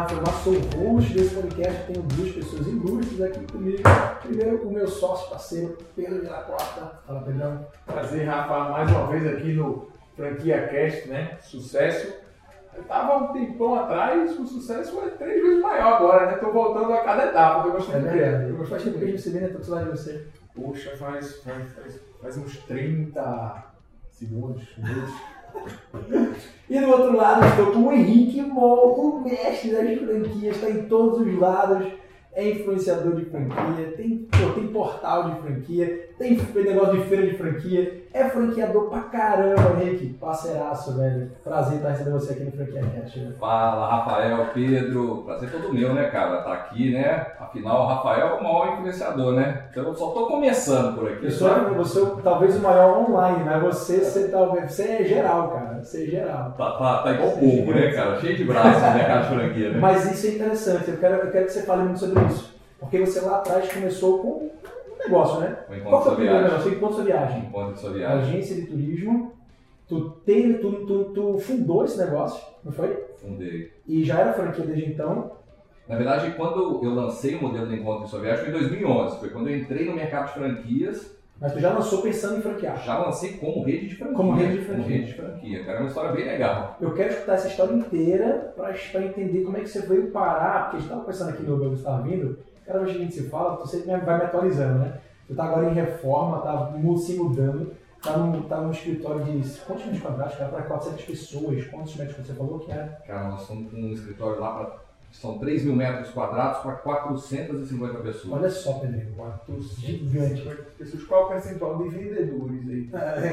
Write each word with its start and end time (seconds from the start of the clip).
Rafael 0.00 0.22
Massa, 0.22 0.44
sou 0.44 0.54
o 0.54 0.94
host 0.94 1.12
desse 1.12 1.34
podcast. 1.34 1.86
Tenho 1.86 2.02
duas 2.02 2.32
pessoas 2.32 2.66
ilustres 2.66 3.20
aqui 3.20 3.52
comigo. 3.52 3.82
Primeiro, 4.22 4.66
o 4.66 4.72
meu 4.72 4.88
sócio 4.88 5.28
parceiro, 5.28 5.76
Pedro 5.94 6.20
de 6.20 6.26
la 6.26 6.42
Costa. 6.42 7.00
Fala, 7.06 7.20
Pedrão. 7.22 7.66
Prazer, 7.84 8.26
Rafa, 8.26 8.70
mais 8.70 8.90
uma 8.90 9.06
vez 9.08 9.26
aqui 9.26 9.52
no 9.52 9.90
Franquia 10.16 10.68
Cast, 10.68 11.08
né? 11.08 11.36
Sucesso. 11.42 12.14
Eu 12.74 12.84
tava 12.84 13.24
um 13.24 13.32
tempão 13.32 13.74
atrás, 13.74 14.38
o 14.38 14.46
sucesso 14.46 14.92
foi 14.92 15.10
três 15.10 15.42
vezes 15.42 15.62
maior 15.62 15.94
agora, 15.94 16.26
né? 16.26 16.38
Tô 16.38 16.50
voltando 16.50 16.92
a 16.94 17.02
cada 17.02 17.26
etapa, 17.26 17.64
tô 17.64 17.72
gostando 17.72 18.08
É 18.08 18.10
ver. 18.10 18.48
Eu 18.48 18.56
gosto 18.56 18.70
bastante 18.70 18.98
de 18.98 19.18
você 19.18 19.30
ver, 19.30 19.42
né? 19.42 19.48
Tô 19.48 19.58
do 19.58 19.70
lado 19.70 19.84
de 19.84 19.98
você. 19.98 20.26
Poxa, 20.54 20.96
faz, 20.96 21.42
faz, 21.42 21.72
faz, 21.74 22.00
faz 22.22 22.38
uns 22.38 22.56
30 22.58 23.64
segundos, 24.12 24.66
minutos. 24.78 25.14
E 26.68 26.78
do 26.78 26.88
outro 26.88 27.16
lado, 27.16 27.46
estou 27.46 27.72
com 27.72 27.88
o 27.88 27.92
Henrique 27.92 28.40
Morro, 28.42 28.94
o 29.16 29.24
mestre 29.24 29.72
das 29.72 29.98
franquias, 29.98 30.56
está 30.56 30.70
em 30.70 30.86
todos 30.86 31.20
os 31.20 31.38
lados. 31.38 31.86
É 32.32 32.48
influenciador 32.48 33.16
de 33.16 33.24
franquia, 33.24 33.92
tem, 33.96 34.28
pô, 34.30 34.50
tem 34.54 34.68
portal 34.68 35.30
de 35.30 35.40
franquia, 35.40 36.10
tem 36.16 36.38
negócio 36.64 37.00
de 37.00 37.08
feira 37.08 37.26
de 37.26 37.36
franquia, 37.36 37.99
é 38.12 38.24
franqueador 38.24 38.88
pra 38.88 39.00
caramba, 39.02 39.76
Henrique. 39.80 40.14
Parceiraço, 40.20 40.96
velho. 40.96 41.30
Prazer 41.44 41.76
estar 41.76 41.90
recebendo 41.90 42.12
você 42.14 42.32
aqui 42.32 42.44
no 42.44 42.52
Franquia 42.52 42.82
Cast. 42.82 43.18
velho. 43.18 43.36
Fala, 43.38 43.88
Rafael, 43.88 44.46
Pedro. 44.52 45.22
Prazer 45.24 45.50
todo 45.50 45.72
meu, 45.72 45.94
né, 45.94 46.08
cara? 46.10 46.42
Tá 46.42 46.52
aqui, 46.54 46.92
né? 46.92 47.26
Afinal, 47.38 47.82
o 47.82 47.86
Rafael 47.86 48.28
é 48.28 48.32
o 48.32 48.42
maior 48.42 48.72
influenciador, 48.74 49.34
né? 49.34 49.64
Então 49.70 49.84
eu 49.84 49.94
só 49.94 50.10
tô 50.10 50.26
começando 50.26 50.96
por 50.96 51.08
aqui. 51.08 51.26
Eu 51.26 51.30
sou, 51.30 51.48
você 51.74 52.02
é 52.02 52.06
talvez 52.22 52.56
o 52.56 52.60
maior 52.60 52.98
online, 52.98 53.44
mas 53.44 53.62
você, 53.62 53.98
você, 53.98 54.28
talvez, 54.28 54.72
você 54.72 54.82
é 54.82 55.04
geral, 55.04 55.48
cara. 55.50 55.80
Você 55.82 56.04
é 56.04 56.06
geral. 56.06 56.54
Tá, 56.58 56.70
tá, 56.72 57.02
tá 57.02 57.12
igual 57.12 57.30
polvo, 57.32 57.72
né, 57.72 57.92
cara? 57.92 58.20
Cheio 58.20 58.36
de 58.36 58.44
braços 58.44 58.82
mercado 58.94 59.28
de 59.28 59.34
franquia, 59.34 59.70
né? 59.70 59.78
Mas 59.78 60.12
isso 60.12 60.26
é 60.26 60.30
interessante, 60.30 60.90
eu 60.90 60.96
quero, 60.96 61.14
eu 61.14 61.30
quero 61.30 61.46
que 61.46 61.52
você 61.52 61.62
fale 61.62 61.82
muito 61.84 62.00
sobre 62.00 62.24
isso. 62.24 62.58
Porque 62.80 62.98
você 62.98 63.20
lá 63.20 63.36
atrás 63.36 63.72
começou 63.72 64.18
com 64.18 64.50
negócio, 65.10 65.40
né? 65.40 65.58
O 65.62 65.66
Qual 65.66 65.78
encontro 65.78 65.90
foi 65.90 66.02
sua 66.02 66.12
o 66.12 66.16
primeiro 66.16 66.42
negócio? 66.42 66.72
Enquanto 66.72 66.94
sua 66.94 67.04
viagem? 67.04 67.40
Encontro 67.40 67.76
sua 67.76 67.90
viagem. 67.92 68.18
Agência 68.18 68.56
de 68.56 68.66
turismo. 68.66 69.32
Tu, 69.88 70.10
teve, 70.24 70.54
tu, 70.54 70.86
tu, 70.86 71.04
tu 71.06 71.38
fundou 71.38 71.84
esse 71.84 71.98
negócio, 71.98 72.40
não 72.64 72.70
foi? 72.70 72.96
Fundei. 73.16 73.72
E 73.86 74.04
já 74.04 74.20
era 74.20 74.32
franquia 74.32 74.64
desde 74.64 74.88
então. 74.88 75.32
Na 75.88 75.96
verdade, 75.96 76.32
quando 76.36 76.80
eu 76.84 76.94
lancei 76.94 77.34
o 77.34 77.42
modelo 77.42 77.66
do 77.66 77.74
encontro 77.74 78.06
sua 78.06 78.20
viagem 78.20 78.44
foi 78.44 78.54
em 78.54 78.58
2011. 78.58 79.18
Foi 79.18 79.30
quando 79.30 79.48
eu 79.48 79.58
entrei 79.58 79.86
no 79.86 79.96
mercado 79.96 80.28
de 80.28 80.34
franquias. 80.34 81.18
Mas 81.40 81.52
tu 81.52 81.58
já 81.58 81.72
lançou 81.72 82.02
pensando 82.02 82.38
em 82.38 82.42
franquear. 82.42 82.80
Já 82.84 82.98
lancei 82.98 83.32
como 83.38 83.64
rede 83.64 83.88
de 83.88 83.96
franquia. 83.96 84.16
Como 84.16 84.32
rede 84.34 84.58
de 84.58 84.64
franquia. 84.64 84.84
Como 84.84 84.88
rede 84.88 85.06
de 85.06 85.14
franquia. 85.14 85.64
Cara, 85.64 85.78
é 85.78 85.80
uma 85.80 85.88
história 85.88 86.12
bem 86.12 86.24
legal. 86.26 86.76
Eu 86.80 86.94
quero 86.94 87.08
escutar 87.08 87.34
essa 87.34 87.48
história 87.48 87.74
inteira 87.74 88.54
pra 88.54 88.72
entender 89.04 89.42
como 89.42 89.56
é 89.56 89.60
que 89.60 89.68
você 89.68 89.80
veio 89.80 90.10
parar, 90.12 90.64
porque 90.64 90.76
a 90.76 90.80
gente 90.80 90.88
estava 90.88 91.04
pensando 91.04 91.30
aqui 91.30 91.42
no 91.42 91.56
Uber, 91.56 91.70
você 91.70 91.76
estava 91.76 92.02
vindo, 92.02 92.38
cada 92.70 92.84
vez 92.84 92.96
que 92.96 93.02
a 93.02 93.04
gente 93.04 93.14
se 93.14 93.28
fala, 93.28 93.56
você 93.56 93.82
vai 93.82 94.18
me 94.18 94.24
atualizando, 94.24 94.78
né? 94.78 95.00
Você 95.26 95.34
tá 95.34 95.44
agora 95.44 95.70
em 95.70 95.74
reforma, 95.74 96.40
tá 96.40 96.72
se 96.98 97.14
mudando, 97.14 97.72
tá 98.02 98.16
num, 98.16 98.42
tá 98.42 98.60
num 98.60 98.70
escritório 98.70 99.24
de 99.24 99.58
quantos 99.60 99.84
metros 99.84 100.02
quadrados, 100.02 100.36
cara, 100.36 100.50
para 100.50 100.62
400 100.62 101.04
pessoas, 101.04 101.64
quantos 101.66 101.96
metros 101.96 102.26
você 102.26 102.32
falou 102.34 102.58
que 102.60 102.72
era? 102.72 103.00
Cara, 103.06 103.28
nós 103.28 103.42
estamos 103.42 103.70
com 103.70 103.76
um 103.76 103.92
escritório 103.92 104.40
lá 104.40 104.54
para. 104.54 104.90
São 105.12 105.38
3 105.38 105.64
mil 105.64 105.74
metros 105.74 106.10
quadrados 106.10 106.60
para 106.60 106.72
450 106.74 107.98
pessoas. 107.98 108.32
Olha 108.32 108.48
só, 108.48 108.74
Pedro, 108.74 109.00
gigante. 109.80 110.48
Pessoas, 110.78 111.02
qual 111.02 111.22
é 111.22 111.24
o 111.24 111.28
percentual 111.30 111.78
de 111.78 111.88
vendedores 111.88 112.68
aí? 112.68 112.90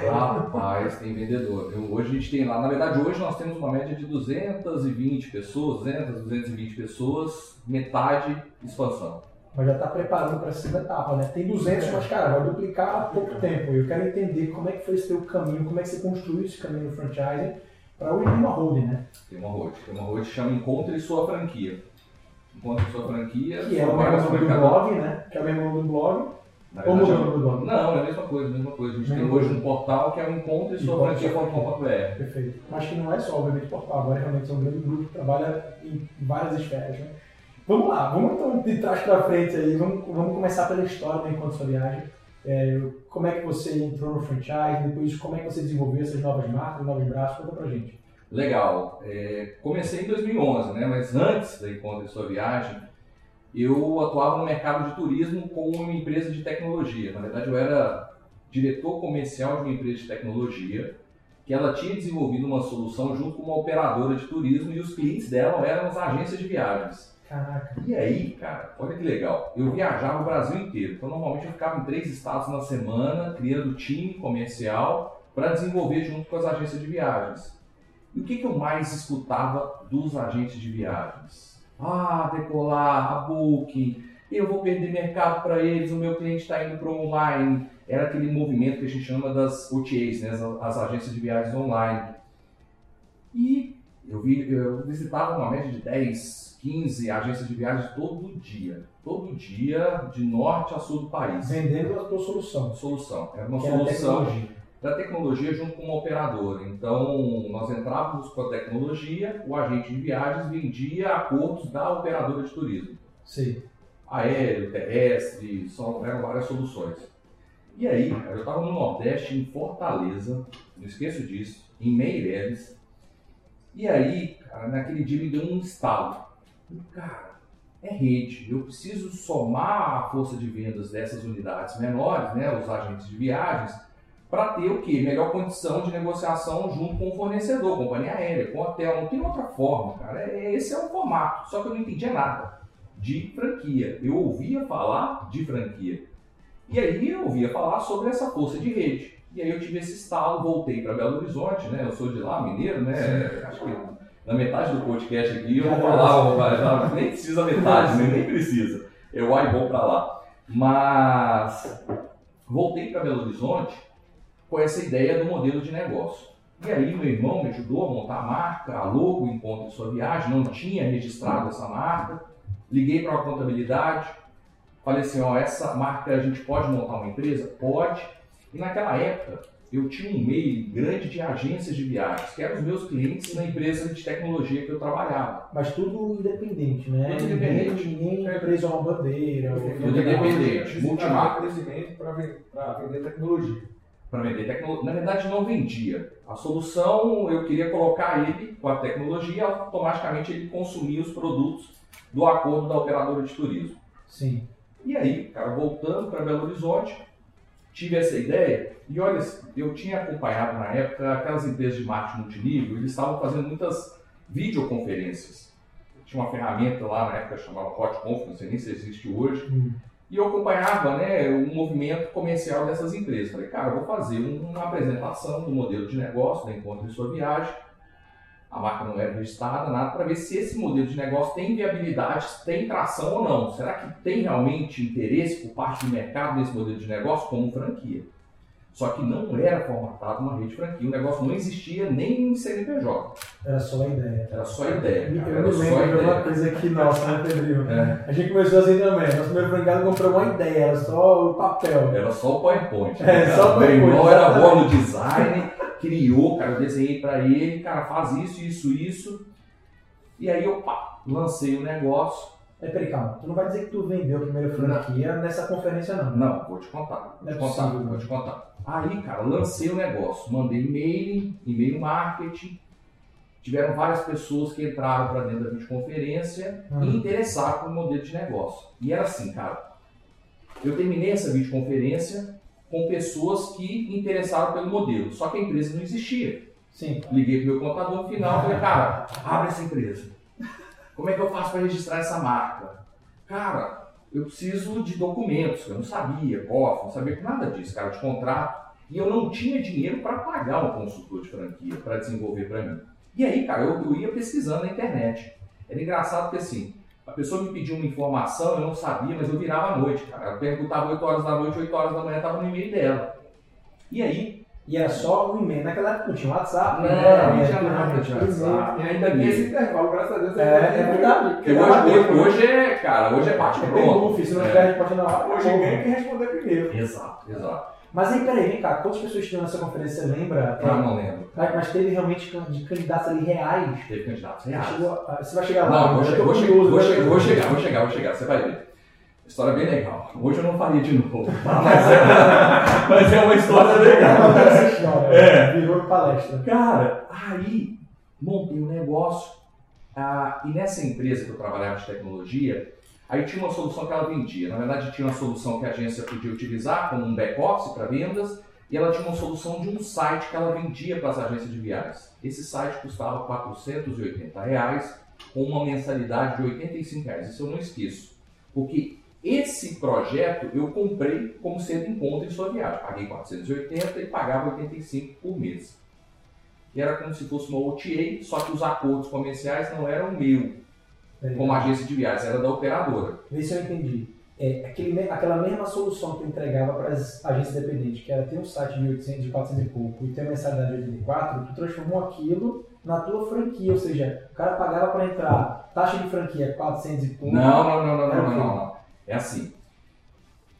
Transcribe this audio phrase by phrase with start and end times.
[0.09, 1.69] Rapaz, tem vendedor.
[1.69, 1.93] viu?
[1.93, 5.83] hoje a gente tem lá, na verdade, hoje nós temos uma média de 220 pessoas,
[5.83, 9.26] 200, 220 pessoas, metade expansão.
[9.57, 11.31] Mas já está preparando para a segunda etapa, né?
[11.33, 13.71] Tem 200, mas cara, vai duplicar há pouco tempo.
[13.71, 16.45] Eu quero entender como é que foi esse teu caminho, como é que você construiu
[16.45, 17.53] esse caminho no franchising
[17.97, 19.05] para hoje ter uma holding, né?
[19.27, 19.73] Tem uma road.
[19.83, 21.83] Tem uma road chama Encontre Sua Franquia.
[22.55, 23.65] Encontre Sua Franquia.
[23.65, 25.23] Que é são o várias mesmo nome do blog, né?
[25.31, 26.29] Que é o mesmo nome do blog.
[26.85, 27.65] Ou mudou o nome do blog?
[27.65, 28.93] Não, é a mesma coisa, a mesma coisa.
[28.93, 32.17] A gente tem Mesma hoje um portal que é o Encontre Sua Encontre Sua Franquia.com.br.
[32.17, 32.59] Perfeito.
[32.69, 34.01] Mas que não é só, obviamente, portal.
[34.01, 37.07] Agora realmente é um grande grupo que trabalha em várias esferas, né?
[37.67, 39.75] Vamos lá, vamos então de trás para frente aí.
[39.75, 42.03] Vamos, vamos começar pela história do Enquanto Sua Viagem.
[42.45, 42.79] É,
[43.09, 46.49] como é que você entrou no franchise, depois como é que você desenvolveu essas novas
[46.49, 47.99] marcas, novos braços, conta pra gente.
[48.31, 49.01] Legal.
[49.03, 50.85] É, comecei em 2011, né?
[50.85, 52.79] Mas antes da Encontre Sua Viagem,
[53.53, 57.11] eu atuava no mercado de turismo com uma empresa de tecnologia.
[57.11, 58.13] Na verdade, eu era
[58.49, 60.95] diretor comercial de uma empresa de tecnologia
[61.45, 65.29] que ela tinha desenvolvido uma solução junto com uma operadora de turismo e os clientes
[65.29, 67.16] dela eram as agências de viagens.
[67.27, 69.53] Caraca, E aí, cara, olha que legal.
[69.55, 70.93] Eu viajava o Brasil inteiro.
[70.93, 76.29] Então, normalmente eu ficava em três estados na semana, criando time comercial para desenvolver junto
[76.29, 77.57] com as agências de viagens.
[78.15, 81.61] E o que, que eu mais escutava dos agentes de viagens?
[81.79, 86.77] Ah, decolar, a booking, eu vou perder mercado para eles, o meu cliente está indo
[86.77, 87.67] para online.
[87.87, 90.29] Era aquele movimento que a gente chama das OTAs, né?
[90.31, 92.15] as, as agências de viagens online.
[93.33, 93.77] E
[94.07, 98.83] eu, vi, eu visitava uma média de 10, 15 agências de viagens todo dia.
[99.03, 101.49] Todo dia, de norte a sul do país.
[101.49, 102.73] vendendo a tua solução.
[102.73, 103.31] Solução.
[103.35, 104.49] Era uma que a solução tecnologia.
[104.81, 106.63] da tecnologia junto com uma operadora.
[106.67, 112.53] Então, nós entrávamos com a tecnologia, o agente de viagens vendia acordos da operadora de
[112.53, 112.97] turismo.
[113.23, 113.63] Sei.
[114.09, 116.97] Aéreo, terrestre, só, eram várias soluções.
[117.77, 122.75] E aí, eu estava no Nordeste, em Fortaleza, não esqueço disso, em Meireles.
[123.75, 126.26] E aí, cara, naquele dia me deu um estalo.
[126.91, 127.35] Cara,
[127.81, 128.47] é rede.
[128.51, 133.79] Eu preciso somar a força de vendas dessas unidades menores, né, os agentes de viagens,
[134.29, 135.01] para ter o quê?
[135.01, 139.01] Melhor condição de negociação junto com o fornecedor, companhia aérea, com hotel.
[139.01, 140.19] Não tem outra forma, cara.
[140.21, 141.49] É- Esse é o formato.
[141.49, 142.59] Só que eu não entendia nada
[142.97, 143.99] de franquia.
[144.03, 146.03] Eu ouvia falar de franquia.
[146.67, 149.13] E aí eu ouvia falar sobre essa força de rede.
[149.33, 151.83] E aí eu tive esse estalo, voltei para Belo Horizonte, né?
[151.85, 153.43] Eu sou de lá, mineiro, né?
[153.45, 153.96] Acho que
[154.27, 158.07] na metade do podcast aqui eu vou falar, vou falar, nem precisa metade, né?
[158.07, 158.85] nem precisa.
[159.13, 160.21] Eu ai bom para lá.
[160.49, 161.85] Mas
[162.45, 163.73] voltei para Belo Horizonte
[164.49, 166.27] com essa ideia do modelo de negócio.
[166.65, 170.31] E aí meu irmão me ajudou a montar a marca, a logo Encontre Sua Viagem,
[170.31, 172.21] não tinha registrado essa marca.
[172.69, 174.09] Liguei para a contabilidade,
[174.83, 177.47] falei assim, ó, essa marca a gente pode montar uma empresa?
[177.57, 178.05] Pode.
[178.53, 182.61] E naquela época, eu tinha um meio grande de agências de viagens, que eram os
[182.61, 185.49] meus clientes na empresa de tecnologia que eu trabalhava.
[185.53, 187.15] Mas tudo independente, né?
[187.17, 187.87] Tudo independente.
[187.87, 189.51] Ninguém, preso a uma bandeira.
[189.51, 190.81] Tudo independente.
[190.81, 191.41] multimarca.
[191.41, 193.61] crescimento para vender tecnologia.
[194.09, 194.85] para vender tecnologia.
[194.85, 196.13] Na verdade, não vendia.
[196.27, 201.75] A solução, eu queria colocar ele com a tecnologia, automaticamente ele consumia os produtos
[202.13, 203.77] do acordo da operadora de turismo.
[204.07, 204.47] Sim.
[204.85, 206.95] E aí, cara, voltando para Belo Horizonte,
[207.77, 209.19] tive essa ideia e olha,
[209.55, 215.53] eu tinha acompanhado na época aquelas empresas de marketing multinível, eles estavam fazendo muitas videoconferências.
[216.05, 219.71] Tinha uma ferramenta lá na época chamada HotConf, não sei nem se existe hoje, Hum.
[220.09, 223.31] e eu acompanhava né, o movimento comercial dessas empresas.
[223.31, 226.89] Falei, cara, eu vou fazer um- uma apresentação do modelo de negócio da Encontro em
[226.89, 227.53] Sua Viagem.
[228.49, 232.25] A marca não era registrada, nada, para ver se esse modelo de negócio tem viabilidade,
[232.45, 233.51] tem tração ou não.
[233.51, 238.01] Será que tem realmente interesse por parte do mercado nesse modelo de negócio como franquia?
[238.73, 243.15] Só que não era formatado uma rede franquia, o negócio não existia nem em CNPJ,
[243.43, 244.29] Era só a ideia.
[244.31, 245.09] era só ideia.
[245.09, 246.21] Eu cara, me Era só lembro de uma ideia.
[246.21, 247.71] coisa aqui nossa, né, Pedrinho?
[247.71, 248.05] É.
[248.07, 249.07] A gente começou assim também.
[249.07, 251.89] Nosso primeiro franqueado comprou uma ideia, era só o papel.
[251.95, 253.01] Era só o PowerPoint.
[253.01, 253.55] É, né, só cara?
[253.55, 254.55] o Meu irmão PowerPoint, era exatamente.
[254.55, 259.27] bom no design, criou, cara, eu desenhei pra ele, cara, faz isso, isso, isso.
[260.19, 262.35] E aí eu pá, lancei o negócio.
[262.61, 263.19] Aí, peraí, calma.
[263.21, 266.15] Tu não vai dizer que tu vendeu a primeira franquia nessa conferência, não.
[266.15, 268.55] Não, vou te contar, vou Não é te contar, possível, vou te contar.
[268.65, 272.59] Aí, cara, lancei o negócio, mandei e-mail, e-mail marketing.
[273.43, 276.83] Tiveram várias pessoas que entraram para dentro da videoconferência Hum.
[276.83, 278.67] e interessaram no modelo de negócio.
[278.81, 279.71] E era assim, cara.
[280.65, 282.36] Eu terminei essa videoconferência
[282.69, 286.47] com pessoas que interessaram pelo modelo, só que a empresa não existia.
[286.71, 287.01] Sim.
[287.11, 290.11] Liguei pro meu contador no final e falei, cara, abre essa empresa.
[290.95, 292.85] Como é que eu faço para registrar essa marca?
[293.25, 297.99] Cara, eu preciso de documentos, eu não sabia, cofre, não sabia nada disso, cara, de
[297.99, 298.67] contrato.
[298.89, 302.79] E eu não tinha dinheiro para pagar um consultor de franquia para desenvolver para mim.
[303.15, 305.33] E aí, cara, eu, eu ia pesquisando na internet.
[305.69, 306.73] Era engraçado porque assim,
[307.07, 310.25] a pessoa me pediu uma informação, eu não sabia, mas eu virava à noite, cara.
[310.25, 313.15] Ela perguntava 8 horas da noite, 8 horas da manhã estava no e-mail dela.
[313.91, 314.37] E aí,
[314.69, 315.63] E era só um e-mail.
[315.63, 317.27] Naquela época não tinha WhatsApp, Não, né?
[317.33, 318.17] não É, tinha nada, tinha.
[318.17, 318.81] WhatsApp.
[318.81, 320.37] E ainda tem esse intervalo, graças a Deus.
[320.37, 321.35] É, é verdade.
[321.35, 323.99] Porque hoje, hoje, hoje é, cara, hoje é bate É bem pronto.
[324.01, 324.27] bom, filho.
[324.27, 324.47] Se não É.
[324.47, 325.33] tiver, a gente pode ir na hora.
[325.35, 326.77] Hoje ganha quem responder primeiro.
[326.77, 327.76] Exato, exato.
[327.93, 328.75] Mas aí, peraí, vem cá.
[328.75, 330.59] Quantas pessoas tinham nessa conferência, você lembra?
[330.61, 331.29] Ah, não lembro.
[331.35, 333.79] Mas teve realmente de candidatos ali reais.
[333.87, 334.67] Teve candidatos reais.
[334.85, 335.69] a- você vai chegar lá.
[335.69, 336.85] Não, vou, eu che- tô vou, curioso, vou, né?
[336.85, 338.67] che- vou chegar, vou chegar, vou chegar, você vai ver.
[339.25, 340.11] História bem legal.
[340.21, 344.31] Hoje eu não faria de novo, mas, é, mas é uma história legal.
[344.37, 345.07] Essa história.
[345.17, 345.59] É.
[345.59, 346.39] Virou palestra.
[346.45, 347.77] Cara, aí
[348.21, 349.33] montei um negócio
[349.95, 352.71] ah, e nessa empresa que eu trabalhava de tecnologia,
[353.07, 354.49] aí tinha uma solução que ela vendia.
[354.49, 358.41] Na verdade, tinha uma solução que a agência podia utilizar como um back-office para vendas
[358.69, 361.59] e ela tinha uma solução de um site que ela vendia para as agências de
[361.59, 362.11] viagens.
[362.23, 364.99] Esse site custava 480 reais
[365.33, 367.29] com uma mensalidade de 85 reais.
[367.29, 368.15] Isso eu não esqueço,
[368.53, 372.79] porque esse projeto eu comprei como sendo em conta em sua viagem.
[372.81, 375.77] Paguei 480 e pagava 85 por mês.
[376.75, 380.57] E era como se fosse uma OTA, só que os acordos comerciais não eram meu,
[381.19, 381.35] Peraí.
[381.35, 383.15] como agência de viagens, era da operadora.
[383.31, 384.07] Vê se eu entendi.
[384.39, 388.37] É, aquele, aquela mesma solução que tu entregava para as agências independentes, que era ter
[388.37, 391.55] um site de 800, de 400 e pouco e ter uma mensalidade de 84, tu
[391.55, 396.53] transformou aquilo na tua franquia, ou seja, o cara pagava para entrar, taxa de franquia
[396.53, 397.35] 400 e pouco.
[397.35, 398.35] Não, não, não, não, não, quê?
[398.35, 398.77] não, não.
[399.07, 399.51] É assim.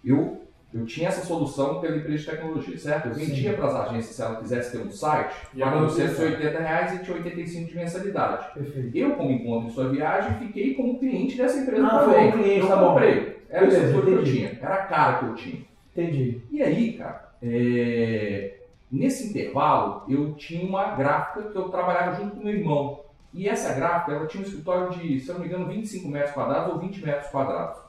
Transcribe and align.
Eu, 0.03 0.41
eu 0.74 0.86
tinha 0.86 1.07
essa 1.07 1.25
solução 1.25 1.79
pela 1.79 1.95
empresa 1.97 2.17
de 2.17 2.25
tecnologia, 2.25 2.77
certo? 2.77 3.07
Eu 3.07 3.13
vendia 3.15 3.53
para 3.53 3.67
as 3.67 3.75
agências 3.75 4.15
se 4.15 4.21
ela 4.21 4.36
quisesse 4.36 4.71
ter 4.77 4.83
um 4.86 4.91
site, 4.91 5.33
a 5.55 5.59
pagando 5.65 5.81
manutenção? 5.83 6.15
180 6.15 6.59
reais 6.59 6.93
e 6.93 7.03
tinha 7.03 7.17
85 7.17 7.69
de 7.69 7.75
mensalidade. 7.75 8.53
Perfeito. 8.53 8.97
Eu, 8.97 9.12
como 9.15 9.31
encontro 9.31 9.69
em 9.69 9.71
sua 9.71 9.89
viagem, 9.89 10.38
fiquei 10.39 10.74
como 10.75 11.00
cliente 11.00 11.38
dessa 11.38 11.57
empresa 11.59 11.86
Ah, 11.88 12.00
também. 12.00 12.31
foi 12.31 12.39
um 12.39 12.43
cliente, 12.43 12.59
eu 12.59 12.67
tá 12.67 12.75
bom. 12.75 12.88
comprei. 12.89 13.38
Era 13.50 13.65
a 13.65 13.69
Beleza, 13.69 13.86
estrutura 13.88 14.05
que 14.12 14.19
eu 14.21 14.33
tinha, 14.33 14.59
era 14.62 14.74
a 14.75 14.86
cara 14.86 15.19
que 15.19 15.25
eu 15.25 15.36
tinha. 15.36 15.62
Entendi. 15.95 16.41
E 16.51 16.62
aí, 16.62 16.93
cara, 16.93 17.31
é, 17.41 18.57
nesse 18.91 19.29
intervalo, 19.29 20.03
eu 20.09 20.33
tinha 20.36 20.65
uma 20.65 20.95
gráfica 20.95 21.50
que 21.50 21.55
eu 21.57 21.69
trabalhava 21.69 22.15
junto 22.21 22.36
com 22.36 22.43
meu 22.43 22.53
irmão. 22.53 23.00
E 23.33 23.47
essa 23.47 23.74
gráfica, 23.74 24.13
ela 24.13 24.27
tinha 24.27 24.41
um 24.43 24.45
escritório 24.45 24.89
de, 24.97 25.19
se 25.19 25.29
eu 25.29 25.36
não 25.36 25.41
me 25.41 25.47
engano, 25.47 25.67
25 25.67 26.07
metros 26.09 26.31
quadrados 26.33 26.74
ou 26.74 26.79
20 26.79 27.05
metros 27.05 27.29
quadrados. 27.29 27.79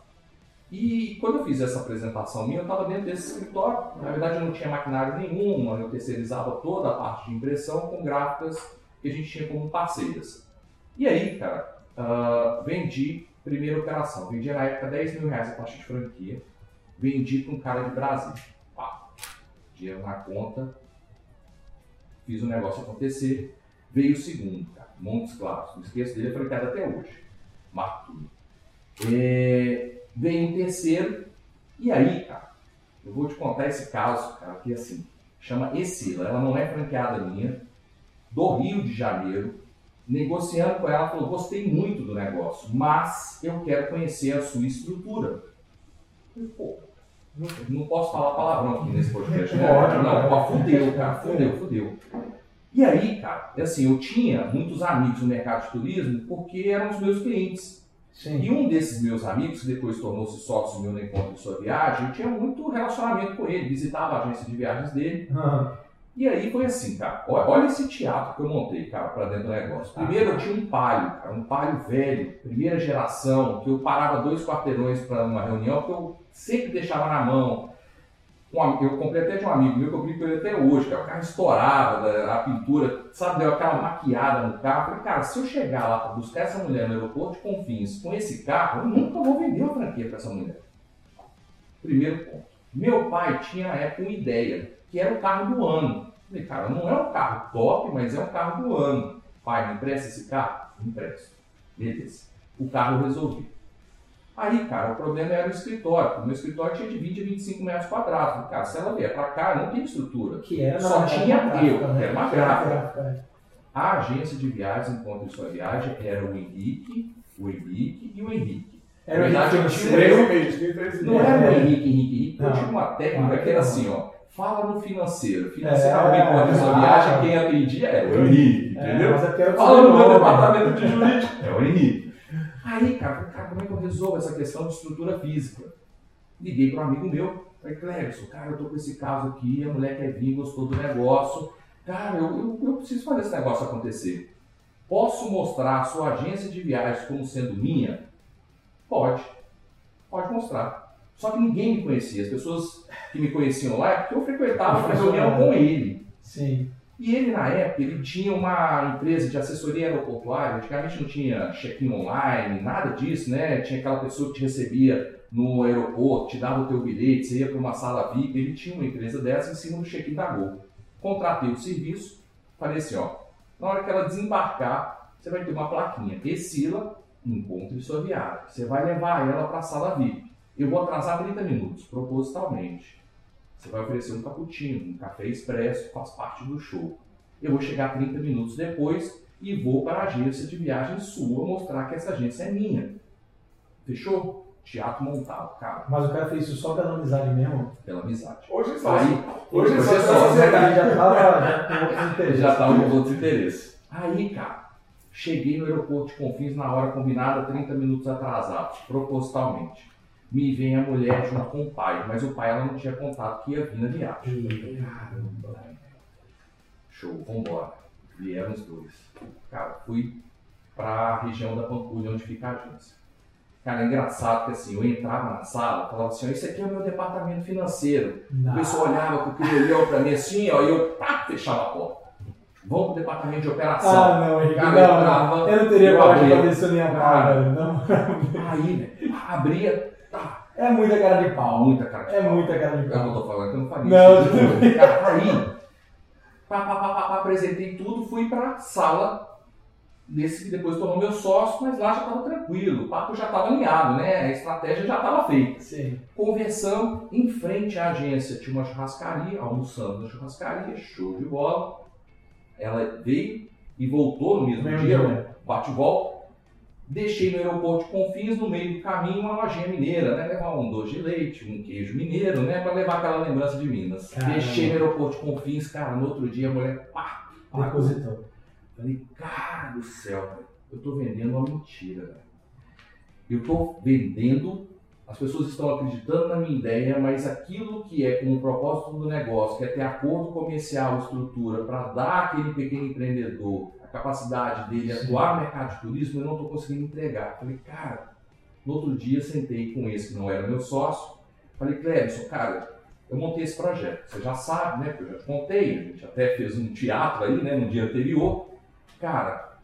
E 0.71 1.17
quando 1.21 1.39
eu 1.39 1.45
fiz 1.45 1.61
essa 1.61 1.81
apresentação 1.81 2.47
minha, 2.47 2.59
eu 2.59 2.63
estava 2.63 2.85
dentro 2.85 3.05
desse 3.05 3.33
escritório. 3.33 4.03
Na 4.03 4.11
verdade, 4.11 4.37
eu 4.37 4.45
não 4.45 4.53
tinha 4.53 4.69
maquinário 4.69 5.19
nenhum, 5.19 5.79
eu 5.79 5.89
terceirizava 5.89 6.57
toda 6.57 6.91
a 6.91 6.95
parte 6.95 7.31
de 7.31 7.37
impressão 7.37 7.89
com 7.89 8.05
gráficas 8.05 8.79
que 9.01 9.09
a 9.09 9.13
gente 9.13 9.31
tinha 9.31 9.49
como 9.49 9.71
parceiras. 9.71 10.47
E 10.97 11.07
aí, 11.07 11.39
cara, 11.39 11.79
ah, 11.97 12.63
vendi, 12.67 13.27
primeira 13.43 13.81
operação, 13.81 14.29
vendi 14.29 14.53
na 14.53 14.65
época 14.65 14.91
10 14.91 15.21
mil 15.21 15.29
reais 15.29 15.49
a 15.49 15.53
taxa 15.53 15.77
de 15.77 15.85
franquia, 15.85 16.43
vendi 16.99 17.43
para 17.43 17.55
um 17.55 17.61
cara 17.61 17.89
de 17.89 17.95
Brasília. 17.95 18.45
Pá, 18.77 19.09
dinheiro 19.75 20.03
na 20.03 20.15
conta, 20.15 20.79
fiz 22.27 22.43
o 22.43 22.47
negócio 22.47 22.83
acontecer. 22.83 23.57
Veio 23.91 24.13
o 24.13 24.17
segundo, 24.17 24.69
cara, 24.75 24.91
Montes 25.01 25.35
Claros, 25.37 25.77
não 25.77 25.83
esqueço 25.83 26.15
dele, 26.15 26.35
franqueado 26.35 26.67
até 26.67 26.87
hoje. 26.87 27.25
Marco 27.73 28.13
tudo. 28.13 28.31
É, 29.15 29.98
veio 30.19 30.49
um 30.49 30.53
terceiro, 30.53 31.27
e 31.79 31.93
aí, 31.93 32.25
cara, 32.25 32.51
eu 33.07 33.13
vou 33.13 33.29
te 33.29 33.37
contar 33.37 33.69
esse 33.69 33.91
caso, 33.91 34.37
cara, 34.39 34.55
que 34.57 34.75
assim, 34.75 35.07
chama 35.41 35.79
Esila, 35.79 36.29
ela 36.29 36.41
não 36.41 36.57
é 36.57 36.67
franqueada 36.67 37.25
minha, 37.25 37.61
do 38.31 38.57
Rio 38.57 38.83
de 38.83 38.93
Janeiro, 38.93 39.55
negociando 40.07 40.81
com 40.81 40.89
ela, 40.89 41.09
falou, 41.09 41.29
gostei 41.29 41.71
muito 41.71 42.03
do 42.03 42.15
negócio, 42.15 42.69
mas 42.75 43.39
eu 43.43 43.61
quero 43.61 43.91
conhecer 43.91 44.33
a 44.33 44.43
sua 44.43 44.67
estrutura. 44.67 45.43
Eu 46.37 46.49
pô, 46.57 46.79
Não, 47.69 47.87
posso 47.87 48.13
falar 48.13 48.35
palavrão 48.35 48.83
aqui 48.83 48.91
nesse 48.91 49.13
podcast, 49.13 49.55
né? 49.55 50.03
Não, 50.03 50.33
ó, 50.33 50.47
fudeu, 50.47 50.95
cara, 50.95 51.15
fudeu, 51.21 51.57
fudeu. 51.59 51.97
E 52.73 52.85
aí, 52.85 53.21
cara, 53.21 53.53
assim, 53.59 53.91
eu 53.91 53.99
tinha 53.99 54.47
muitos 54.47 54.83
amigos 54.83 55.23
no 55.23 55.29
mercado 55.29 55.67
de 55.67 55.73
turismo 55.73 56.21
porque 56.27 56.69
eram 56.69 56.91
os 56.91 57.01
meus 57.01 57.23
clientes. 57.23 57.88
Sim. 58.19 58.41
E 58.43 58.51
um 58.51 58.69
desses 58.69 59.01
meus 59.01 59.25
amigos, 59.25 59.61
que 59.61 59.69
depois 59.69 60.01
tornou-se 60.01 60.45
sócio 60.45 60.83
meu 60.83 60.91
no 60.91 61.01
encontro 61.01 61.35
de 61.35 61.41
sua 61.41 61.61
viagem, 61.61 62.09
eu 62.09 62.13
tinha 62.13 62.27
muito 62.29 62.69
relacionamento 62.69 63.37
com 63.37 63.47
ele, 63.47 63.69
visitava 63.69 64.17
a 64.17 64.23
agência 64.25 64.45
de 64.45 64.57
viagens 64.57 64.93
dele. 64.93 65.31
Ah, 65.35 65.73
E 66.17 66.27
aí 66.27 66.51
foi 66.51 66.67
assim, 66.67 66.99
cara. 66.99 67.25
Olha, 67.29 67.49
olha 67.49 67.67
esse 67.67 67.87
teatro 67.87 68.35
que 68.35 68.43
eu 68.43 68.49
montei, 68.49 68.87
cara, 68.87 69.09
pra 69.11 69.27
dentro 69.27 69.45
do 69.45 69.51
negócio. 69.53 69.95
Primeiro 69.95 70.31
eu 70.31 70.37
tinha 70.39 70.57
um 70.57 70.67
palio, 70.67 71.13
cara, 71.13 71.33
um 71.33 71.45
palio 71.45 71.79
velho, 71.89 72.33
primeira 72.43 72.81
geração, 72.81 73.61
que 73.61 73.71
eu 73.71 73.79
parava 73.79 74.23
dois 74.23 74.45
quarteirões 74.45 75.01
para 75.03 75.25
uma 75.25 75.43
reunião, 75.45 75.83
que 75.83 75.93
eu 75.93 76.17
sempre 76.33 76.73
deixava 76.73 77.07
na 77.07 77.25
mão. 77.25 77.68
Um 78.53 78.83
eu 78.83 78.97
comprei 78.97 79.23
até 79.23 79.37
de 79.37 79.45
um 79.45 79.53
amigo 79.53 79.79
meu 79.79 79.89
que 79.89 79.95
eu 79.95 80.03
brinco 80.03 80.19
com 80.21 80.25
ele 80.25 80.37
até 80.37 80.57
hoje, 80.57 80.89
cara. 80.89 81.03
O 81.03 81.07
carro 81.07 81.21
estourava, 81.21 82.33
a 82.33 82.39
pintura, 82.39 83.07
sabe, 83.13 83.41
deu 83.41 83.53
aquela 83.53 83.83
maquiada 83.83 84.47
no 84.47 84.59
carro. 84.61 84.81
Eu 84.81 84.87
Falei, 84.87 85.05
cara, 85.05 85.23
se 85.23 85.39
eu 85.39 85.47
chegar 85.47 85.87
lá 85.87 85.99
para 85.99 86.13
buscar 86.15 86.41
essa 86.41 86.65
mulher 86.65 86.89
no 86.89 86.95
aeroporto 86.95 87.35
de 87.35 87.41
Confins 87.41 88.01
com 88.01 88.15
esse 88.15 88.45
carro, 88.45 88.83
eu 88.83 88.87
nunca 88.87 89.21
vou 89.21 89.39
vender 89.39 89.63
uma 89.63 89.75
franquia 89.75 90.09
para 90.09 90.17
essa 90.17 90.31
mulher. 90.31 90.61
Primeiro 91.83 92.25
ponto. 92.25 92.47
Meu 92.73 93.11
pai 93.11 93.39
tinha 93.41 93.69
na 93.69 93.75
época 93.75 94.03
uma 94.03 94.11
ideia, 94.11 94.73
que 94.91 94.99
era 94.99 95.15
o 95.15 95.21
carro 95.21 95.55
do 95.55 95.67
ano. 95.67 96.13
Falei, 96.29 96.47
cara, 96.47 96.69
não 96.71 96.89
é 96.89 96.93
um 96.93 97.13
carro 97.13 97.51
top, 97.53 97.93
mas 97.93 98.15
é 98.15 98.21
um 98.21 98.29
carro 98.29 98.63
do 98.63 98.77
ano. 98.77 99.23
Pai, 99.45 99.69
me 99.69 99.75
empresta 99.75 100.09
esse 100.09 100.29
carro? 100.29 100.69
Empresto. 100.85 101.37
Beleza. 101.77 102.27
O 102.59 102.69
carro 102.69 102.99
eu 102.99 103.05
resolvi. 103.05 103.58
Aí, 104.41 104.65
cara, 104.67 104.93
o 104.93 104.97
problema 104.97 105.33
era 105.33 105.49
o 105.49 105.51
escritório. 105.51 106.09
porque 106.11 106.23
O 106.23 106.27
meu 106.27 106.35
escritório 106.35 106.77
tinha 106.77 106.89
de 106.89 106.99
20 106.99 107.21
a 107.21 107.25
25 107.25 107.65
metros 107.65 107.87
quadrados. 107.87 108.49
Cara, 108.49 108.65
se 108.65 108.79
ela 108.79 108.95
vier 108.95 109.13
pra 109.13 109.25
cá, 109.25 109.55
não 109.57 109.71
tem 109.73 109.83
estrutura. 109.83 110.39
que 110.39 110.63
era 110.63 110.79
Só 110.81 111.05
tinha 111.07 111.37
eu, 111.37 111.79
gráfica, 111.81 111.89
né? 111.89 112.03
era 112.05 112.13
uma 112.13 112.21
era 112.23 112.31
gráfica. 112.31 112.71
gráfica, 112.71 113.25
A 113.75 113.99
agência 113.99 114.37
de 114.39 114.49
viagens 114.49 115.01
Encontre 115.01 115.29
Sua 115.31 115.49
Viagem 115.49 115.97
era 116.05 116.25
o 116.25 116.37
Henrique, 116.37 117.13
o 117.39 117.49
Henrique 117.49 118.13
e 118.15 118.23
o 118.23 118.33
Henrique. 118.33 118.81
é. 119.07 119.15
Era 119.15 119.21
o 119.29 119.33
Na 119.33 119.49
verdade, 119.49 119.57
Henrique 119.57 119.75
eu 119.75 119.79
tinha. 119.81 120.73
Três 120.73 121.03
Não 121.03 121.21
era 121.21 121.39
o 121.39 121.43
É. 121.45 121.59
Henrique, 121.59 121.89
Henrique, 121.89 121.89
Henrique. 122.17 122.39
Eu 122.43 122.53
tinha 122.53 122.67
uma 122.69 122.85
técnica 122.93 123.35
Ah, 123.35 123.39
que 123.39 123.49
era 123.49 123.53
não. 123.55 123.61
assim, 123.61 123.89
ó. 123.91 124.11
Fala 124.31 124.73
no 124.73 124.81
financeiro. 124.81 125.51
Financeiro 125.51 125.99
É, 125.99 126.17
é, 126.19 126.23
encontra 126.31 126.55
sua 126.55 126.79
viagem, 126.79 127.21
quem 127.23 127.37
atendia 127.37 127.89
é 127.89 128.07
o 128.07 128.25
Henrique, 128.25 128.79
É, 128.79 128.89
entendeu? 128.89 129.15
é 129.17 129.43
era 129.43 129.53
Fala 129.55 129.83
no 129.83 129.89
meu 129.89 129.93
sobrenome. 129.99 130.15
departamento 130.15 130.81
de 130.81 130.87
jurídico, 130.87 131.33
é 131.45 131.51
o 131.51 131.65
Henrique. 131.65 132.08
Aí, 132.71 132.99
cara, 132.99 133.25
cara, 133.25 133.49
como 133.49 133.63
é 133.63 133.67
que 133.67 133.73
eu 133.73 133.81
resolvo 133.81 134.19
essa 134.19 134.35
questão 134.35 134.69
de 134.69 134.75
estrutura 134.75 135.19
física? 135.19 135.73
Liguei 136.39 136.71
para 136.71 136.83
um 136.85 136.89
amigo 136.89 137.09
meu, 137.09 137.47
falei, 137.63 137.77
Clérison, 137.79 138.27
cara, 138.27 138.51
eu 138.51 138.59
tô 138.59 138.67
com 138.67 138.77
esse 138.77 138.97
caso 138.97 139.29
aqui, 139.29 139.65
a 139.65 139.73
mulher 139.73 139.97
quer 139.97 140.13
vir, 140.13 140.35
gostou 140.35 140.67
do 140.67 140.77
negócio. 140.77 141.51
Cara, 141.87 142.19
eu, 142.19 142.27
eu, 142.27 142.61
eu 142.63 142.77
preciso 142.77 143.07
fazer 143.07 143.23
esse 143.23 143.31
negócio 143.31 143.67
acontecer. 143.67 144.37
Posso 144.87 145.31
mostrar 145.31 145.81
a 145.81 145.85
sua 145.85 146.13
agência 146.13 146.51
de 146.51 146.61
viagens 146.61 147.09
como 147.09 147.25
sendo 147.25 147.55
minha? 147.55 148.05
Pode. 148.87 149.23
Pode 150.11 150.31
mostrar. 150.31 150.95
Só 151.17 151.31
que 151.31 151.41
ninguém 151.41 151.77
me 151.77 151.83
conhecia. 151.85 152.25
As 152.25 152.29
pessoas 152.29 152.87
que 153.11 153.19
me 153.19 153.31
conheciam 153.31 153.79
lá 153.79 153.93
é 153.93 153.97
porque 154.03 154.15
eu 154.15 154.25
frequentava 154.25 154.81
uma 154.81 154.95
reunião 154.95 155.37
com 155.39 155.55
ele. 155.55 156.07
Sim. 156.23 156.71
E 156.99 157.15
ele, 157.15 157.31
na 157.31 157.49
época, 157.49 157.83
ele 157.83 158.03
tinha 158.03 158.35
uma 158.35 158.97
empresa 158.97 159.29
de 159.29 159.39
assessoria 159.39 159.89
aeroportuária. 159.89 160.57
Antigamente 160.57 161.01
não 161.01 161.09
tinha 161.09 161.53
check-in 161.53 161.93
online, 161.93 162.61
nada 162.61 162.97
disso, 162.97 163.31
né? 163.31 163.61
Tinha 163.61 163.79
aquela 163.79 164.01
pessoa 164.01 164.33
que 164.33 164.39
te 164.39 164.43
recebia 164.43 165.21
no 165.31 165.63
aeroporto, 165.63 166.31
te 166.31 166.39
dava 166.39 166.63
o 166.63 166.67
teu 166.67 166.81
bilhete, 166.81 167.25
você 167.25 167.39
ia 167.39 167.49
para 167.49 167.59
uma 167.59 167.73
sala 167.73 168.13
VIP. 168.15 168.37
Ele 168.37 168.55
tinha 168.55 168.75
uma 168.75 168.85
empresa 168.85 169.23
dessa 169.23 169.53
em 169.53 169.55
cima 169.55 169.79
do 169.79 169.85
check-in 169.85 170.15
da 170.15 170.27
Gol. 170.33 170.65
Contratei 171.01 171.51
o 171.51 171.57
serviço, 171.57 172.25
falei 172.59 172.79
assim, 172.79 172.97
ó, 172.97 173.17
na 173.61 173.69
hora 173.69 173.85
que 173.85 173.91
ela 173.91 174.09
desembarcar, 174.09 175.13
você 175.21 175.31
vai 175.31 175.45
ter 175.45 175.53
uma 175.53 175.69
plaquinha. 175.69 176.21
Excila, 176.25 177.01
encontre 177.25 177.81
sua 177.81 178.03
viagem. 178.03 178.41
Você 178.49 178.65
vai 178.67 178.85
levar 178.85 179.29
ela 179.29 179.47
para 179.47 179.59
a 179.59 179.63
sala 179.63 179.95
VIP. 179.97 180.33
Eu 180.59 180.71
vou 180.71 180.83
atrasar 180.83 181.23
30 181.23 181.43
minutos, 181.43 181.85
propositalmente. 181.85 182.98
Você 183.59 183.69
vai 183.71 183.81
oferecer 183.83 184.13
um 184.13 184.23
cappuccino, 184.23 184.93
um 184.93 184.97
café 184.99 185.27
expresso, 185.27 185.93
faz 185.93 186.11
parte 186.11 186.45
do 186.45 186.59
show. 186.59 186.97
Eu 187.43 187.51
vou 187.53 187.61
chegar 187.61 187.95
30 187.97 188.19
minutos 188.19 188.57
depois 188.57 189.21
e 189.41 189.55
vou 189.63 189.85
para 189.85 189.99
a 189.99 190.05
agência 190.05 190.47
de 190.47 190.57
viagem 190.57 190.99
sua 191.01 191.45
mostrar 191.47 191.89
que 191.89 191.95
essa 191.97 192.13
agência 192.13 192.45
é 192.45 192.53
minha. 192.53 192.95
Fechou? 193.87 194.47
Teatro 194.65 195.03
montado, 195.03 195.59
cara, 195.59 195.87
Mas 195.89 196.05
o 196.05 196.13
cara 196.13 196.27
fez 196.27 196.47
isso 196.47 196.57
só 196.59 196.75
pela 196.75 196.95
amizade 196.97 197.35
mesmo. 197.35 197.73
pela 197.87 198.03
amizade. 198.03 198.41
Hoje 198.51 198.73
é 198.73 198.79
só. 198.79 198.97
Aí, 198.99 199.25
Hoje 199.51 199.73
é 199.73 199.77
hoje 199.79 199.87
só. 199.89 199.95
é 199.95 200.01
só 200.01 200.13
só. 200.13 200.35
Ele 200.35 200.75
já 200.75 200.95
tava 200.95 201.15
já 201.19 201.65
com 201.69 201.75
outros 201.85 201.99
Ele 202.03 202.11
interesses. 202.13 202.41
já 202.41 202.53
estava 202.53 202.75
com 202.79 202.97
outros 202.97 203.15
interesses. 203.17 203.81
Aí, 203.91 204.29
cara, 204.35 204.71
cheguei 205.11 205.57
no 205.59 205.65
aeroporto 205.65 206.09
de 206.09 206.17
Confins 206.19 206.55
na 206.55 206.71
hora 206.75 206.93
combinada, 206.93 207.51
30 207.51 207.73
minutos 207.75 208.07
atrasado, 208.07 208.77
propositalmente. 208.87 209.91
Me 210.31 210.55
vem 210.55 210.77
a 210.77 210.83
mulher 210.83 211.27
junto 211.29 211.45
com 211.47 211.63
o 211.63 211.71
pai, 211.71 212.05
mas 212.07 212.23
o 212.23 212.33
pai 212.35 212.51
ela 212.51 212.67
não 212.67 212.75
tinha 212.77 212.93
contato 212.95 213.45
que 213.45 213.53
ia 213.53 213.65
vir 213.67 213.79
na 213.81 213.89
viagem. 213.89 214.77
Caramba. 214.77 215.59
Show, 216.91 217.25
vambora. 217.27 217.73
Vieram 218.19 218.53
os 218.53 218.63
dois. 218.63 218.93
Cara, 219.51 219.77
fui 219.87 220.21
pra 220.77 221.21
região 221.23 221.57
da 221.57 221.63
Pampulha, 221.63 222.11
onde 222.11 222.25
fica 222.25 222.49
a 222.49 222.51
agência. 222.51 222.97
Cara, 223.65 223.83
é 223.83 223.87
engraçado 223.87 224.47
que 224.47 224.53
assim, 224.53 224.75
eu 224.77 224.85
entrava 224.85 225.31
na 225.35 225.45
sala, 225.45 225.89
falava 225.89 226.09
assim, 226.09 226.29
ó, 226.29 226.31
isso 226.31 226.47
aqui 226.47 226.61
é 226.61 226.65
o 226.65 226.69
meu 226.69 226.83
departamento 226.83 227.45
financeiro. 227.45 228.23
O 228.31 228.37
Não. 228.37 228.55
pessoal 228.55 228.89
olhava 228.89 229.19
com 229.19 229.31
aquele 229.31 229.65
olhão 229.65 229.87
pra 229.87 230.01
mim 230.01 230.13
assim, 230.15 230.51
ó, 230.51 230.63
e 230.63 230.69
eu 230.69 230.91
pá, 230.99 231.25
fechava 231.27 231.63
a 231.63 231.71
porta. 231.71 232.09
Vamos 232.65 232.87
pro 232.89 232.95
departamento 232.97 233.43
de 233.43 233.49
operação. 233.49 234.05
Ah, 234.05 234.21
não, 234.21 234.43
Henrique, 234.43 234.61
Cara, 234.61 234.71
não, 234.73 234.81
eu 234.81 234.89
não. 234.89 235.01
entrava, 235.01 235.51
Eu 235.51 235.63
não 235.63 235.69
teria 235.71 235.97
coragem 235.97 236.31
fazer 236.37 236.51
isso 236.51 236.73
nem 236.73 236.83
a 236.83 236.87
pau, 236.91 236.99
Cara. 237.01 238.51
Aí, 238.51 238.77
velho, 238.99 239.17
abria, 239.29 239.98
É 240.59 240.71
muita 240.71 240.99
cara 240.99 241.23
de 241.29 241.35
pau. 241.35 241.65
muita 241.65 241.85
cara 241.87 242.05
de 242.05 242.15
É 242.17 242.23
pau. 242.23 242.33
muita 242.35 242.59
cara 242.59 242.77
de 242.79 242.83
É 242.83 242.87
o 242.87 242.91
que 242.91 242.97
eu 243.09 243.13
pau. 243.13 243.23
tô 243.23 243.29
falando, 243.29 243.51
que 243.51 243.57
eu 243.57 243.61
não 243.61 243.69
faria 243.69 243.85
Não, 243.91 244.23
isso. 244.23 244.57
bem. 244.61 244.75
Cara, 244.75 245.07
aí, 245.07 245.49
pá, 246.49 246.61
pá, 246.63 246.75
pá, 246.77 246.89
pá, 246.95 247.15
apresentei 247.21 247.77
tudo, 247.77 248.05
fui 248.07 248.29
pra 248.29 248.59
sala 248.59 249.27
desse 250.09 250.47
que 250.47 250.51
depois 250.51 250.79
tornou 250.79 250.99
meu 250.99 251.13
sócio, 251.13 251.67
mas 251.67 251.79
lá 251.79 251.93
já 251.93 252.01
tava 252.01 252.23
tranquilo, 252.23 252.87
o 252.87 252.89
papo 252.89 253.15
já 253.15 253.27
tava 253.27 253.49
alinhado, 253.49 253.99
né? 253.99 254.17
A 254.23 254.31
estratégia 254.31 254.87
já 254.87 254.97
tava 254.97 255.27
feita. 255.29 255.61
Sim. 255.61 256.01
Conversamos 256.17 257.13
em 257.13 257.29
frente 257.29 257.79
à 257.79 257.91
agência, 257.91 258.41
tinha 258.41 258.57
uma 258.57 258.65
churrascaria, 258.65 259.41
almoçando 259.41 260.01
na 260.01 260.09
churrascaria, 260.09 260.77
show 260.77 261.19
de 261.19 261.25
bola. 261.27 261.83
Ela 262.59 263.01
veio 263.05 263.47
e 263.79 263.87
voltou 263.87 264.41
no 264.41 264.47
mesmo 264.49 264.65
Mesmo 264.65 264.87
dia, 264.87 264.99
dia. 264.99 265.09
um 265.09 265.47
bate 265.47 265.71
e 265.71 265.75
volta. 265.75 266.18
Deixei 266.91 267.31
no 267.33 267.37
aeroporto 267.39 267.85
de 267.85 267.91
Confins, 267.91 268.39
no 268.39 268.49
meio 268.49 268.79
do 268.79 268.81
caminho, 268.81 269.21
uma 269.21 269.43
lojinha 269.43 269.69
mineira, 269.69 270.17
né? 270.17 270.27
Levar 270.27 270.59
um 270.59 270.71
doce 270.71 270.93
de 270.93 271.03
leite, 271.03 271.45
um 271.45 271.63
queijo 271.63 271.95
mineiro, 271.95 272.43
né? 272.43 272.63
Pra 272.63 272.73
levar 272.73 272.95
aquela 272.95 273.29
lembrança 273.29 273.59
de 273.59 273.69
Minas. 273.69 274.11
Caramba. 274.11 274.33
Deixei 274.33 274.67
no 274.69 274.73
aeroporto 274.73 275.19
de 275.19 275.23
Confins, 275.23 275.71
cara, 275.71 275.97
no 275.97 276.09
outro 276.09 276.29
dia 276.31 276.49
a 276.49 276.53
mulher, 276.53 276.91
pá, 276.91 277.31
Depositou. 277.55 278.25
Falei, 278.77 279.03
cara 279.17 279.73
do 279.73 279.83
céu, 279.83 280.45
eu 280.73 280.79
tô 280.79 280.97
vendendo 280.97 281.37
uma 281.37 281.45
mentira, 281.45 282.07
velho. 282.07 282.29
Eu 283.29 283.43
tô 283.43 283.77
vendendo, 283.83 284.67
as 285.07 285.19
pessoas 285.19 285.49
estão 285.49 285.75
acreditando 285.75 286.29
na 286.29 286.37
minha 286.37 286.59
ideia, 286.59 286.99
mas 286.99 287.27
aquilo 287.27 287.85
que 287.85 288.07
é 288.07 288.17
com 288.17 288.35
o 288.35 288.41
propósito 288.41 288.97
do 288.97 289.09
negócio, 289.09 289.59
que 289.59 289.65
é 289.65 289.69
ter 289.69 289.83
acordo 289.83 290.33
comercial, 290.33 290.99
estrutura, 290.99 291.65
para 291.65 291.89
dar 291.93 292.25
àquele 292.25 292.55
pequeno 292.55 292.87
empreendedor 292.87 293.73
capacidade 293.93 294.71
dele 294.71 294.95
Sim. 294.95 295.05
atuar 295.05 295.35
no 295.35 295.41
mercado 295.43 295.75
de 295.75 295.81
turismo, 295.81 296.21
eu 296.21 296.27
não 296.27 296.37
tô 296.37 296.45
conseguindo 296.45 296.85
entregar. 296.85 297.39
Falei, 297.39 297.59
cara, 297.65 298.13
no 298.65 298.75
outro 298.75 298.97
dia 298.97 299.21
sentei 299.23 299.73
com 299.73 299.89
esse 299.89 300.09
que 300.09 300.19
não 300.19 300.31
era 300.31 300.47
meu 300.47 300.61
sócio, 300.61 301.19
falei, 301.59 301.79
Clebson, 301.79 302.29
cara, 302.29 302.79
eu 303.11 303.17
montei 303.17 303.45
esse 303.45 303.57
projeto. 303.57 304.11
Você 304.11 304.21
já 304.21 304.35
sabe, 304.35 304.85
né? 304.85 304.93
Porque 304.93 305.05
eu 305.05 305.13
já 305.13 305.19
te 305.19 305.25
contei, 305.25 305.79
a 305.79 305.83
gente 305.83 306.05
até 306.05 306.37
fez 306.37 306.59
um 306.59 306.73
teatro 306.73 307.25
aí, 307.25 307.43
né, 307.43 307.57
no 307.57 307.71
dia 307.71 307.85
anterior. 307.85 308.49
Cara, 309.01 309.59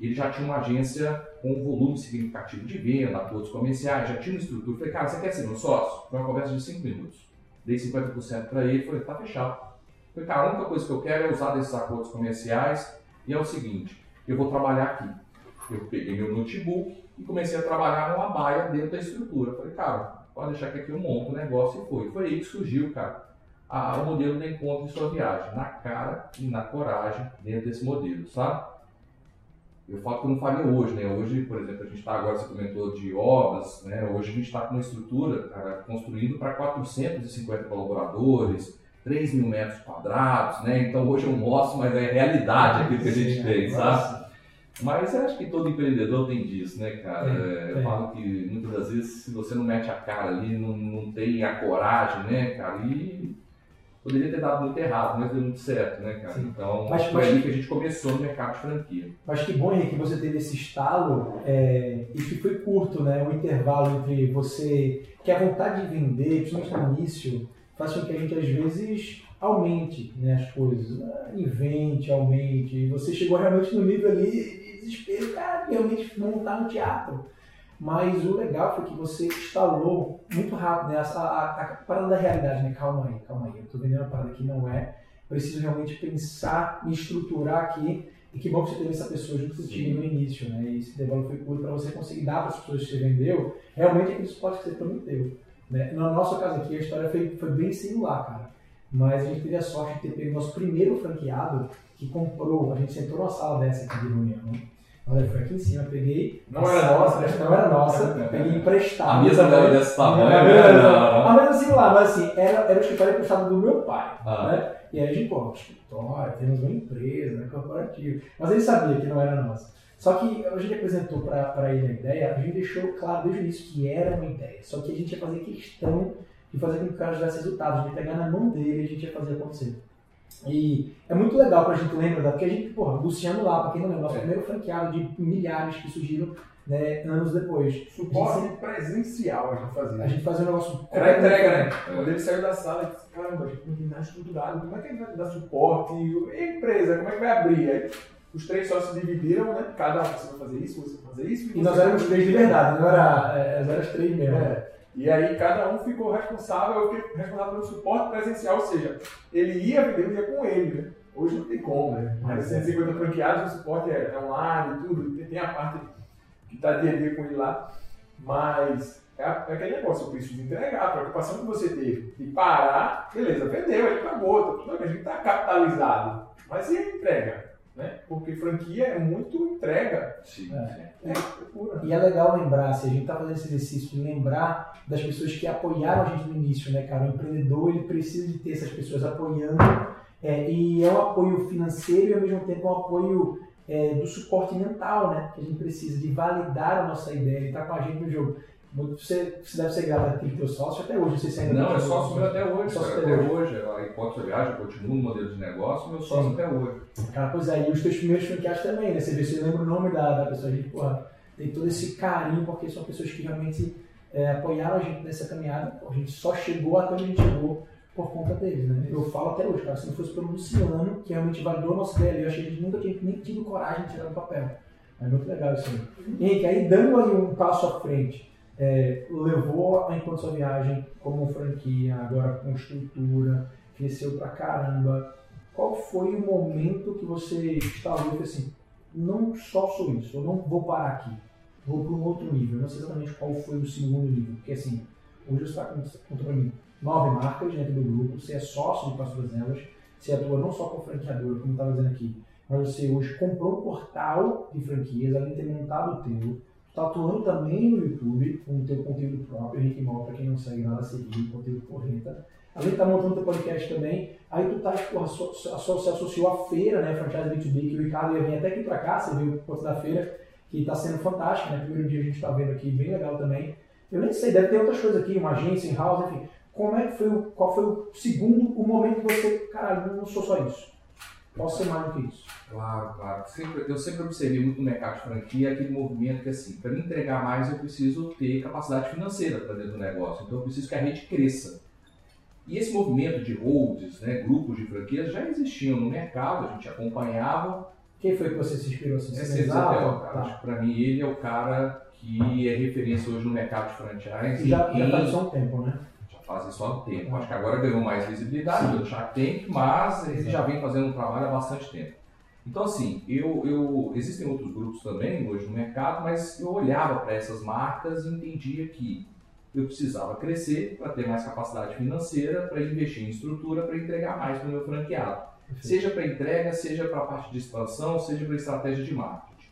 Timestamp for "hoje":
30.64-30.94, 31.14-31.42, 34.14-34.30, 41.08-41.26, 161.14-161.36, 200.98-201.30, 202.44-202.74, 203.14-203.30, 203.30-203.56, 206.48-206.80, 219.46-219.62, 245.28-245.40, 252.90-253.16, 303.12-303.24, 315.28-315.46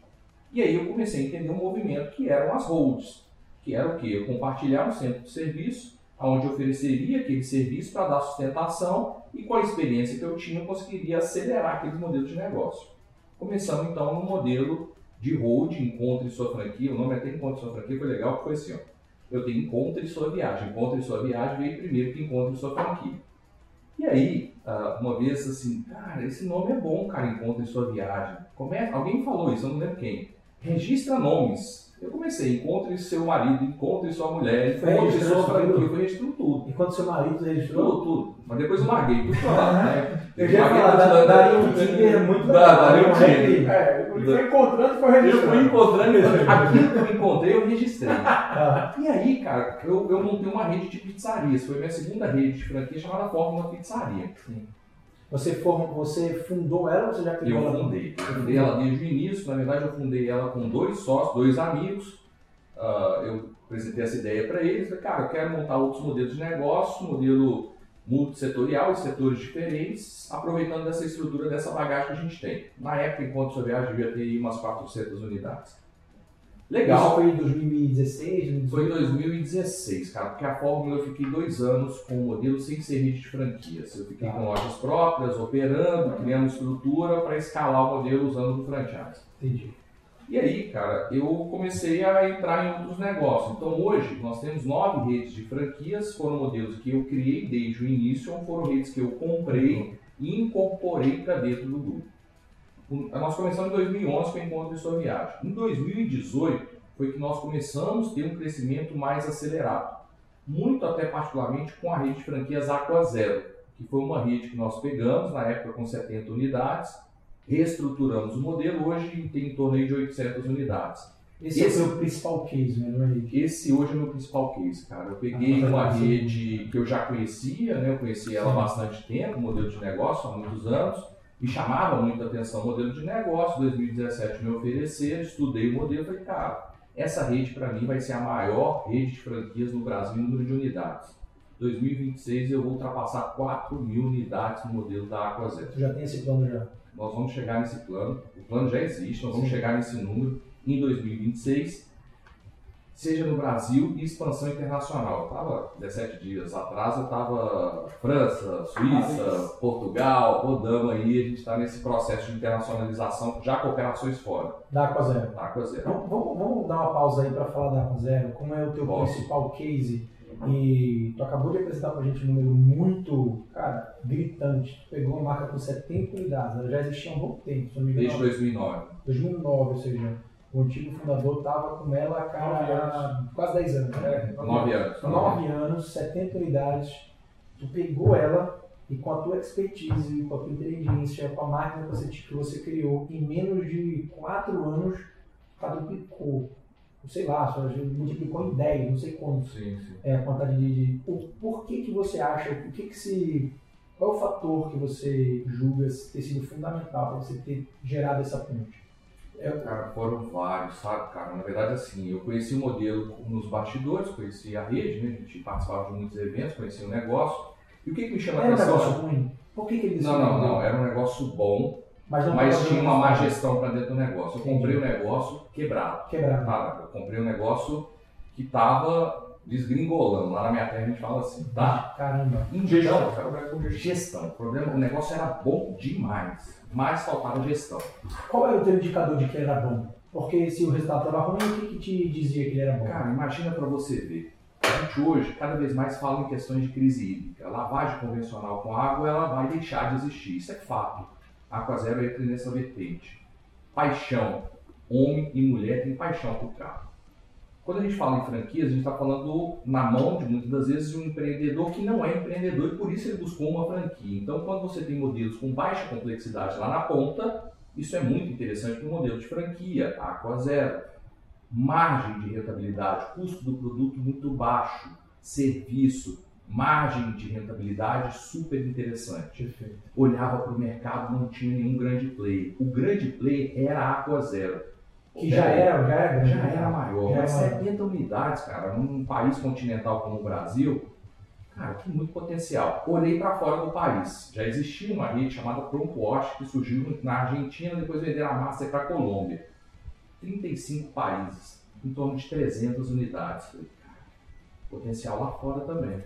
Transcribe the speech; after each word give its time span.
E 0.52 0.60
aí 0.60 0.74
eu 0.74 0.86
comecei 0.86 1.24
a 1.24 1.28
entender 1.28 1.50
um 1.50 1.56
movimento 1.56 2.10
que 2.10 2.28
eram 2.28 2.54
as 2.54 2.66
holds, 2.66 3.24
que 3.62 3.74
era 3.74 3.88
o 3.88 3.98
quê? 3.98 4.08
Eu 4.08 4.26
compartilhar 4.26 4.88
um 4.88 4.92
centro 4.92 5.20
de 5.20 5.30
serviço, 5.30 5.98
onde 6.28 6.46
ofereceria 6.46 7.20
aquele 7.20 7.42
serviço 7.42 7.92
para 7.92 8.08
dar 8.08 8.20
sustentação 8.20 9.22
e 9.34 9.42
com 9.42 9.54
a 9.54 9.60
experiência 9.60 10.18
que 10.18 10.24
eu 10.24 10.36
tinha 10.36 10.60
eu 10.60 10.66
conseguiria 10.66 11.18
acelerar 11.18 11.76
aqueles 11.76 11.98
modelos 11.98 12.28
de 12.28 12.36
negócio. 12.36 12.88
Começamos 13.38 13.90
então 13.90 14.14
no 14.14 14.22
modelo 14.22 14.92
de 15.20 15.36
hold, 15.36 15.72
encontre 15.72 16.28
sua 16.30 16.52
franquia, 16.52 16.92
o 16.92 16.98
nome 16.98 17.14
até 17.14 17.30
encontre 17.30 17.60
sua 17.60 17.72
franquia 17.72 17.98
foi 17.98 18.08
legal, 18.08 18.38
porque 18.38 18.44
foi 18.44 18.52
assim, 18.54 18.74
ó, 18.74 18.92
eu 19.30 19.44
tenho 19.44 19.62
encontre 19.62 20.06
sua 20.06 20.30
viagem, 20.30 20.68
encontre 20.70 21.02
sua 21.02 21.22
viagem 21.22 21.58
veio 21.58 21.78
primeiro 21.78 22.12
que 22.12 22.22
encontre 22.24 22.56
sua 22.56 22.74
franquia. 22.74 23.14
E 23.98 24.06
aí, 24.06 24.54
ah, 24.66 24.98
uma 25.00 25.18
vez 25.18 25.48
assim, 25.48 25.82
cara, 25.82 26.24
esse 26.24 26.44
nome 26.46 26.72
é 26.72 26.80
bom, 26.80 27.08
cara, 27.08 27.28
encontre 27.28 27.64
sua 27.66 27.92
viagem. 27.92 28.36
Começa, 28.54 28.94
alguém 28.94 29.24
falou 29.24 29.52
isso, 29.52 29.66
eu 29.66 29.70
não 29.70 29.78
lembro 29.78 29.96
quem. 29.96 30.28
Registra 30.62 31.18
nomes. 31.18 31.82
Eu 32.00 32.10
comecei, 32.10 32.56
encontre 32.56 32.98
seu 32.98 33.24
marido, 33.24 33.62
encontre 33.64 34.12
sua 34.12 34.32
mulher, 34.32 34.76
encontre 34.76 34.98
registrando 35.04 35.34
sua 35.34 35.44
franquia, 35.54 35.72
tudo? 35.74 35.88
foi 35.88 35.98
registrando 36.02 36.32
tudo. 36.32 36.68
Enquanto 36.68 36.94
seu 36.96 37.06
marido 37.06 37.44
registrou. 37.44 37.90
Tudo, 37.92 38.02
tudo. 38.04 38.34
Mas 38.44 38.58
depois 38.58 38.80
eu 38.80 38.86
larguei 38.88 39.22
tudo 39.22 39.36
pra 39.40 39.52
lá, 39.52 39.72
né? 39.84 40.18
Eu 40.34 40.48
já 40.48 40.66
falar, 40.68 40.96
da- 40.96 41.14
né? 41.14 41.26
daria 41.26 41.58
um 41.58 41.72
Tinder 41.74 42.20
muito 42.24 42.46
legal. 42.46 42.76
daria 42.76 43.06
um 43.06 43.10
né? 43.10 43.26
Tinder. 43.46 43.70
É, 43.70 44.10
ele 44.16 44.24
foi 44.24 44.46
encontrando 44.46 44.94
e 44.94 45.00
foi 45.00 45.08
Eu 45.08 45.12
fui 45.12 45.20
registrando. 45.20 45.60
encontrando, 45.66 46.18
aquilo 46.50 46.88
que 46.90 46.98
eu 46.98 47.16
encontrei, 47.16 47.54
eu 47.54 47.68
registrei. 47.68 48.08
Ah, 48.10 48.94
E 48.98 49.08
aí, 49.08 49.42
cara, 49.44 49.78
eu, 49.84 50.10
eu 50.10 50.22
montei 50.24 50.50
uma 50.50 50.64
rede 50.64 50.88
de 50.88 50.98
pizzarias. 50.98 51.64
Foi 51.66 51.76
minha 51.76 51.90
segunda 51.90 52.26
rede 52.32 52.52
de 52.54 52.64
franquia 52.64 52.98
chamada 52.98 53.28
Fórmula 53.28 53.68
Pizzaria. 53.68 54.30
Você, 55.32 55.54
for, 55.54 55.86
você 55.88 56.34
fundou 56.34 56.88
ela 56.90 57.08
ou 57.08 57.14
você 57.14 57.22
já 57.22 57.36
criou 57.36 57.62
Eu 57.62 57.68
ela? 57.68 57.84
fundei. 57.84 58.14
Eu 58.18 58.24
fundei 58.34 58.56
ela 58.58 58.76
desde 58.76 59.04
o 59.04 59.08
início. 59.08 59.48
Na 59.48 59.56
verdade, 59.56 59.84
eu 59.86 59.92
fundei 59.92 60.28
ela 60.28 60.50
com 60.50 60.68
dois 60.68 60.98
sócios, 60.98 61.34
dois 61.34 61.58
amigos. 61.58 62.18
Ah, 62.76 63.22
eu 63.24 63.48
apresentei 63.64 64.04
essa 64.04 64.16
ideia 64.18 64.46
para 64.46 64.62
eles. 64.62 64.88
Falei, 64.88 65.02
cara, 65.02 65.22
eu 65.24 65.28
quero 65.30 65.50
montar 65.50 65.78
outros 65.78 66.04
modelos 66.04 66.34
de 66.34 66.40
negócio, 66.40 67.06
modelo 67.06 67.72
multissetorial, 68.06 68.94
setores 68.94 69.38
diferentes, 69.38 70.30
aproveitando 70.30 70.84
dessa 70.84 71.06
estrutura, 71.06 71.48
dessa 71.48 71.70
bagagem 71.70 72.06
que 72.08 72.12
a 72.12 72.22
gente 72.22 72.40
tem. 72.40 72.66
Na 72.78 72.96
época, 72.96 73.24
enquanto 73.24 73.54
sua 73.54 73.62
viagem, 73.62 73.94
devia 73.96 74.12
ter 74.12 74.38
umas 74.38 74.58
400 74.58 75.22
unidades. 75.22 75.81
Legal. 76.72 77.06
Isso 77.06 77.14
foi 77.16 77.30
em 77.30 77.36
2016, 77.36 78.70
Foi 78.70 78.84
em 78.84 78.88
2018? 78.88 78.92
2016, 78.92 80.10
cara, 80.12 80.30
porque 80.30 80.44
a 80.46 80.54
Fórmula 80.54 80.96
eu 80.98 81.04
fiquei 81.04 81.26
dois 81.26 81.60
anos 81.60 81.98
com 82.00 82.14
o 82.14 82.26
modelo 82.28 82.58
sem 82.58 82.80
ser 82.80 82.98
rede 83.02 83.18
de 83.20 83.28
franquias. 83.28 83.98
Eu 83.98 84.06
fiquei 84.06 84.26
Tá. 84.26 84.34
com 84.34 84.44
lojas 84.44 84.74
próprias, 84.76 85.38
operando, 85.38 86.16
criando 86.16 86.46
estrutura 86.46 87.20
para 87.20 87.36
escalar 87.36 87.92
o 87.92 87.96
modelo 87.98 88.28
usando 88.28 88.56
do 88.56 88.64
franchise. 88.64 89.20
Entendi. 89.40 89.70
E 90.30 90.38
aí, 90.38 90.68
cara, 90.70 91.08
eu 91.12 91.26
comecei 91.50 92.02
a 92.02 92.26
entrar 92.30 92.64
em 92.64 92.80
outros 92.80 92.98
negócios. 92.98 93.54
Então 93.56 93.78
hoje 93.78 94.18
nós 94.22 94.40
temos 94.40 94.64
nove 94.64 95.12
redes 95.12 95.34
de 95.34 95.42
franquias, 95.42 96.14
foram 96.16 96.38
modelos 96.38 96.78
que 96.78 96.90
eu 96.90 97.04
criei 97.04 97.46
desde 97.48 97.84
o 97.84 97.86
início, 97.88 98.32
ou 98.32 98.38
foram 98.46 98.72
redes 98.72 98.94
que 98.94 99.00
eu 99.00 99.10
comprei 99.10 99.92
e 100.18 100.40
incorporei 100.40 101.18
para 101.18 101.36
dentro 101.38 101.66
do 101.66 101.76
grupo. 101.78 102.11
Nós 102.92 103.34
começamos 103.36 103.72
em 103.72 103.76
2011 103.76 104.32
com 104.32 104.38
o 104.38 104.42
Encontro 104.42 104.74
de 104.74 104.80
Sua 104.80 104.98
Viagem. 104.98 105.34
Em 105.44 105.50
2018 105.50 106.66
foi 106.96 107.12
que 107.12 107.18
nós 107.18 107.40
começamos 107.40 108.10
a 108.12 108.14
ter 108.14 108.24
um 108.26 108.36
crescimento 108.36 108.96
mais 108.96 109.26
acelerado. 109.28 110.02
Muito 110.46 110.84
até 110.84 111.06
particularmente 111.06 111.72
com 111.80 111.92
a 111.92 111.98
rede 111.98 112.18
de 112.18 112.24
franquias 112.24 112.68
Aqua 112.68 113.02
Zero, 113.04 113.42
que 113.78 113.84
foi 113.84 114.00
uma 114.00 114.22
rede 114.24 114.48
que 114.48 114.56
nós 114.56 114.80
pegamos 114.80 115.32
na 115.32 115.42
época 115.44 115.72
com 115.72 115.86
70 115.86 116.30
unidades, 116.32 116.94
reestruturamos 117.48 118.36
o 118.36 118.40
modelo, 118.40 118.86
hoje 118.88 119.28
tem 119.32 119.48
em 119.48 119.54
torno 119.54 119.84
de 119.84 119.92
800 119.94 120.44
unidades. 120.44 121.10
Esse, 121.40 121.60
Esse- 121.64 121.80
é 121.80 121.84
o 121.84 121.88
seu 121.88 121.96
principal 121.96 122.44
case, 122.44 122.78
né? 122.80 123.20
É? 123.32 123.36
Esse 123.36 123.72
hoje 123.72 123.92
é 123.92 123.96
o 123.96 123.98
meu 123.98 124.08
principal 124.10 124.54
case, 124.54 124.86
cara. 124.86 125.08
Eu 125.08 125.16
peguei 125.16 125.64
Ah, 125.64 125.66
uma 125.66 125.92
sim. 125.92 126.06
rede 126.06 126.68
que 126.70 126.78
eu 126.78 126.86
já 126.86 127.00
conhecia, 127.06 127.78
né? 127.78 127.90
Eu 127.94 127.98
conhecia 127.98 128.38
ela 128.38 128.52
há 128.52 128.56
bastante 128.56 129.02
tempo, 129.08 129.40
modelo 129.40 129.68
de 129.68 129.78
negócio, 129.80 130.30
há 130.30 130.36
muitos 130.36 130.66
anos. 130.68 131.11
Me 131.42 131.48
chamava 131.48 132.00
muito 132.00 132.22
a 132.22 132.26
atenção 132.26 132.62
o 132.62 132.66
modelo 132.66 132.92
de 132.92 133.04
negócio. 133.04 133.58
Em 133.58 133.70
2017 133.70 134.44
me 134.44 134.50
ofereceram, 134.54 135.22
estudei 135.22 135.70
o 135.70 135.74
modelo 135.74 136.02
e 136.02 136.06
falei, 136.06 136.20
cara, 136.20 136.72
essa 136.94 137.28
rede 137.28 137.52
para 137.52 137.72
mim 137.72 137.84
vai 137.84 138.00
ser 138.00 138.12
a 138.12 138.20
maior 138.20 138.86
rede 138.88 139.10
de 139.10 139.20
franquias 139.22 139.72
no 139.72 139.80
Brasil 139.80 140.22
em 140.22 140.24
número 140.24 140.44
de 140.44 140.52
unidades. 140.52 141.16
2026 141.58 142.52
eu 142.52 142.62
vou 142.62 142.74
ultrapassar 142.74 143.34
4 143.34 143.74
mil 143.80 144.04
unidades 144.06 144.64
no 144.66 144.74
modelo 144.74 145.06
da 145.06 145.30
Aqua 145.30 145.48
Zero. 145.48 145.72
Tu 145.72 145.80
já 145.80 145.92
tem 145.92 146.04
esse 146.04 146.22
plano 146.22 146.48
já? 146.48 146.64
Nós 146.94 147.12
vamos 147.12 147.32
chegar 147.32 147.58
nesse 147.58 147.80
plano, 147.86 148.22
o 148.36 148.42
plano 148.42 148.70
já 148.70 148.80
existe, 148.80 149.24
nós 149.24 149.32
vamos 149.34 149.48
Sim. 149.48 149.56
chegar 149.56 149.74
nesse 149.74 149.96
número 149.96 150.40
em 150.64 150.78
2026, 150.78 151.90
seja 153.02 153.26
no 153.26 153.36
Brasil 153.36 153.94
e 153.96 154.04
expansão 154.04 154.48
internacional. 154.48 155.24
Estava 155.24 155.72
17 155.80 156.22
dias 156.22 156.54
atrás, 156.54 156.96
eu 156.96 157.04
estava 157.04 157.88
França, 158.00 158.64
Suíça. 158.66 159.56
Portugal, 159.60 160.46
rodamos 160.46 160.92
aí, 160.92 161.18
a 161.20 161.22
gente 161.28 161.38
está 161.38 161.58
nesse 161.58 161.80
processo 161.82 162.30
de 162.30 162.38
internacionalização, 162.38 163.40
já 163.42 163.56
com 163.56 163.70
operações 163.70 164.20
fora, 164.20 164.54
Da 164.70 164.84
Aqua 164.84 165.02
Zero. 165.02 165.32
tá, 165.32 165.42
Aqua 165.46 165.66
Zero. 165.66 165.82
Vamos, 165.84 166.08
vamos, 166.08 166.38
vamos 166.38 166.68
dar 166.68 166.76
uma 166.76 166.92
pausa 166.92 167.22
aí 167.22 167.30
para 167.32 167.46
falar 167.46 167.70
da 167.74 167.82
Aqua 167.82 167.98
Zero. 167.98 168.32
Como 168.34 168.54
é 168.54 168.66
o 168.66 168.72
teu 168.72 168.86
Posso. 168.86 169.12
principal 169.12 169.50
case? 169.50 170.08
E 170.48 171.14
tu 171.16 171.22
acabou 171.24 171.52
de 171.52 171.58
apresentar 171.58 171.90
pra 171.90 172.02
gente 172.02 172.24
um 172.24 172.34
número 172.34 172.54
muito, 172.54 173.44
cara, 173.52 173.96
gritante. 174.04 174.80
Tu 174.88 174.90
pegou 174.96 175.16
uma 175.18 175.30
marca 175.34 175.48
com 175.48 175.58
70 175.58 176.16
unidades. 176.16 176.58
Ela 176.58 176.70
já 176.70 176.80
existia 176.80 177.12
há 177.12 177.16
um 177.16 177.18
bom 177.20 177.40
tempo, 177.44 177.70
se 177.70 177.78
não 177.78 177.84
me 177.84 177.92
engano. 177.92 178.08
Desde 178.08 178.18
2009. 178.18 178.86
2009, 179.06 179.48
ou 179.70 179.76
seja, 179.76 180.16
o 180.54 180.62
antigo 180.62 180.98
fundador 180.98 181.38
estava 181.38 181.76
com 181.78 181.94
ela, 181.94 182.22
cara, 182.24 182.76
há 182.78 183.24
quase 183.34 183.54
10 183.54 183.76
anos. 183.76 183.96
Né? 183.96 184.14
É, 184.14 184.32
Nove 184.42 184.72
anos. 184.72 185.02
9 185.02 185.46
anos, 185.46 185.92
70 185.92 186.38
unidades. 186.38 187.10
Tu 187.58 187.66
pegou 187.68 188.14
ela 188.14 188.60
e 188.90 188.96
com 188.96 189.12
a 189.12 189.22
tua 189.22 189.38
expertise, 189.38 190.22
com 190.24 190.34
a 190.34 190.38
tua 190.38 190.50
inteligência, 190.52 191.28
com 191.30 191.44
a 191.46 191.48
máquina 191.48 191.84
que 191.86 191.90
você, 191.90 192.08
que 192.08 192.34
você 192.34 192.58
criou, 192.60 193.06
em 193.10 193.20
menos 193.26 193.64
de 193.66 194.08
4 194.16 194.52
anos, 194.68 195.00
quadruplicou. 195.60 196.50
Sei 197.08 197.26
lá, 197.26 197.56
multiplicou 197.96 198.46
em 198.52 198.54
10, 198.54 198.90
não 198.92 198.98
sei 198.98 199.12
quanto 199.12 199.46
Sim, 199.48 199.76
sim. 199.76 199.94
é 200.04 200.14
a 200.14 200.22
quantidade 200.22 200.56
de. 200.56 200.74
de- 200.98 201.00
o, 201.06 201.28
por 201.40 201.64
que, 201.66 201.82
que 201.82 201.90
você 201.90 202.20
acha, 202.20 202.50
o 202.52 202.70
que, 202.70 202.84
que 202.84 202.96
se. 202.96 203.52
Qual 203.98 204.12
é 204.12 204.16
o 204.16 204.20
fator 204.20 204.70
que 204.70 204.76
você 204.76 205.42
julga 205.46 205.84
ter 205.86 206.22
sido 206.22 206.46
fundamental 206.46 207.08
para 207.08 207.16
você 207.18 207.38
ter 207.38 207.68
gerado 207.84 208.20
essa 208.20 208.38
ponte? 208.38 208.81
É, 209.42 209.50
Cara, 209.50 209.88
foram 209.88 210.28
vários, 210.30 210.76
sabe, 210.76 211.12
cara? 211.12 211.34
Na 211.34 211.42
verdade, 211.42 211.72
assim, 211.74 212.10
eu 212.12 212.20
conheci 212.20 212.54
o 212.54 212.60
modelo 212.60 213.16
nos 213.28 213.48
bastidores, 213.50 214.08
conheci 214.10 214.56
a 214.56 214.64
rede, 214.64 215.04
né? 215.04 215.16
A 215.18 215.20
gente 215.22 215.38
participava 215.40 215.92
de 215.92 215.98
muitos 215.98 216.16
eventos, 216.16 216.54
conheci 216.54 216.84
o 216.84 216.88
negócio. 216.88 217.52
E 217.84 217.90
o 217.90 217.94
que, 217.94 218.04
que 218.04 218.12
me 218.12 218.20
chama 218.20 218.40
a 218.40 218.44
era 218.44 218.50
um 218.52 218.54
atenção? 218.54 218.78
negócio 218.78 219.00
ruim? 219.02 219.32
Por 219.54 219.66
que, 219.66 219.78
que 219.78 219.86
ele 219.86 220.02
Não, 220.02 220.18
não, 220.18 220.38
não. 220.40 220.62
Era 220.62 220.76
um 220.76 220.84
negócio 220.84 221.26
bom, 221.26 221.82
Mas, 222.08 222.26
mas 222.26 222.68
tinha 222.68 222.80
uma 222.82 222.96
má 222.98 223.14
gestão 223.14 223.58
para 223.58 223.70
dentro 223.70 223.88
do 223.88 223.94
negócio. 223.96 224.38
Eu 224.38 224.44
comprei 224.44 224.76
o 224.76 224.80
negócio 224.80 225.40
quebrado. 225.52 226.08
Quebrado. 226.08 226.46
Tá? 226.46 226.78
Eu 226.82 227.00
comprei 227.00 227.20
um 227.20 227.24
negócio 227.24 227.88
que 228.36 228.44
tava 228.44 229.31
desgringolando. 229.46 230.30
Lá 230.30 230.44
na 230.44 230.52
minha 230.52 230.66
terra 230.66 230.84
a 230.84 230.88
gente 230.88 231.00
fala 231.00 231.20
assim, 231.20 231.44
tá? 231.54 231.94
Caramba. 231.96 232.46
Em 232.52 232.66
Gestão, 232.66 232.98
gestão, 232.98 233.14
cara, 233.14 233.28
o 233.28 233.30
Brasil 233.32 233.50
com 233.50 233.68
gestão. 233.70 234.26
O 234.26 234.30
problema, 234.30 234.72
o 234.72 234.78
negócio 234.78 235.14
era 235.14 235.26
bom 235.26 235.76
demais, 235.78 236.62
mas 236.72 237.04
faltava 237.04 237.46
gestão. 237.46 237.78
Qual 238.28 238.48
era 238.48 238.58
o 238.58 238.64
teu 238.64 238.74
indicador 238.74 239.16
de 239.16 239.28
que 239.28 239.38
era 239.38 239.60
bom? 239.60 239.92
Porque 240.12 240.50
se 240.50 240.64
o 240.64 240.70
resultado 240.70 241.06
estava 241.06 241.30
ruim, 241.30 241.38
o 241.38 241.60
que, 241.60 241.66
que 241.68 241.78
te 241.78 242.08
dizia 242.08 242.44
que 242.44 242.50
ele 242.50 242.60
era 242.60 242.76
bom? 242.76 242.86
Cara, 242.86 243.10
imagina 243.10 243.50
para 243.50 243.66
você 243.66 243.96
ver. 243.96 244.36
A 244.62 244.82
gente 244.82 245.00
hoje, 245.00 245.32
cada 245.32 245.56
vez 245.56 245.74
mais, 245.74 245.98
fala 245.98 246.20
em 246.20 246.28
questões 246.28 246.62
de 246.62 246.68
crise 246.68 247.12
hídrica. 247.12 247.48
Lavagem 247.48 247.98
convencional 247.98 248.62
com 248.62 248.76
água, 248.76 249.08
ela 249.08 249.26
vai 249.26 249.48
deixar 249.48 249.90
de 249.90 249.96
existir. 249.96 250.36
Isso 250.36 250.52
é 250.52 250.56
fato. 250.56 251.08
A 251.50 251.58
Aqua 251.58 251.76
Zero 251.78 252.04
entra 252.04 252.20
nessa 252.20 252.50
vertente. 252.50 253.20
Paixão. 253.74 254.44
Homem 254.88 255.30
e 255.34 255.42
mulher 255.42 255.82
têm 255.82 255.96
paixão 255.96 256.34
por 256.34 256.52
carro. 256.54 256.91
Quando 257.64 257.78
a 257.78 257.82
gente 257.82 257.94
fala 257.94 258.18
em 258.18 258.26
franquias, 258.26 258.66
a 258.66 258.70
gente 258.70 258.78
está 258.80 258.96
falando 258.96 259.58
na 259.64 259.90
mão, 259.90 260.18
de 260.18 260.24
muitas 260.24 260.50
das 260.50 260.66
vezes, 260.68 260.90
de 260.90 260.98
um 260.98 261.04
empreendedor 261.04 261.70
que 261.70 261.82
não 261.82 262.04
é 262.04 262.18
empreendedor 262.18 262.72
e 262.72 262.76
por 262.76 262.92
isso 262.92 263.08
ele 263.08 263.18
buscou 263.18 263.50
uma 263.50 263.66
franquia. 263.66 264.20
Então, 264.20 264.40
quando 264.40 264.62
você 264.62 264.82
tem 264.82 264.98
modelos 264.98 265.36
com 265.36 265.52
baixa 265.52 265.88
complexidade 265.88 266.58
lá 266.58 266.68
na 266.68 266.80
ponta, 266.80 267.52
isso 267.76 267.96
é 267.96 268.00
muito 268.00 268.32
interessante 268.32 268.80
para 268.80 268.88
o 268.88 268.92
modelo 268.92 269.18
de 269.18 269.28
franquia, 269.28 269.96
Aqua 270.00 270.38
Zero 270.38 270.92
margem 271.52 272.20
de 272.20 272.34
rentabilidade, 272.34 273.14
custo 273.14 273.44
do 273.44 273.52
produto 273.58 274.00
muito 274.00 274.30
baixo, 274.30 274.88
serviço, 275.20 276.24
margem 276.48 277.12
de 277.12 277.28
rentabilidade 277.28 278.18
super 278.18 278.66
interessante. 278.66 279.44
Perfeito. 279.44 279.78
Olhava 279.94 280.38
para 280.38 280.52
o 280.52 280.58
mercado, 280.58 281.12
não 281.12 281.28
tinha 281.28 281.54
nenhum 281.54 281.76
grande 281.76 282.06
player. 282.08 282.54
O 282.58 282.64
grande 282.64 283.08
player 283.12 283.52
era 283.54 283.80
a 283.80 283.90
Aqua 284.00 284.20
Zero. 284.22 284.71
Que 285.14 285.30
já 285.30 285.44
era, 285.44 285.86
já 285.86 285.94
era. 285.94 286.24
Já 286.24 286.46
era 286.46 286.70
maior, 286.70 287.10
Já 287.10 287.22
era 287.22 287.32
maior. 287.32 287.60
70 287.60 287.84
unidades, 287.84 288.44
cara, 288.44 288.72
num 288.74 289.04
país 289.04 289.38
continental 289.38 290.00
como 290.00 290.20
o 290.20 290.22
Brasil, 290.22 290.88
cara, 291.54 291.74
tem 291.74 291.92
muito 291.94 292.12
potencial. 292.12 292.82
Olhei 292.86 293.18
para 293.18 293.38
fora 293.38 293.66
do 293.66 293.72
país. 293.72 294.30
Já 294.32 294.44
existia 294.46 294.94
uma 294.94 295.08
rede 295.08 295.34
chamada 295.34 295.62
Prompt 295.62 295.98
Wash 295.98 296.36
que 296.36 296.46
surgiu 296.46 296.98
na 297.02 297.22
Argentina, 297.22 297.76
depois 297.76 298.00
venderam 298.00 298.30
a 298.30 298.34
massa 298.34 298.66
para 298.66 298.84
a 298.84 298.86
Colômbia. 298.86 299.46
35 300.20 300.92
países, 300.92 301.62
em 301.84 301.92
torno 301.92 302.16
de 302.16 302.28
300 302.28 302.90
unidades. 302.90 303.46
Falei, 303.48 303.66
cara, 303.82 304.06
potencial 304.70 305.20
lá 305.20 305.32
fora 305.32 305.60
também. 305.66 306.02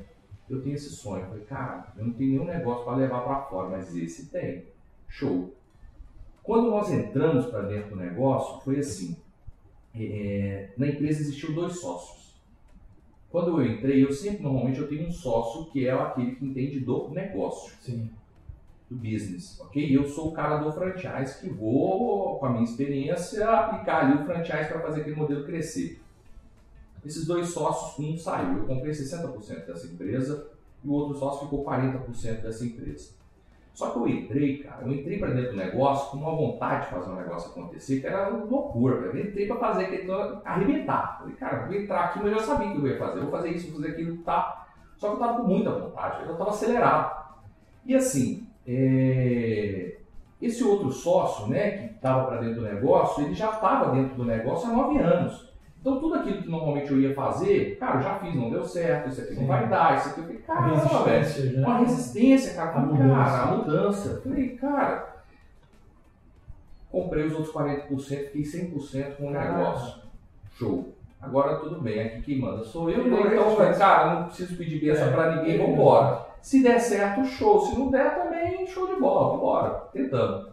Eu 0.49 0.63
tenho 0.63 0.75
esse 0.75 0.91
sonho. 0.91 1.27
Falei, 1.27 1.45
cara, 1.45 1.93
eu 1.97 2.07
não 2.07 2.13
tenho 2.13 2.31
nenhum 2.31 2.45
negócio 2.45 2.85
para 2.85 2.97
levar 2.97 3.21
para 3.21 3.43
fora, 3.43 3.69
mas 3.69 3.95
esse 3.95 4.27
tem. 4.31 4.65
Show. 5.09 5.56
Quando 6.47 6.71
nós 6.71 6.93
entramos 6.93 7.47
para 7.47 7.63
dentro 7.63 7.91
do 7.91 7.97
negócio, 7.97 8.61
foi 8.61 8.79
assim. 8.79 9.17
É, 9.93 10.71
na 10.77 10.87
empresa 10.87 11.21
existiam 11.21 11.53
dois 11.53 11.81
sócios. 11.81 12.37
Quando 13.29 13.61
eu 13.61 13.67
entrei, 13.67 14.05
eu 14.05 14.13
sempre, 14.13 14.45
normalmente, 14.45 14.79
eu 14.79 14.89
tenho 14.89 15.09
um 15.09 15.13
sócio 15.13 15.67
que 15.73 15.89
é 15.89 15.91
aquele 15.91 16.37
que 16.37 16.47
entende 16.47 16.79
do 16.79 17.09
negócio. 17.09 17.75
Sim. 17.81 18.09
Do 18.89 18.95
business, 18.95 19.59
ok? 19.59 19.97
Eu 19.97 20.09
sou 20.09 20.29
o 20.29 20.33
cara 20.33 20.59
do 20.59 20.73
franchise 20.73 21.41
que 21.41 21.51
vou, 21.51 22.39
com 22.39 22.47
a 22.47 22.51
minha 22.51 22.63
experiência, 22.63 23.45
aplicar 23.45 24.05
ali 24.05 24.23
o 24.23 24.25
franchise 24.25 24.69
para 24.69 24.81
fazer 24.81 25.01
aquele 25.01 25.17
modelo 25.17 25.45
crescer. 25.45 26.01
Esses 27.05 27.27
dois 27.27 27.49
sócios, 27.49 27.99
um 27.99 28.17
saiu. 28.17 28.59
Eu 28.59 28.67
comprei 28.67 28.93
60% 28.93 29.67
dessa 29.67 29.87
empresa 29.89 30.49
e 30.85 30.89
o 30.89 30.93
outro 30.93 31.19
sócio 31.19 31.47
ficou 31.47 31.65
40% 31.65 32.43
dessa 32.43 32.65
empresa. 32.65 33.11
Só 33.77 33.91
que 33.91 33.99
eu 33.99 34.09
entrei, 34.09 34.63
cara, 34.63 34.87
eu 34.87 34.91
entrei 34.91 35.19
para 35.19 35.35
dentro 35.35 35.51
do 35.51 35.59
negócio 35.59 36.11
com 36.11 36.17
uma 36.17 36.35
vontade 36.35 36.87
de 36.87 36.93
fazer 36.93 37.11
um 37.11 37.17
negócio 37.17 37.51
acontecer, 37.51 38.01
que 38.01 38.07
era 38.07 38.29
loucura. 38.29 38.97
Eu 39.05 39.21
entrei 39.21 39.47
para 39.47 39.57
fazer 39.57 39.85
aquele 39.85 40.11
arrebentar. 40.47 41.19
Falei, 41.19 41.35
cara, 41.35 41.67
vou 41.67 41.77
entrar 41.77 42.05
aqui, 42.05 42.21
mas 42.21 42.33
eu 42.33 42.39
já 42.39 42.45
sabia 42.47 42.69
o 42.69 42.73
que 42.73 42.79
eu 42.79 42.87
ia 42.87 42.99
fazer. 42.99 43.21
Vou 43.21 43.31
fazer 43.31 43.51
isso, 43.51 43.71
vou 43.71 43.83
fazer 43.83 43.93
aquilo, 43.93 44.17
tá. 44.23 44.67
Só 44.97 45.09
que 45.09 45.17
eu 45.17 45.19
tava 45.19 45.43
com 45.43 45.49
muita 45.49 45.71
vontade, 45.73 46.27
eu 46.27 46.39
tava 46.39 46.49
acelerado. 46.49 47.37
E 47.85 47.95
assim, 47.95 48.49
é... 48.67 49.99
esse 50.41 50.65
outro 50.65 50.91
sócio, 50.91 51.47
né, 51.49 51.71
que 51.73 51.95
estava 51.97 52.25
para 52.29 52.41
dentro 52.41 52.63
do 52.63 52.67
negócio, 52.67 53.25
ele 53.25 53.35
já 53.35 53.51
estava 53.51 53.95
dentro 53.95 54.15
do 54.15 54.25
negócio 54.25 54.71
há 54.71 54.73
nove 54.73 54.97
anos. 54.97 55.46
Então 55.87 56.01
tudo 56.01 56.17
aquilo 56.17 56.43
que 56.43 56.49
normalmente 56.49 56.91
eu 56.91 57.01
ia 57.01 57.15
fazer, 57.15 57.77
cara, 57.79 57.99
eu 57.99 58.03
já 58.03 58.19
fiz, 58.19 58.35
não 58.35 58.51
deu 58.51 58.65
certo, 58.65 59.09
isso 59.09 59.21
aqui 59.21 59.35
Sim. 59.35 59.41
não 59.43 59.47
vai 59.47 59.69
dar, 59.69 59.97
isso 59.97 60.09
aqui 60.09 60.19
eu 60.19 60.25
falei, 60.25 60.39
caramba, 60.41 61.05
velho. 61.05 61.59
Uma 61.59 61.79
resistência, 61.79 62.55
cara, 62.55 62.73
a 62.73 62.81
mudança. 62.81 63.15
cara, 63.15 63.43
a 63.43 63.57
mudança. 63.57 64.21
Falei, 64.21 64.49
cara, 64.57 65.17
comprei 66.91 67.27
os 67.27 67.35
outros 67.35 67.55
40%, 67.55 67.89
fiquei 68.33 68.43
100% 68.43 69.15
com 69.15 69.29
o 69.29 69.31
negócio. 69.31 70.03
Show. 70.59 70.93
Agora 71.23 71.61
tudo 71.61 71.81
bem, 71.81 72.01
aqui 72.01 72.21
quem 72.23 72.41
manda 72.41 72.65
sou 72.65 72.91
eu, 72.91 73.05
né? 73.07 73.21
então, 73.33 73.57
cara, 73.79 74.13
não 74.13 74.25
preciso 74.25 74.57
pedir 74.57 74.81
benção 74.81 75.07
é, 75.07 75.13
para 75.13 75.37
ninguém, 75.37 75.57
vambora. 75.57 76.27
Se 76.43 76.65
der 76.65 76.81
certo, 76.81 77.25
show. 77.27 77.61
Se 77.61 77.79
não 77.79 77.93
der, 77.93 78.13
também 78.17 78.67
show 78.67 78.93
de 78.93 79.01
bola, 79.01 79.37
vambora. 79.37 79.71
Tentando. 79.93 80.49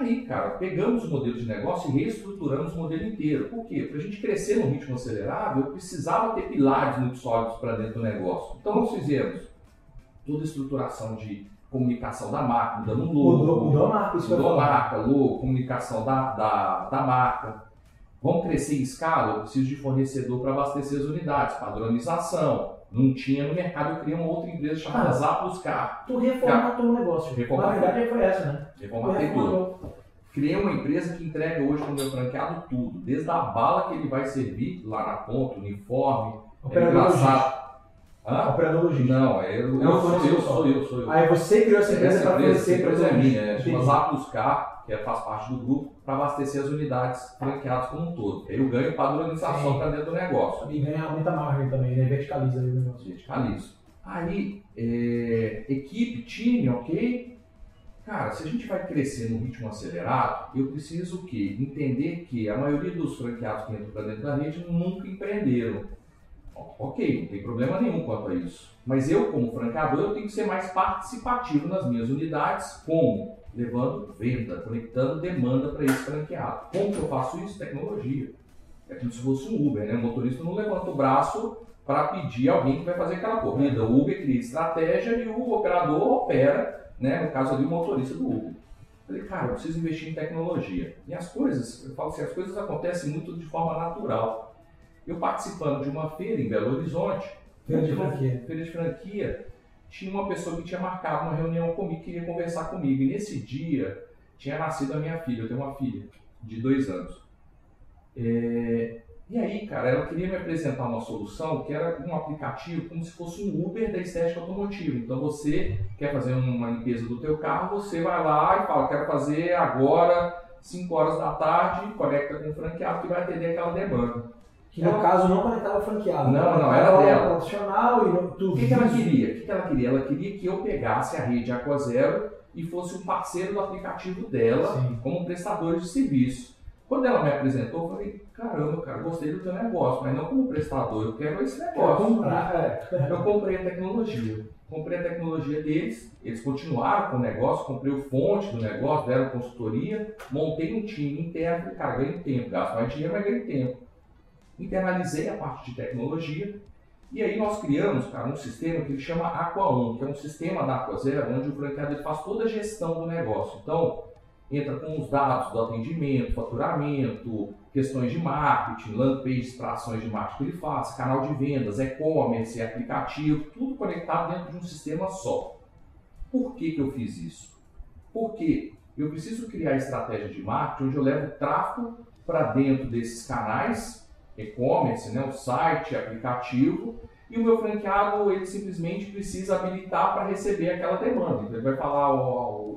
Aí, 0.00 0.26
cara, 0.26 0.50
pegamos 0.50 1.04
o 1.04 1.10
modelo 1.10 1.38
de 1.38 1.46
negócio 1.46 1.90
e 1.90 1.94
reestruturamos 1.94 2.74
o 2.74 2.78
modelo 2.78 3.04
inteiro. 3.04 3.48
Por 3.48 3.66
quê? 3.66 3.82
Para 3.84 3.98
a 3.98 4.00
gente 4.00 4.20
crescer 4.20 4.56
no 4.56 4.70
ritmo 4.70 4.96
acelerado, 4.96 5.60
eu 5.60 5.66
precisava 5.66 6.34
ter 6.34 6.48
pilares 6.48 6.98
muito 6.98 7.18
sólidos 7.18 7.58
para 7.58 7.76
dentro 7.76 7.94
do 7.94 8.02
negócio. 8.02 8.56
Então, 8.60 8.74
nós 8.74 8.90
fizemos 8.90 9.46
toda 10.26 10.40
a 10.40 10.44
estruturação 10.44 11.14
de 11.14 11.46
comunicação 11.70 12.32
da 12.32 12.42
marca, 12.42 12.80
mudando 12.80 13.02
um 13.02 13.12
logo. 13.12 13.38
Mudou, 13.38 13.64
mudou 13.66 13.86
a 13.86 13.88
marca, 13.88 14.16
isso 14.16 14.30
Mudou 14.30 14.52
a 14.52 14.56
marca, 14.56 14.96
logo, 14.96 15.38
comunicação 15.38 16.04
da, 16.04 16.32
da, 16.32 16.88
da 16.88 17.02
marca. 17.02 17.64
Vamos 18.22 18.46
crescer 18.46 18.78
em 18.78 18.82
escala? 18.82 19.34
Eu 19.34 19.40
preciso 19.42 19.68
de 19.68 19.76
fornecedor 19.76 20.40
para 20.40 20.52
abastecer 20.52 21.00
as 21.00 21.06
unidades, 21.06 21.56
padronização. 21.56 22.76
Não 22.94 23.12
tinha 23.12 23.48
no 23.48 23.54
mercado, 23.54 23.90
eu 23.90 24.00
criei 24.02 24.16
uma 24.16 24.28
outra 24.28 24.50
empresa 24.50 24.80
chamada 24.80 25.08
ah, 25.08 25.12
Zappos 25.12 25.58
Car. 25.58 26.04
Tu 26.06 26.16
reformatou 26.16 26.86
o 26.86 26.92
negócio. 26.92 27.34
Reformatou. 27.34 27.74
Na 27.74 27.80
verdade 27.80 28.08
foi 28.08 28.22
essa, 28.22 28.52
né? 28.52 28.66
Reformatei 28.80 29.30
tudo. 29.32 29.78
Criei 30.32 30.56
uma 30.56 30.72
empresa 30.72 31.16
que 31.16 31.24
entrega 31.24 31.62
hoje 31.64 31.82
no 31.82 31.92
meu 31.92 32.10
franqueado 32.10 32.64
tudo, 32.68 33.00
desde 33.00 33.28
a 33.28 33.38
bala 33.38 33.88
que 33.88 33.94
ele 33.94 34.08
vai 34.08 34.24
servir 34.26 34.82
lá 34.84 35.06
na 35.06 35.16
ponta, 35.18 35.58
uniforme, 35.58 36.40
é 36.70 36.82
engraçado. 36.82 37.64
Hã? 38.26 38.50
Operador 38.50 38.84
logístico. 38.84 39.12
Não, 39.12 39.42
é 39.42 39.60
eu, 39.60 39.80
eu, 39.80 40.00
sou, 40.00 40.26
eu, 40.26 40.40
sou 40.40 40.66
eu, 40.66 40.84
sou 40.86 41.00
eu. 41.02 41.10
Aí 41.10 41.28
você 41.28 41.62
criou 41.62 41.80
essa 41.80 41.92
empresa 41.92 42.22
para 42.22 42.30
fornecer 42.32 42.80
para 42.80 42.92
empresa 42.92 43.06
é 43.06 43.12
minha, 43.12 43.40
é, 43.40 43.60
chama 43.60 43.82
Zappos 43.82 44.26
Car 44.30 44.73
que 44.86 44.92
é, 44.92 44.98
faz 44.98 45.20
parte 45.20 45.52
do 45.52 45.58
grupo, 45.58 45.94
para 46.04 46.14
abastecer 46.14 46.62
as 46.62 46.68
unidades 46.68 47.36
franqueadas 47.38 47.88
como 47.88 48.10
um 48.10 48.14
todo. 48.14 48.46
Aí 48.48 48.58
eu 48.58 48.68
ganho 48.68 48.94
padronização 48.94 49.78
para 49.78 49.90
dentro 49.90 50.06
do 50.06 50.12
negócio. 50.12 50.70
E 50.70 50.80
ganha 50.80 51.08
muita 51.10 51.30
margem 51.30 51.70
também, 51.70 51.96
né? 51.96 52.04
Verticaliza 52.04 52.60
aí 52.60 52.70
o 52.70 52.74
negócio. 52.74 53.06
Verticaliza. 53.06 53.68
Aí, 54.04 54.62
é, 54.76 55.64
equipe, 55.68 56.22
time, 56.22 56.68
ok? 56.68 57.38
Cara, 58.04 58.32
se 58.32 58.46
a 58.46 58.50
gente 58.50 58.66
vai 58.66 58.86
crescer 58.86 59.30
no 59.30 59.38
ritmo 59.38 59.68
acelerado, 59.68 60.58
eu 60.58 60.66
preciso 60.66 61.22
o 61.22 61.24
quê? 61.24 61.56
Entender 61.58 62.26
que 62.28 62.50
a 62.50 62.58
maioria 62.58 62.90
dos 62.90 63.16
franqueados 63.16 63.64
que 63.64 63.72
entram 63.72 63.90
para 63.92 64.02
dentro 64.02 64.22
da 64.22 64.34
rede 64.34 64.62
nunca 64.68 65.08
empreenderam. 65.08 65.84
Ok, 66.54 67.22
não 67.22 67.28
tem 67.28 67.42
problema 67.42 67.80
nenhum 67.80 68.04
quanto 68.04 68.28
a 68.28 68.34
isso. 68.34 68.70
Mas 68.84 69.10
eu, 69.10 69.32
como 69.32 69.52
franqueador, 69.52 70.00
eu 70.00 70.14
tenho 70.14 70.26
que 70.26 70.32
ser 70.32 70.46
mais 70.46 70.70
participativo 70.70 71.66
nas 71.66 71.88
minhas 71.88 72.10
unidades, 72.10 72.82
como 72.84 73.38
levando 73.56 74.12
venda, 74.18 74.56
conectando 74.56 75.20
demanda 75.20 75.70
para 75.70 75.84
esse 75.84 76.04
franqueado. 76.04 76.66
Como 76.72 76.92
que 76.92 76.98
eu 76.98 77.08
faço 77.08 77.38
isso? 77.44 77.58
Tecnologia. 77.58 78.32
É 78.88 78.94
como 78.96 79.12
se 79.12 79.20
fosse 79.20 79.48
um 79.48 79.66
Uber, 79.66 79.86
né? 79.86 79.94
O 79.94 79.98
motorista 79.98 80.42
não 80.42 80.54
levanta 80.54 80.90
o 80.90 80.96
braço 80.96 81.58
para 81.86 82.08
pedir 82.08 82.48
alguém 82.48 82.80
que 82.80 82.84
vai 82.84 82.96
fazer 82.96 83.16
aquela 83.16 83.38
corrida. 83.38 83.84
O 83.84 84.02
Uber 84.02 84.22
cria 84.22 84.40
estratégia 84.40 85.16
e 85.16 85.28
o 85.28 85.52
operador 85.52 86.02
opera, 86.02 86.92
né? 86.98 87.24
no 87.24 87.30
caso 87.30 87.54
ali, 87.54 87.64
o 87.64 87.68
motorista 87.68 88.14
do 88.14 88.26
Uber. 88.26 88.52
Falei, 89.06 89.22
cara, 89.24 89.48
eu 89.48 89.54
preciso 89.54 89.78
investir 89.78 90.08
em 90.08 90.14
tecnologia. 90.14 90.96
E 91.06 91.14
as 91.14 91.28
coisas, 91.32 91.84
eu 91.84 91.94
falo 91.94 92.08
assim, 92.08 92.22
as 92.22 92.32
coisas 92.32 92.56
acontecem 92.56 93.10
muito 93.10 93.36
de 93.36 93.44
forma 93.44 93.78
natural. 93.78 94.56
Eu 95.06 95.16
participando 95.16 95.82
de 95.82 95.90
uma 95.90 96.10
feira 96.10 96.40
em 96.40 96.48
Belo 96.48 96.78
Horizonte, 96.78 97.30
feira 97.66 97.82
de 97.82 97.94
franquia, 97.94 98.42
feira 98.46 98.64
de 98.64 98.70
franquia 98.70 99.46
tinha 99.94 100.10
uma 100.10 100.26
pessoa 100.26 100.56
que 100.56 100.64
tinha 100.64 100.80
marcado 100.80 101.28
uma 101.28 101.36
reunião 101.36 101.72
comigo, 101.72 102.02
queria 102.02 102.24
conversar 102.24 102.64
comigo. 102.64 103.00
E 103.00 103.10
nesse 103.10 103.38
dia 103.38 104.04
tinha 104.36 104.58
nascido 104.58 104.94
a 104.94 104.96
minha 104.96 105.18
filha, 105.18 105.42
eu 105.42 105.48
tenho 105.48 105.60
uma 105.60 105.72
filha 105.76 106.04
de 106.42 106.60
dois 106.60 106.90
anos. 106.90 107.22
É... 108.16 109.02
E 109.30 109.38
aí, 109.38 109.66
cara, 109.68 109.88
ela 109.88 110.06
queria 110.06 110.28
me 110.28 110.36
apresentar 110.36 110.88
uma 110.88 111.00
solução 111.00 111.62
que 111.62 111.72
era 111.72 112.04
um 112.04 112.14
aplicativo 112.14 112.88
como 112.88 113.04
se 113.04 113.12
fosse 113.12 113.42
um 113.44 113.64
Uber 113.64 113.90
da 113.92 113.98
estética 113.98 114.40
automotiva. 114.40 114.98
Então 114.98 115.20
você 115.20 115.78
quer 115.96 116.12
fazer 116.12 116.34
uma 116.34 116.70
limpeza 116.70 117.08
do 117.08 117.20
teu 117.20 117.38
carro, 117.38 117.80
você 117.80 118.02
vai 118.02 118.22
lá 118.22 118.62
e 118.62 118.66
fala, 118.66 118.88
quero 118.88 119.06
fazer 119.06 119.54
agora, 119.54 120.44
5 120.60 120.92
horas 120.92 121.18
da 121.18 121.34
tarde, 121.34 121.94
conecta 121.94 122.40
com 122.40 122.50
o 122.50 122.54
franqueado 122.54 123.02
que 123.02 123.08
vai 123.08 123.22
atender 123.22 123.52
aquela 123.52 123.72
demanda. 123.72 124.33
Que 124.74 124.82
no 124.82 124.90
ela... 124.90 125.02
caso 125.02 125.28
não 125.28 125.42
conectava 125.42 125.80
franqueado. 125.82 126.32
Não, 126.32 126.58
não, 126.58 126.74
era 126.74 126.96
dela. 126.96 127.36
Profissional 127.36 128.08
e 128.08 128.12
não, 128.12 128.30
tudo. 128.32 128.54
O 128.54 128.56
que, 128.56 128.66
que 128.66 128.74
ela 128.74 128.88
queria? 128.88 129.28
O 129.28 129.34
que, 129.34 129.40
que 129.42 129.50
ela 129.50 129.62
queria? 129.68 129.88
Ela 129.88 130.00
queria 130.00 130.36
que 130.36 130.46
eu 130.46 130.58
pegasse 130.58 131.16
a 131.16 131.24
rede 131.24 131.52
Aquazero 131.52 132.30
e 132.52 132.64
fosse 132.64 132.96
um 132.96 133.04
parceiro 133.04 133.52
do 133.52 133.60
aplicativo 133.60 134.28
dela 134.28 134.80
Sim. 134.80 134.98
como 135.00 135.24
prestador 135.24 135.76
de 135.76 135.86
serviço. 135.86 136.56
Quando 136.88 137.06
ela 137.06 137.22
me 137.22 137.30
apresentou, 137.30 137.84
eu 137.84 137.88
falei, 137.90 138.22
caramba, 138.32 138.82
cara, 138.82 139.02
gostei 139.02 139.32
do 139.32 139.40
teu 139.40 139.52
negócio, 139.52 140.02
mas 140.02 140.14
não 140.16 140.26
como 140.26 140.48
prestador, 140.48 141.04
eu 141.04 141.16
quero 141.16 141.42
esse 141.42 141.58
negócio. 141.58 142.06
comprar, 142.06 142.54
é. 142.56 142.88
Eu 143.10 143.22
comprei 143.22 143.56
a 143.56 143.64
tecnologia. 143.64 144.44
Comprei 144.68 144.98
a 144.98 145.02
tecnologia 145.02 145.62
deles, 145.62 146.12
eles 146.22 146.42
continuaram 146.42 147.10
com 147.10 147.16
o 147.18 147.20
negócio, 147.20 147.66
comprei 147.66 147.92
o 147.92 148.02
fonte 148.02 148.48
do 148.48 148.60
negócio, 148.60 149.06
deram 149.06 149.30
consultoria, 149.30 150.16
montei 150.30 150.74
um 150.74 150.84
time 150.84 151.28
interno, 151.28 151.74
cara, 151.76 151.96
ganhei 151.96 152.18
tempo, 152.18 152.50
gasto 152.50 152.74
mais 152.74 152.92
dinheiro, 152.92 153.12
mas 153.12 153.24
ganhei 153.24 153.40
tempo 153.40 153.83
internalizei 154.58 155.28
a 155.28 155.36
parte 155.36 155.70
de 155.70 155.76
tecnologia 155.76 156.60
e 157.14 157.22
aí 157.22 157.38
nós 157.38 157.60
criamos, 157.60 158.08
cara, 158.08 158.28
um 158.28 158.34
sistema 158.34 158.84
que 158.84 158.92
ele 158.92 159.00
chama 159.00 159.30
Aqua1, 159.30 159.98
que 159.98 160.04
é 160.04 160.08
um 160.08 160.14
sistema 160.16 160.66
da 160.66 160.78
Aquazero, 160.78 161.32
onde 161.32 161.48
o 161.48 161.54
franqueado 161.54 162.02
faz 162.02 162.24
toda 162.24 162.42
a 162.42 162.48
gestão 162.48 162.94
do 162.94 163.06
negócio. 163.06 163.60
Então, 163.62 164.02
entra 164.50 164.76
com 164.80 164.98
os 164.98 165.08
dados 165.08 165.52
do 165.52 165.60
atendimento, 165.60 166.32
faturamento, 166.32 167.54
questões 167.72 168.10
de 168.10 168.18
marketing, 168.18 168.96
land 168.96 169.22
pages 169.22 169.54
para 169.54 169.74
ações 169.74 170.02
de 170.02 170.08
marketing 170.08 170.36
que 170.38 170.50
ele 170.50 170.58
faz, 170.58 170.96
canal 170.96 171.20
de 171.20 171.34
vendas, 171.34 171.78
e-commerce, 171.78 172.60
aplicativo, 172.60 173.44
tudo 173.52 173.76
conectado 173.76 174.32
dentro 174.32 174.50
de 174.50 174.58
um 174.58 174.62
sistema 174.62 175.08
só. 175.08 175.60
Por 176.32 176.56
que, 176.56 176.72
que 176.72 176.80
eu 176.80 176.90
fiz 176.90 177.16
isso? 177.16 177.62
Porque 178.12 178.74
eu 178.98 179.08
preciso 179.10 179.48
criar 179.48 179.76
estratégia 179.76 180.28
de 180.30 180.42
marketing 180.42 180.88
onde 180.88 180.96
eu 180.96 181.02
levo 181.02 181.30
tráfego 181.38 181.96
para 182.26 182.52
dentro 182.54 182.90
desses 182.90 183.24
canais 183.24 184.03
e-commerce, 184.36 185.12
né, 185.12 185.24
o 185.26 185.32
site, 185.32 185.96
aplicativo, 185.96 187.00
e 187.30 187.38
o 187.38 187.44
meu 187.44 187.58
franqueado 187.58 188.30
ele 188.30 188.46
simplesmente 188.46 189.06
precisa 189.06 189.56
habilitar 189.56 190.14
para 190.14 190.28
receber 190.28 190.70
aquela 190.70 190.96
demanda. 190.96 191.42
Então, 191.42 191.54
ele 191.54 191.62
vai 191.62 191.76
falar 191.76 192.10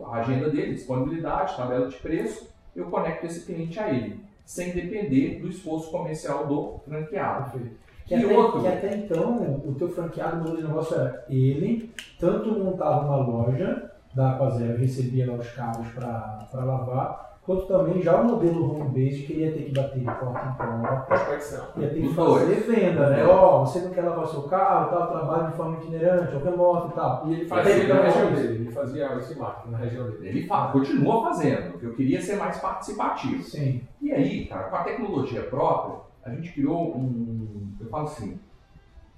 a 0.07 0.15
agenda 0.19 0.49
dele, 0.49 0.73
disponibilidade, 0.73 1.55
tabela 1.55 1.87
de 1.87 1.97
preço, 1.97 2.49
eu 2.75 2.85
conecto 2.85 3.25
esse 3.25 3.45
cliente 3.45 3.79
a 3.79 3.89
ele, 3.89 4.19
sem 4.45 4.71
depender 4.71 5.39
do 5.39 5.49
esforço 5.49 5.91
comercial 5.91 6.47
do 6.47 6.79
franqueado. 6.85 7.59
Que, 8.05 8.15
até, 8.15 8.37
outro... 8.37 8.61
que 8.61 8.67
até 8.67 8.95
então 8.95 9.61
o 9.65 9.75
teu 9.77 9.89
franqueado 9.89 10.49
no 10.49 10.55
negócio 10.55 10.95
era 10.95 11.25
ele 11.29 11.91
tanto 12.17 12.51
montava 12.51 13.05
uma 13.05 13.17
loja 13.17 13.91
da 14.15 14.31
Aquazero, 14.31 14.73
eu 14.73 14.77
recebia 14.77 15.29
lá 15.29 15.37
os 15.37 15.51
carros 15.51 15.87
para 15.89 16.47
lavar, 16.53 17.37
quanto 17.47 17.65
também 17.65 18.01
já 18.01 18.19
o 18.19 18.25
modelo 18.25 18.73
home 18.73 18.89
base 18.89 19.23
que 19.23 19.31
ele 19.31 19.45
ia 19.45 19.51
ter 19.53 19.63
que 19.63 19.71
bater 19.71 19.99
de 19.99 20.05
porta 20.05 20.47
em 20.49 20.81
porta, 20.81 20.95
Prospecção. 21.07 21.65
ia 21.77 21.89
ter 21.89 22.01
que 22.01 22.13
fazer 22.13 22.55
venda, 22.55 23.10
né? 23.10 23.25
Ó, 23.25 23.65
você 23.65 23.79
não 23.79 23.91
quer 23.91 24.01
lavar 24.01 24.27
seu 24.27 24.41
carro, 24.43 24.89
tal, 24.89 25.07
trabalho 25.07 25.47
de 25.47 25.55
forma 25.55 25.77
itinerante, 25.77 26.36
ou 26.36 26.43
remoto 26.43 26.89
e 26.89 26.91
tal. 26.91 27.25
E 27.25 27.33
ele 27.33 27.45
fazia 27.45 27.73
Tem 27.73 27.88
na 27.88 28.01
região 28.01 28.33
dele, 28.33 28.55
ele 28.55 28.71
fazia 28.71 29.15
esse 29.15 29.39
marketing 29.39 29.71
na 29.71 29.77
região 29.77 30.12
dele. 30.12 30.27
Ele 30.27 30.45
fala, 30.45 30.73
continua 30.73 31.23
fazendo, 31.23 31.71
porque 31.71 31.86
eu 31.86 31.93
queria 31.93 32.21
ser 32.21 32.36
mais 32.36 32.57
participativo. 32.57 33.41
Sim, 33.41 33.81
E 34.01 34.12
aí, 34.12 34.45
cara, 34.45 34.63
com 34.65 34.75
a 34.75 34.83
tecnologia 34.83 35.43
própria, 35.43 36.01
a 36.25 36.29
gente 36.31 36.51
criou 36.51 36.97
um. 36.97 37.71
Eu 37.79 37.88
falo 37.88 38.03
assim: 38.03 38.38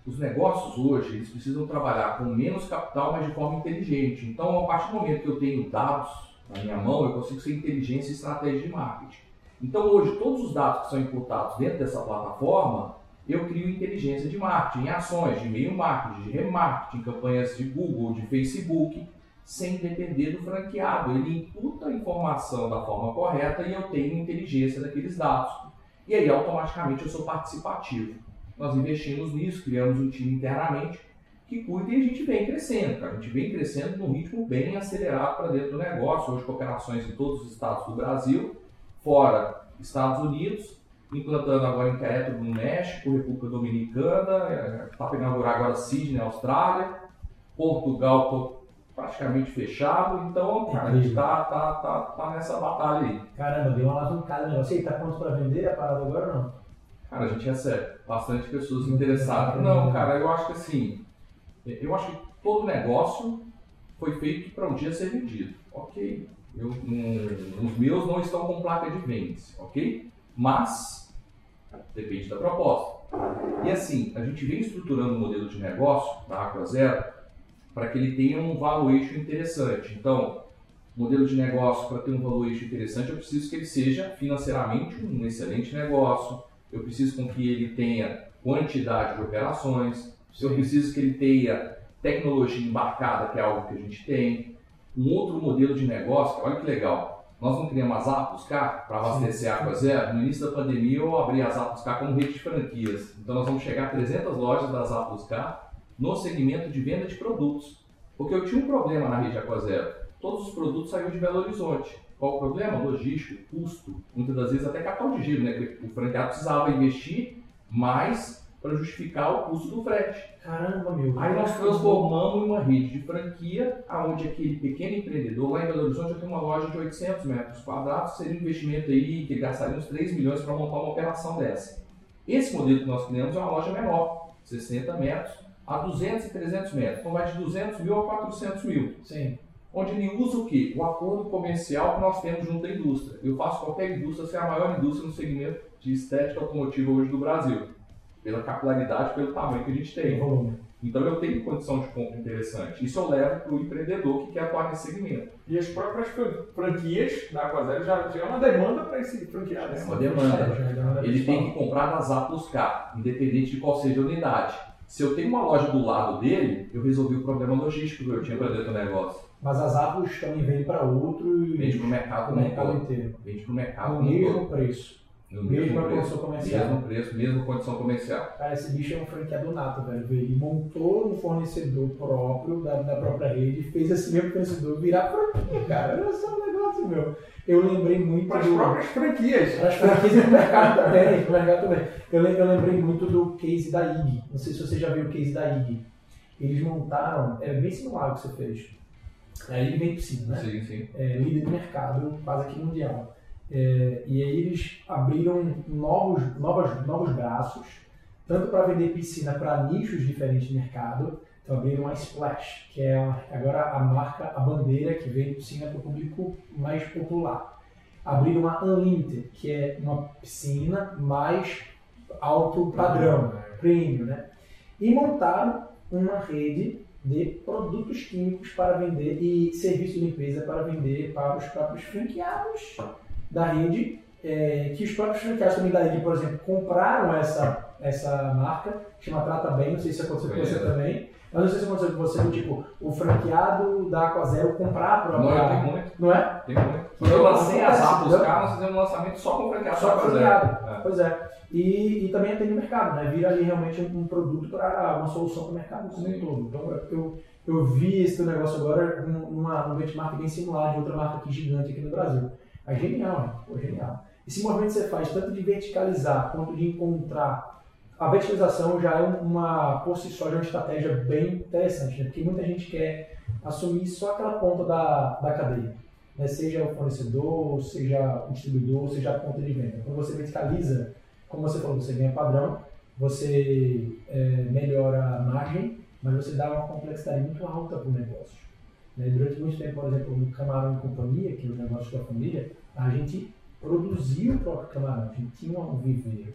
os 0.05 0.19
negócios 0.19 0.77
hoje 0.77 1.15
eles 1.15 1.31
precisam 1.31 1.65
trabalhar 1.65 2.19
com 2.19 2.25
menos 2.25 2.67
capital, 2.67 3.13
mas 3.13 3.25
de 3.25 3.33
forma 3.33 3.57
inteligente. 3.57 4.27
Então, 4.27 4.65
a 4.65 4.67
partir 4.67 4.91
do 4.91 4.99
momento 4.99 5.23
que 5.23 5.29
eu 5.29 5.39
tenho 5.39 5.67
dados 5.67 6.28
na 6.49 6.63
minha 6.63 6.77
mão, 6.77 7.05
eu 7.05 7.13
consigo 7.13 7.39
ser 7.39 7.55
inteligência 7.55 8.09
e 8.09 8.13
estratégia 8.13 8.61
de 8.61 8.69
marketing. 8.69 9.21
Então, 9.61 9.87
hoje, 9.87 10.15
todos 10.17 10.45
os 10.45 10.53
dados 10.53 10.83
que 10.83 10.89
são 10.91 11.01
imputados 11.01 11.57
dentro 11.57 11.79
dessa 11.79 12.01
plataforma, 12.01 12.95
eu 13.27 13.45
crio 13.45 13.69
inteligência 13.69 14.27
de 14.27 14.37
marketing, 14.37 14.85
em 14.85 14.89
ações 14.89 15.39
de 15.39 15.47
e-mail 15.47 15.75
marketing, 15.75 16.23
de 16.23 16.31
remarketing, 16.31 17.03
campanhas 17.03 17.55
de 17.55 17.63
Google, 17.65 18.13
de 18.13 18.21
Facebook, 18.23 19.07
sem 19.45 19.77
depender 19.77 20.31
do 20.31 20.43
franqueado. 20.43 21.11
Ele 21.11 21.39
imputa 21.39 21.87
a 21.87 21.93
informação 21.93 22.69
da 22.69 22.83
forma 22.83 23.13
correta 23.13 23.63
e 23.63 23.73
eu 23.73 23.83
tenho 23.83 24.17
inteligência 24.17 24.81
daqueles 24.81 25.17
dados. 25.17 25.53
E 26.07 26.15
aí, 26.15 26.27
automaticamente, 26.27 27.03
eu 27.03 27.09
sou 27.09 27.23
participativo. 27.23 28.15
Nós 28.57 28.75
investimos 28.75 29.33
nisso, 29.33 29.63
criamos 29.63 29.99
um 29.99 30.09
time 30.09 30.33
internamente 30.33 30.99
que 31.49 31.63
cuida 31.63 31.91
e 31.91 31.95
a 31.95 32.03
gente 32.05 32.23
vem 32.23 32.45
crescendo. 32.45 32.99
cara. 32.99 33.13
A 33.13 33.15
gente 33.15 33.29
vem 33.29 33.51
crescendo 33.51 33.97
num 33.97 34.13
ritmo 34.13 34.45
bem 34.45 34.77
acelerado 34.77 35.37
para 35.37 35.47
dentro 35.47 35.71
do 35.71 35.77
negócio. 35.79 36.33
Hoje, 36.33 36.45
com 36.45 36.53
operações 36.53 37.09
em 37.09 37.13
todos 37.13 37.41
os 37.41 37.51
estados 37.51 37.87
do 37.87 37.95
Brasil, 37.95 38.55
fora 39.03 39.67
Estados 39.79 40.23
Unidos, 40.23 40.77
implantando 41.11 41.65
agora 41.65 41.89
em 41.89 41.97
Querétaro, 41.97 42.43
no 42.43 42.53
México, 42.53 43.17
República 43.17 43.47
Dominicana, 43.47 44.87
está 44.91 45.07
para 45.07 45.17
inaugurar 45.17 45.55
agora 45.55 45.75
Sydney, 45.75 46.21
Austrália, 46.21 46.87
Portugal, 47.57 48.63
praticamente 48.95 49.51
fechado. 49.51 50.27
Então, 50.27 50.69
cara, 50.71 50.89
a 50.89 50.95
gente 50.95 51.07
está 51.07 51.45
tá, 51.45 51.73
tá, 51.75 52.01
tá 52.01 52.29
nessa 52.31 52.59
batalha 52.59 53.07
aí. 53.07 53.21
caramba, 53.35 53.71
deu 53.71 53.85
uma 53.85 53.99
alavancada 53.99 54.43
no 54.43 54.51
negócio. 54.51 54.75
E 54.75 54.79
aí, 54.79 54.85
tá 54.85 54.91
pronto 54.93 55.17
para 55.17 55.35
vender 55.35 55.67
a 55.67 55.75
parada 55.75 56.05
agora 56.05 56.27
ou 56.27 56.33
não? 56.35 56.53
Cara, 57.09 57.25
a 57.25 57.27
gente 57.29 57.45
recebe 57.45 57.97
bastante 58.07 58.47
pessoas 58.49 58.87
interessadas. 58.87 59.63
Não, 59.63 59.91
cara, 59.91 60.19
eu 60.19 60.29
acho 60.29 60.45
que 60.47 60.51
assim, 60.51 61.05
eu 61.81 61.95
acho 61.95 62.11
que 62.11 62.17
todo 62.41 62.65
negócio 62.65 63.41
foi 63.99 64.19
feito 64.19 64.51
para 64.51 64.67
um 64.67 64.75
dia 64.75 64.91
ser 64.91 65.09
vendido, 65.09 65.53
ok? 65.71 66.27
Eu, 66.55 66.69
hum, 66.69 67.27
os 67.63 67.77
meus 67.77 68.05
não 68.07 68.19
estão 68.21 68.47
com 68.47 68.61
placa 68.61 68.89
de 68.89 68.99
vendas, 68.99 69.55
ok? 69.59 70.09
Mas 70.35 71.13
depende 71.93 72.29
da 72.29 72.37
proposta. 72.37 72.99
E 73.63 73.71
assim, 73.71 74.13
a 74.15 74.23
gente 74.25 74.45
vem 74.45 74.59
estruturando 74.59 75.15
um 75.15 75.19
modelo 75.19 75.49
de 75.49 75.59
negócio 75.59 76.27
da 76.27 76.43
Aqua 76.43 76.65
Zero 76.65 77.03
para 77.73 77.89
que 77.89 77.97
ele 77.97 78.15
tenha 78.15 78.41
um 78.41 78.57
valuation 78.57 79.15
interessante. 79.15 79.93
Então, 79.93 80.43
modelo 80.95 81.25
de 81.25 81.35
negócio 81.35 81.87
para 81.87 81.99
ter 81.99 82.11
um 82.11 82.21
valuation 82.21 82.65
interessante, 82.65 83.09
eu 83.09 83.17
preciso 83.17 83.49
que 83.49 83.55
ele 83.55 83.65
seja 83.65 84.09
financeiramente 84.17 84.95
um 85.05 85.25
excelente 85.25 85.73
negócio. 85.73 86.43
Eu 86.71 86.81
preciso 86.83 87.15
com 87.15 87.33
que 87.33 87.47
ele 87.47 87.69
tenha 87.69 88.25
quantidade 88.43 89.17
de 89.17 89.23
operações. 89.23 90.17
Eu 90.41 90.49
Sim. 90.49 90.55
preciso 90.55 90.93
que 90.93 90.99
ele 90.99 91.13
tenha 91.13 91.77
tecnologia 92.01 92.65
embarcada, 92.65 93.29
que 93.29 93.39
é 93.39 93.41
algo 93.41 93.67
que 93.67 93.75
a 93.75 93.77
gente 93.77 94.05
tem. 94.05 94.55
Um 94.97 95.13
outro 95.13 95.41
modelo 95.41 95.75
de 95.75 95.87
negócio, 95.87 96.43
olha 96.43 96.57
que 96.57 96.65
legal. 96.65 97.19
Nós 97.41 97.57
não 97.57 97.67
criamos 97.67 97.97
as 97.97 98.07
Apos 98.07 98.43
Car 98.45 98.85
para 98.87 98.97
abastecer 98.97 99.53
a 99.53 99.73
Zero. 99.73 100.13
No 100.13 100.23
início 100.23 100.45
da 100.45 100.55
pandemia, 100.55 100.97
eu 100.97 101.17
abri 101.17 101.41
as 101.41 101.57
Apos 101.57 101.83
Car 101.83 101.99
como 101.99 102.15
rede 102.19 102.33
de 102.33 102.39
franquias. 102.39 103.15
Então, 103.17 103.35
nós 103.35 103.45
vamos 103.45 103.63
chegar 103.63 103.85
a 103.85 103.89
300 103.89 104.35
lojas 104.35 104.71
das 104.71 104.91
Apos 104.91 105.23
Car 105.23 105.71
no 105.97 106.15
segmento 106.15 106.69
de 106.69 106.81
venda 106.81 107.05
de 107.05 107.15
produtos. 107.15 107.79
Porque 108.17 108.33
eu 108.33 108.43
tinha 108.43 108.61
um 108.61 108.67
problema 108.67 109.07
na 109.07 109.19
rede 109.19 109.37
Aquazero. 109.37 109.93
Todos 110.19 110.49
os 110.49 110.53
produtos 110.53 110.91
saíam 110.91 111.09
de 111.09 111.17
Belo 111.17 111.39
Horizonte. 111.39 111.97
Qual 112.19 112.35
o 112.35 112.39
problema? 112.39 112.79
Logístico, 112.79 113.41
custo. 113.49 113.95
Muitas 114.13 114.35
das 114.35 114.51
vezes 114.51 114.67
até 114.67 114.81
capital 114.81 115.11
de 115.11 115.23
giro, 115.23 115.43
né? 115.43 115.77
O 115.81 115.87
franqueado 115.87 116.27
precisava 116.27 116.71
investir 116.71 117.41
mais 117.71 118.45
para 118.61 118.75
justificar 118.75 119.33
o 119.33 119.49
custo 119.49 119.75
do 119.75 119.83
frete. 119.83 120.37
Caramba, 120.43 120.91
meu. 120.95 121.17
Aí 121.19 121.35
nós 121.35 121.57
transformamos 121.57 122.43
em 122.43 122.45
uma 122.45 122.59
rede 122.61 122.89
de 122.89 123.01
franquia, 123.05 123.83
onde 123.89 124.27
aquele 124.27 124.57
pequeno 124.57 124.97
empreendedor, 124.97 125.51
lá 125.51 125.63
em 125.63 125.67
Belo 125.67 125.85
Horizonte, 125.85 126.11
eu 126.11 126.19
tenho 126.19 126.31
uma 126.31 126.41
loja 126.41 126.67
de 126.67 126.77
800 126.77 127.25
metros 127.25 127.63
quadrados, 127.63 128.17
seria 128.17 128.33
um 128.33 128.41
investimento 128.41 128.91
aí 128.91 129.25
que 129.25 129.33
ele 129.33 129.41
gastaria 129.41 129.77
uns 129.77 129.87
3 129.87 130.13
milhões 130.13 130.41
para 130.41 130.53
montar 130.53 130.77
uma 130.77 130.91
operação 130.91 131.37
dessa. 131.37 131.81
Esse 132.27 132.55
modelo 132.55 132.79
que 132.79 132.85
nós 132.85 133.07
criamos 133.07 133.35
é 133.35 133.39
uma 133.39 133.51
loja 133.51 133.71
menor, 133.71 134.35
60 134.43 134.93
metros, 134.97 135.33
a 135.65 135.77
200 135.77 136.25
e 136.25 136.29
300 136.29 136.73
metros. 136.73 136.99
Então 136.99 137.13
vai 137.13 137.31
de 137.31 137.37
200 137.37 137.79
mil 137.79 137.99
a 137.99 138.05
400 138.05 138.63
mil. 138.65 138.95
Sim. 139.03 139.37
Onde 139.71 139.91
ele 139.91 140.15
usa 140.15 140.39
o 140.39 140.45
quê? 140.45 140.73
O 140.75 140.83
acordo 140.83 141.29
comercial 141.29 141.95
que 141.95 142.01
nós 142.01 142.21
temos 142.21 142.47
junto 142.47 142.65
à 142.65 142.71
indústria. 142.71 143.19
Eu 143.23 143.37
faço 143.37 143.65
qualquer 143.65 143.97
indústria 143.97 144.27
ser 144.27 144.37
a 144.37 144.47
maior 144.47 144.77
indústria 144.79 145.07
no 145.07 145.13
segmento 145.13 145.61
de 145.79 145.93
estética 145.93 146.41
automotiva 146.41 146.91
hoje 146.91 147.11
do 147.11 147.19
Brasil. 147.19 147.67
Pela 148.31 148.43
capilaridade, 148.43 149.13
pelo 149.15 149.33
tamanho 149.33 149.63
que 149.63 149.71
a 149.71 149.73
gente 149.75 149.95
tem. 149.95 150.19
Volume. 150.19 150.53
Então 150.81 151.01
eu 151.01 151.17
tenho 151.17 151.43
condição 151.43 151.79
de 151.79 151.87
compra 151.87 152.17
interessante. 152.19 152.85
Isso 152.85 152.99
eu 152.99 153.09
levo 153.09 153.41
para 153.41 153.53
o 153.53 153.59
empreendedor 153.59 154.25
que 154.25 154.31
quer 154.31 154.43
atuar 154.43 154.69
nesse 154.69 154.91
segmento. 154.91 155.27
E 155.45 155.57
as 155.57 155.67
próprias 155.67 156.07
fran- 156.09 156.43
franquias 156.55 157.29
da 157.33 157.41
Aquazero 157.47 157.83
já, 157.83 158.07
já 158.07 158.19
é 158.21 158.23
uma 158.23 158.39
demanda 158.39 158.83
para 158.83 158.99
esse 158.99 159.25
franqueado. 159.25 159.73
É 159.73 159.77
né? 159.77 159.83
uma 159.83 159.95
demanda. 159.97 161.01
É, 161.01 161.05
é 161.05 161.07
Ele 161.07 161.25
tem 161.25 161.51
que 161.51 161.59
comprar 161.59 161.87
das 161.87 162.09
A 162.09 162.21
plus 162.21 162.49
K, 162.49 162.93
independente 162.97 163.51
de 163.51 163.57
qual 163.57 163.75
seja 163.75 163.99
a 163.99 164.05
unidade. 164.05 164.57
Se 164.87 165.03
eu 165.03 165.15
tenho 165.15 165.27
uma 165.27 165.43
loja 165.43 165.69
do 165.71 165.85
lado 165.85 166.19
dele, 166.19 166.69
eu 166.73 166.81
resolvi 166.81 167.15
o 167.17 167.23
problema 167.23 167.53
logístico 167.55 168.05
que 168.05 168.09
eu 168.09 168.23
tinha 168.23 168.37
para 168.37 168.47
dentro 168.47 168.65
do 168.65 168.73
negócio. 168.73 169.21
Mas 169.41 169.59
as 169.59 169.75
Apos 169.75 170.19
também 170.19 170.43
vendem 170.43 170.63
para 170.63 170.81
outro 170.83 171.45
e 171.45 171.57
Vende 171.57 171.77
para 171.77 171.85
o 171.87 171.89
mercado 171.89 172.35
mercado 172.35 172.77
inteiro. 172.77 173.15
Vende 173.23 173.41
para 173.43 173.51
o 173.51 173.55
mercado 173.55 173.93
No 173.95 174.03
mesmo 174.03 174.47
preço. 174.47 174.99
No 175.31 175.43
Mesma 175.43 175.83
preço. 175.83 175.95
condição 175.95 176.17
comercial. 176.17 176.65
Mesmo 176.65 176.81
preço, 176.81 177.15
mesma 177.15 177.45
condição 177.45 177.75
comercial. 177.75 178.33
Cara, 178.37 178.53
esse 178.53 178.75
bicho 178.75 178.93
é 178.95 178.97
um 178.97 179.05
franqueador 179.05 179.53
nato, 179.53 179.83
velho. 179.83 180.07
Ele 180.09 180.35
montou 180.35 181.11
um 181.11 181.15
fornecedor 181.17 181.89
próprio 181.89 182.61
da, 182.63 182.81
da 182.81 182.95
própria 182.95 183.27
rede 183.27 183.59
e 183.59 183.63
fez 183.63 183.91
esse 183.91 184.11
mesmo 184.11 184.31
fornecedor 184.31 184.79
virar 184.81 185.11
franquia, 185.11 185.65
cara. 185.67 186.01
Olha 186.03 186.13
só 186.13 186.35
o 186.35 186.45
negócio, 186.45 186.87
meu. 186.87 187.15
Eu 187.47 187.71
lembrei 187.73 187.99
muito 187.99 188.27
Para 188.27 188.39
as 188.39 188.45
do... 188.47 188.55
próprias 188.55 188.85
franquias. 188.87 189.53
Para 189.55 189.67
as 189.69 189.75
franquias 189.75 190.23
pro 190.23 190.31
mercado 190.31 190.83
também, 190.83 191.23
pro 191.23 191.33
mercado 191.33 191.61
também. 191.61 191.87
Eu, 192.11 192.23
eu 192.27 192.45
lembrei 192.47 192.81
muito 192.81 193.05
do 193.05 193.31
case 193.37 193.71
da 193.71 193.85
IG. 193.93 194.23
Não 194.31 194.37
sei 194.37 194.53
se 194.53 194.67
você 194.67 194.79
já 194.79 194.89
viu 194.89 195.05
o 195.05 195.09
case 195.09 195.31
da 195.31 195.47
IG. 195.57 195.79
Eles 196.41 196.63
montaram, 196.63 197.37
é 197.41 197.53
bem 197.53 197.69
similar 197.71 198.09
ao 198.09 198.15
que 198.15 198.21
você 198.21 198.35
fez. 198.35 198.69
A 199.47 199.59
IG 199.59 199.77
vem 199.77 199.95
piscina, 199.95 200.35
né? 200.35 200.41
Sim, 200.41 200.61
sim. 200.63 200.87
é, 200.95 201.17
líder 201.17 201.45
de 201.45 201.51
mercado, 201.51 202.17
quase 202.23 202.47
aqui 202.49 202.59
mundial. 202.59 203.15
É, 203.51 204.03
e 204.05 204.23
aí 204.23 204.41
eles 204.41 204.83
abriram 204.87 205.63
novos, 205.67 206.37
novos, 206.37 206.85
novos 206.85 207.11
braços, 207.13 207.65
tanto 208.27 208.47
para 208.47 208.67
vender 208.67 208.93
piscina 208.93 209.33
para 209.33 209.63
nichos 209.63 210.05
diferentes 210.05 210.47
de 210.47 210.55
mercado. 210.55 211.19
Então 211.43 211.57
abriram 211.57 211.87
a 211.87 211.93
Splash, 211.93 212.69
que 212.71 212.81
é 212.81 212.95
agora 213.31 213.71
a 213.71 213.79
marca, 213.79 214.25
a 214.35 214.39
bandeira 214.39 214.93
que 214.93 215.09
vende 215.09 215.35
piscina 215.35 215.67
para 215.67 215.79
o 215.79 215.81
público 215.81 216.37
mais 216.55 216.83
popular. 216.83 217.59
Abriram 218.05 218.47
a 218.47 218.63
Unlimited, 218.63 219.29
que 219.33 219.51
é 219.51 219.77
uma 219.81 220.03
piscina 220.21 220.95
mais 220.99 221.63
alto 222.21 222.71
padrão, 222.75 223.33
premium, 223.59 224.05
né? 224.05 224.29
E 224.79 224.93
montaram 224.93 225.67
uma 225.91 226.19
rede 226.19 226.85
de 227.03 227.25
produtos 227.43 228.05
químicos 228.05 228.51
para 228.51 228.77
vender 228.77 229.21
e 229.21 229.53
serviço 229.53 229.93
de 229.93 230.01
limpeza 230.01 230.41
para 230.41 230.63
vender 230.63 231.13
para 231.13 231.37
os 231.37 231.45
próprios 231.45 231.83
franqueados 231.83 232.77
da 233.29 233.45
rede, 233.45 233.99
é, 234.23 234.73
que 234.75 234.83
os 234.83 234.91
próprios 234.91 235.21
franqueados 235.23 235.55
também 235.55 235.71
da 235.71 235.79
rede, 235.83 236.01
por 236.01 236.13
exemplo, 236.13 236.39
compraram 236.45 237.15
essa, 237.15 237.73
essa 237.79 238.33
marca, 238.35 238.73
que 238.99 239.09
chama 239.09 239.21
Trata 239.23 239.51
Bem, 239.51 239.73
não 239.73 239.79
sei 239.79 239.93
se 239.93 240.01
aconteceu 240.01 240.29
com 240.31 240.35
você 240.37 240.55
Conheço. 240.55 240.65
também, 240.73 241.09
mas 241.31 241.41
não 241.43 241.49
sei 241.49 241.59
se 241.59 241.65
aconteceu 241.65 241.91
com 241.95 242.01
você, 242.01 242.31
tipo, 242.31 242.65
o 242.81 242.91
franqueado 242.91 243.89
da 243.89 244.07
Aquazero 244.07 244.53
comprar 244.55 244.93
a 244.95 245.01
própria 245.01 245.29
Não, 245.35 245.49
tem 245.61 245.71
muito, 245.71 245.91
não 245.99 246.11
é? 246.13 246.41
tem 246.45 246.55
muito. 246.55 246.89
E 247.01 247.09
Eu 247.09 247.23
lancei 247.23 247.61
as 247.63 247.79
acontece, 247.79 247.83
A 247.93 247.97
plus 247.99 248.07
entendeu? 248.13 248.25
K, 248.25 248.41
nós 248.41 248.51
fizemos 248.53 248.73
um 248.75 248.79
lançamento 248.79 249.19
só 249.19 249.37
com 249.37 249.49
franqueado. 249.51 249.79
Só 249.79 249.97
fazer. 249.99 250.09
franqueado. 250.19 250.69
É. 250.69 250.79
Pois 250.81 250.99
é. 250.99 251.29
E, 251.51 252.05
e 252.05 252.09
também 252.11 252.33
atende 252.33 252.51
o 252.53 252.55
mercado, 252.57 252.95
né? 252.95 253.09
Vira 253.11 253.29
ali 253.29 253.43
realmente 253.43 253.81
um, 253.81 253.99
um 254.01 254.07
produto 254.07 254.49
para 254.49 254.97
uma 254.97 255.07
solução 255.07 255.43
para 255.45 255.51
o 255.51 255.55
mercado 255.55 255.89
como 255.95 256.07
um 256.09 256.19
todo. 256.19 256.41
Então 256.47 256.71
eu, 256.71 256.87
eu, 256.91 257.19
eu 257.47 257.65
vi 257.67 258.03
esse 258.03 258.21
negócio 258.23 258.59
agora 258.61 259.01
num- 259.07 259.31
numa, 259.31 259.67
num 259.67 259.75
benchmark 259.75 260.17
bem 260.17 260.27
similar 260.27 260.73
de 260.73 260.79
outra 260.79 260.95
marca 260.97 261.17
aqui 261.17 261.31
gigante 261.31 261.71
aqui 261.71 261.81
no 261.81 261.89
Brasil. 261.91 262.29
É 262.67 262.75
genial, 262.75 263.21
né? 263.21 263.33
Pô, 263.47 263.57
genial. 263.57 264.05
Esse 264.27 264.43
movimento 264.43 264.73
que 264.73 264.79
você 264.79 264.87
faz, 264.87 265.09
tanto 265.09 265.31
de 265.31 265.41
verticalizar 265.41 266.31
quanto 266.31 266.55
de 266.55 266.67
encontrar. 266.67 267.63
A 267.99 268.09
verticalização 268.09 268.79
já 268.79 268.99
é 268.99 269.01
uma, 269.01 269.81
por 269.81 269.97
si 269.97 270.09
só, 270.09 270.25
já 270.25 270.31
é 270.31 270.35
uma 270.35 270.43
estratégia 270.43 270.95
bem 270.95 271.35
interessante, 271.35 271.97
né? 271.97 272.05
Porque 272.05 272.23
muita 272.23 272.43
gente 272.43 272.69
quer 272.69 273.17
assumir 273.43 273.87
só 273.87 274.13
aquela 274.13 274.33
ponta 274.33 274.63
da, 274.65 275.19
da 275.19 275.33
cadeia. 275.33 275.75
Né? 276.17 276.27
Seja 276.27 276.63
o 276.63 276.75
fornecedor, 276.75 277.61
seja 277.63 278.27
o 278.29 278.33
distribuidor, 278.33 278.89
seja 278.89 279.15
a 279.15 279.19
ponta 279.19 279.41
de 279.41 279.53
venda. 279.53 279.81
Quando 279.83 279.97
você 279.97 280.15
verticaliza, 280.15 280.93
como 281.27 281.43
você 281.43 281.59
falou, 281.59 281.75
você 281.75 281.93
ganha 281.93 282.11
padrão, 282.11 282.59
você 282.97 283.97
é, 284.09 284.45
melhora 284.51 285.01
a 285.01 285.19
margem, 285.19 285.79
mas 286.03 286.15
você 286.15 286.31
dá 286.31 286.51
uma 286.51 286.67
complexidade 286.67 287.21
muito 287.21 287.45
alta 287.45 287.77
para 287.77 287.87
o 287.87 287.91
negócio. 287.91 288.37
Né? 288.99 289.09
Durante 289.09 289.39
muito 289.39 289.57
tempo, 289.57 289.79
por 289.79 289.93
exemplo, 289.93 290.17
no 290.17 290.29
Camarão 290.31 290.75
e 290.75 290.81
Companhia, 290.81 291.35
que 291.37 291.47
é 291.47 291.49
o 291.49 291.55
negócio 291.55 291.97
da 291.97 292.03
família, 292.03 292.51
a 292.75 292.89
gente 292.89 293.33
produzia 293.61 294.33
o 294.33 294.39
próprio 294.39 294.69
camarão, 294.69 295.09
a 295.09 295.13
gente 295.13 295.31
tinha 295.37 295.57
um 295.57 295.77
viveiro. 295.77 296.33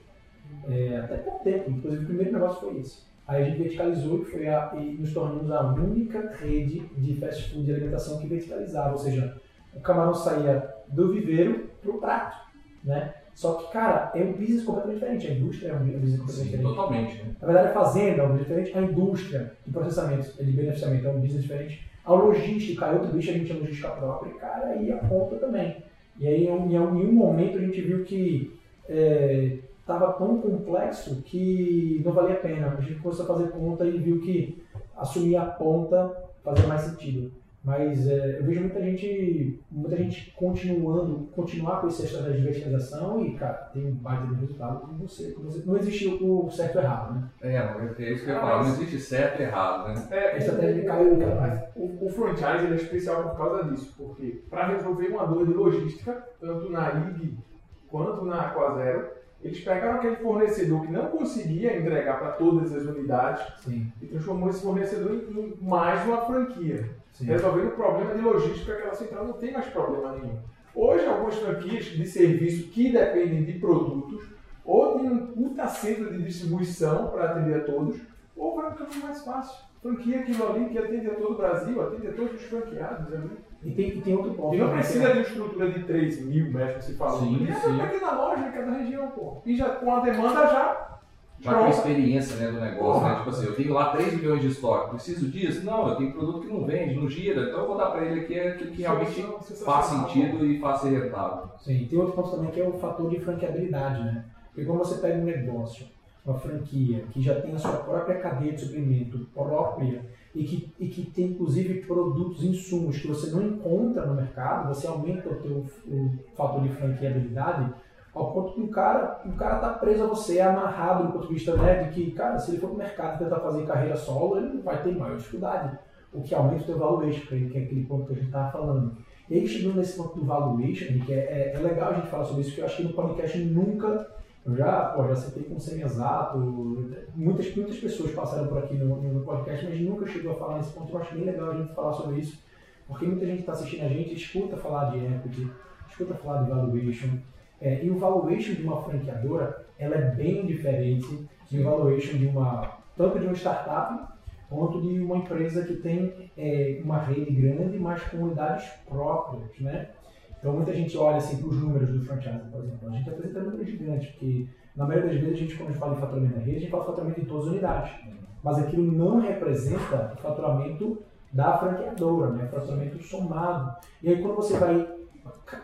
É, 0.68 0.98
até 0.98 1.18
pouco 1.18 1.44
tempo, 1.44 1.70
inclusive 1.70 2.04
o 2.04 2.06
primeiro 2.06 2.32
negócio 2.32 2.60
foi 2.60 2.80
esse. 2.80 3.02
Aí 3.26 3.42
a 3.42 3.44
gente 3.46 3.62
verticalizou 3.62 4.22
e, 4.22 4.24
foi 4.24 4.48
a, 4.48 4.72
e 4.76 4.96
nos 4.98 5.12
tornamos 5.12 5.50
a 5.50 5.72
única 5.72 6.34
rede 6.38 6.80
de 6.96 7.14
fast 7.16 7.50
food 7.50 7.64
de 7.64 7.72
alimentação 7.72 8.18
que 8.18 8.26
verticalizava, 8.26 8.92
ou 8.92 8.98
seja, 8.98 9.36
o 9.74 9.80
camarão 9.80 10.14
saía 10.14 10.70
do 10.88 11.12
viveiro 11.12 11.68
para 11.82 11.90
o 11.90 11.98
prato, 11.98 12.36
né? 12.82 13.14
Só 13.34 13.54
que, 13.54 13.72
cara, 13.72 14.12
é 14.14 14.22
um 14.22 14.32
business 14.32 14.62
completamente 14.62 15.00
diferente. 15.00 15.26
A 15.26 15.34
indústria 15.34 15.68
é 15.70 15.74
um 15.74 15.78
business 15.78 16.20
completamente 16.20 16.34
Sim, 16.34 16.44
diferente. 16.44 16.68
totalmente. 16.68 17.22
Né? 17.22 17.36
Na 17.40 17.46
verdade, 17.46 17.68
a 17.68 17.72
fazenda 17.72 18.22
é 18.22 18.22
um 18.22 18.28
business 18.28 18.46
diferente. 18.46 18.78
A 18.78 18.82
indústria 18.82 19.52
de 19.66 19.72
processamento, 19.72 20.44
de 20.44 20.52
beneficiamento 20.52 21.06
é 21.06 21.10
um 21.10 21.20
business 21.20 21.42
diferente. 21.42 21.93
A 22.04 22.12
logística 22.12 22.86
é 22.86 22.92
outro 22.92 23.12
bicho, 23.12 23.30
a 23.30 23.32
gente 23.34 23.52
de 23.52 23.58
logística 23.58 23.90
própria. 23.90 24.30
E, 24.30 24.34
cara, 24.34 24.66
aí 24.66 24.92
a 24.92 24.98
ponta 24.98 25.36
também. 25.36 25.82
E 26.18 26.28
aí, 26.28 26.46
em 26.46 26.50
um, 26.50 27.00
em 27.00 27.06
um 27.06 27.12
momento, 27.12 27.58
a 27.58 27.60
gente 27.60 27.80
viu 27.80 28.04
que 28.04 28.52
estava 29.80 30.12
tão 30.12 30.38
complexo 30.38 31.22
que 31.22 32.02
não 32.04 32.12
valia 32.12 32.34
a 32.34 32.40
pena. 32.40 32.76
A 32.78 32.80
gente 32.80 33.00
começou 33.00 33.24
a 33.24 33.28
fazer 33.28 33.50
conta 33.50 33.86
e 33.86 33.98
viu 33.98 34.20
que 34.20 34.62
assumir 34.96 35.36
a 35.36 35.46
ponta 35.46 36.24
fazia 36.42 36.66
mais 36.66 36.82
sentido. 36.82 37.32
Mas 37.64 38.06
é, 38.06 38.40
eu 38.40 38.44
vejo 38.44 38.60
muita 38.60 38.78
gente, 38.82 39.58
muita 39.70 39.96
gente 39.96 40.32
continuando, 40.36 41.28
continuar 41.34 41.80
com 41.80 41.86
essa 41.86 42.04
estratégia 42.04 42.36
de 42.36 42.44
verticalização 42.44 43.24
e, 43.24 43.34
cara, 43.36 43.54
tem 43.72 43.86
um 43.86 43.94
baita 43.94 44.26
de 44.26 44.34
resultado 44.34 44.80
com 44.80 44.94
você, 44.98 45.32
com 45.32 45.44
você. 45.44 45.62
Não 45.64 45.78
existe 45.78 46.06
o 46.08 46.50
certo 46.50 46.74
e 46.74 46.78
o 46.78 46.82
errado, 46.82 47.14
né? 47.14 47.28
É, 47.40 47.56
é 47.56 48.12
isso 48.12 48.24
que 48.24 48.30
eu 48.30 48.34
ia 48.34 48.40
falar. 48.40 48.64
Não 48.64 48.70
existe 48.70 49.00
certo 49.00 49.40
e 49.40 49.44
errado, 49.44 49.88
né? 49.88 50.08
É, 50.10 50.32
A 50.32 50.36
estratégia 50.36 50.82
de 50.82 50.90
um. 50.90 51.82
o, 51.82 52.06
o 52.06 52.10
franchise 52.10 52.64
ele 52.66 52.74
é 52.74 52.76
especial 52.76 53.30
por 53.30 53.38
causa 53.38 53.64
disso, 53.64 53.94
porque 53.96 54.42
para 54.50 54.68
resolver 54.68 55.08
uma 55.08 55.26
dor 55.26 55.46
de 55.46 55.54
logística, 55.54 56.22
tanto 56.38 56.70
na 56.70 56.90
IG 56.92 57.34
quanto 57.88 58.26
na 58.26 58.42
Aquazero, 58.42 59.08
eles 59.44 59.60
pegaram 59.60 59.96
aquele 59.96 60.16
fornecedor 60.16 60.80
que 60.86 60.90
não 60.90 61.08
conseguia 61.08 61.76
entregar 61.76 62.18
para 62.18 62.32
todas 62.32 62.74
as 62.74 62.84
unidades 62.84 63.44
Sim, 63.60 63.92
e 64.00 64.06
transformou 64.06 64.48
esse 64.48 64.62
fornecedor 64.62 65.12
em, 65.12 65.54
mais 65.60 66.02
uma 66.06 66.24
franquia. 66.24 66.88
sim. 67.12 67.26
resolvendo 67.26 67.68
o 67.68 67.72
problema 67.72 68.14
de 68.14 68.22
logística, 68.22 68.72
aquela 68.72 68.94
central 68.94 69.26
não 69.26 69.34
tem 69.34 69.52
mais 69.52 69.66
problema 69.66 70.12
nenhum. 70.12 70.38
Hoje, 70.74 71.06
algumas 71.06 71.36
franquias 71.36 71.84
de 71.84 72.06
serviço 72.06 72.68
que 72.70 72.90
dependem 72.90 73.44
de 73.44 73.52
produtos, 73.58 74.24
ou 74.64 74.98
tem 74.98 75.10
um 75.10 75.26
puta 75.26 75.68
centro 75.68 76.10
de 76.10 76.22
distribuição 76.22 77.08
para 77.08 77.26
atender 77.26 77.60
a 77.60 77.64
todos, 77.64 78.00
ou 78.34 78.56
vai 78.56 78.74
caminho 78.74 79.02
mais 79.02 79.22
fácil. 79.22 79.62
Franquia 79.84 80.20
aquilo 80.20 80.48
ali 80.48 80.64
que 80.70 80.78
atende 80.78 81.06
a 81.10 81.14
todo 81.14 81.32
o 81.32 81.36
Brasil, 81.36 81.82
atende 81.82 82.08
a 82.08 82.12
todos 82.12 82.32
os 82.36 82.42
franqueados 82.42 83.12
ali. 83.12 83.30
E 83.62 83.70
tem, 83.72 83.88
e 83.90 84.00
tem 84.00 84.16
outro 84.16 84.32
ponto. 84.32 84.54
E 84.54 84.58
não 84.58 84.68
que 84.68 84.74
precisa 84.76 85.04
é- 85.04 85.12
de 85.12 85.18
uma 85.18 85.22
estrutura 85.22 85.70
de 85.70 85.84
3 85.84 86.24
mil 86.24 86.50
metros 86.50 86.86
que 86.86 86.92
se 86.92 86.96
falou. 86.96 87.18
Sim, 87.20 87.44
E 87.44 87.50
é 87.50 87.54
sim. 87.54 87.68
uma 87.70 87.86
pequena 87.86 88.12
loja 88.12 88.48
em 88.48 88.52
cada 88.52 88.70
região, 88.72 89.08
pô. 89.08 89.42
E 89.44 89.54
já 89.54 89.68
com 89.68 89.94
a 89.94 90.00
demanda 90.00 90.40
já. 90.46 90.90
Já 91.40 91.52
com 91.52 91.64
a 91.64 91.68
experiência 91.68 92.36
né, 92.36 92.50
do 92.50 92.60
negócio, 92.60 93.06
né? 93.06 93.16
Tipo 93.16 93.28
assim, 93.28 93.46
eu 93.46 93.54
tenho 93.56 93.74
lá 93.74 93.90
3 93.90 94.14
milhões 94.14 94.40
de 94.40 94.46
estoque, 94.48 94.90
preciso 94.90 95.28
disso? 95.30 95.66
Não, 95.66 95.88
eu 95.90 95.96
tenho 95.96 96.12
produto 96.12 96.40
que 96.40 96.46
não 96.52 96.64
vende, 96.64 96.94
não 96.94 97.06
gira, 97.06 97.42
então 97.42 97.60
eu 97.60 97.66
vou 97.66 97.76
dar 97.76 97.90
para 97.90 98.06
ele 98.06 98.20
aqui 98.20 98.40
aquilo 98.40 98.70
que 98.70 98.80
realmente 98.80 99.26
faz 99.66 99.86
sentido 99.86 100.46
e 100.46 100.58
faz 100.60 100.80
ser 100.80 100.98
rentável. 100.98 101.50
Sim, 101.58 101.86
tem 101.90 101.98
outro 101.98 102.14
ponto 102.14 102.30
também 102.30 102.50
que 102.50 102.60
é 102.60 102.66
o 102.66 102.72
fator 102.78 103.10
de 103.10 103.20
franqueabilidade, 103.20 104.02
né? 104.02 104.24
Porque 104.46 104.64
quando 104.64 104.78
você 104.78 104.98
pega 105.02 105.18
um 105.18 105.24
negócio, 105.24 105.84
uma 106.24 106.38
franquia, 106.38 107.04
que 107.10 107.20
já 107.20 107.40
tem 107.40 107.54
a 107.54 107.58
sua 107.58 107.72
própria 107.78 108.18
cadeia 108.20 108.52
de 108.52 108.60
suprimento 108.62 109.18
própria 109.34 110.02
e 110.34 110.44
que, 110.44 110.72
e 110.80 110.88
que 110.88 111.10
tem 111.10 111.26
inclusive 111.26 111.82
produtos, 111.82 112.42
insumos 112.42 112.98
que 112.98 113.06
você 113.06 113.30
não 113.30 113.42
encontra 113.42 114.06
no 114.06 114.14
mercado, 114.14 114.74
você 114.74 114.86
aumenta 114.86 115.28
o 115.28 115.36
teu 115.36 115.64
o 115.86 116.10
fator 116.34 116.62
de 116.62 116.70
franqueabilidade 116.70 117.72
ao 118.14 118.32
ponto 118.32 118.54
que 118.54 118.60
o 118.60 118.68
cara, 118.68 119.20
o 119.26 119.32
cara 119.32 119.58
tá 119.58 119.70
preso 119.70 120.04
a 120.04 120.06
você, 120.06 120.38
é 120.38 120.44
amarrado 120.44 121.06
do 121.06 121.12
ponto 121.12 121.26
de 121.26 121.34
vista 121.34 121.56
né, 121.56 121.82
de 121.82 121.90
que, 121.94 122.12
cara, 122.12 122.38
se 122.38 122.52
ele 122.52 122.60
for 122.60 122.68
pro 122.68 122.78
mercado 122.78 123.18
tentar 123.18 123.40
fazer 123.40 123.66
carreira 123.66 123.96
solo, 123.96 124.38
ele 124.38 124.62
vai 124.62 124.80
ter 124.82 124.96
maior 124.96 125.16
dificuldade. 125.16 125.76
O 126.12 126.22
que 126.22 126.32
aumenta 126.32 126.62
o 126.62 126.66
teu 126.66 126.78
valuation, 126.78 127.26
que 127.26 127.58
é 127.58 127.62
aquele 127.62 127.84
ponto 127.84 128.06
que 128.06 128.12
a 128.12 128.16
gente 128.16 128.26
estava 128.26 128.52
falando. 128.52 128.96
E 129.28 129.34
aí, 129.34 129.48
chegando 129.48 129.76
nesse 129.76 129.96
ponto 129.96 130.20
do 130.20 130.24
valuation, 130.24 130.84
Henrique, 130.84 131.12
é, 131.12 131.16
é, 131.16 131.52
é 131.56 131.58
legal 131.58 131.90
a 131.90 131.94
gente 131.94 132.06
falar 132.06 132.24
sobre 132.24 132.42
isso, 132.42 132.50
porque 132.50 132.60
eu 132.60 132.66
acho 132.66 132.76
que 132.76 132.82
no 132.84 132.92
podcast 132.92 133.38
nunca. 133.38 134.14
Eu 134.46 134.54
já, 134.54 134.86
pô, 134.90 135.08
já 135.08 135.16
citei 135.16 135.44
com 135.44 135.58
semi-exato, 135.58 136.38
muitas, 137.14 137.54
muitas 137.56 137.78
pessoas 137.78 138.12
passaram 138.12 138.46
por 138.48 138.58
aqui 138.58 138.74
no, 138.74 139.00
no 139.00 139.24
podcast, 139.24 139.64
mas 139.64 139.80
nunca 139.80 140.06
chegou 140.06 140.32
a 140.32 140.36
falar 140.36 140.58
nesse 140.58 140.72
ponto. 140.72 140.92
Eu 140.92 141.00
acho 141.00 141.14
bem 141.14 141.24
legal 141.24 141.50
a 141.50 141.56
gente 141.56 141.74
falar 141.74 141.94
sobre 141.94 142.20
isso, 142.20 142.42
porque 142.86 143.06
muita 143.06 143.24
gente 143.24 143.40
está 143.40 143.52
assistindo 143.52 143.84
a 143.84 143.88
gente, 143.88 144.14
escuta 144.14 144.56
falar 144.56 144.90
de 144.90 144.98
equity, 144.98 145.50
escuta 145.88 146.14
falar 146.14 146.42
de 146.42 146.50
valuation. 146.50 147.08
É, 147.60 147.82
e 147.82 147.90
o 147.90 147.98
valuation 147.98 148.52
de 148.52 148.62
uma 148.62 148.82
franqueadora, 148.82 149.64
ela 149.78 149.96
é 149.96 150.10
bem 150.10 150.44
diferente 150.44 151.26
um 151.52 151.62
valuation 151.62 152.16
de 152.16 152.26
uma, 152.26 152.78
tanto 152.96 153.18
de 153.18 153.26
uma 153.26 153.34
startup 153.34 154.12
quanto 154.48 154.80
de 154.82 155.00
uma 155.00 155.18
empresa 155.18 155.64
que 155.64 155.74
tem 155.76 156.30
é, 156.36 156.80
uma 156.84 156.98
rede 156.98 157.30
grande, 157.30 157.78
mas 157.78 158.02
com 158.04 158.18
unidades 158.18 158.68
próprias, 158.88 159.58
né? 159.60 159.88
Então 160.44 160.52
muita 160.52 160.74
gente 160.74 160.94
olha 160.98 161.16
assim 161.16 161.38
para 161.38 161.48
os 161.48 161.56
números 161.56 161.90
do 161.90 162.04
franchise, 162.04 162.50
por 162.52 162.62
exemplo. 162.62 162.86
A 162.86 162.92
gente 162.92 163.08
apresenta 163.08 163.40
números 163.40 163.66
gigantes, 163.66 164.10
porque 164.10 164.46
na 164.76 164.86
maioria 164.86 165.10
das 165.10 165.18
vezes 165.18 165.36
a 165.36 165.38
gente, 165.38 165.56
quando 165.56 165.68
a 165.70 165.72
gente 165.72 165.80
fala 165.80 165.96
em 165.96 166.00
faturamento 166.00 166.34
da 166.34 166.40
rede, 166.40 166.56
a 166.56 166.60
gente 166.60 166.70
fala 166.70 166.84
faturamento 166.84 167.20
em 167.22 167.24
todas 167.24 167.44
as 167.44 167.50
unidades. 167.52 167.92
Mas 168.42 168.58
aquilo 168.58 168.92
não 168.92 169.20
representa 169.20 170.12
o 170.14 170.20
faturamento 170.20 170.98
da 171.32 171.56
franqueadora, 171.56 172.32
né? 172.32 172.46
Faturamento 172.48 173.02
somado. 173.02 173.74
E 174.02 174.10
aí 174.10 174.20
quando 174.20 174.34
você 174.34 174.58
vai 174.58 174.86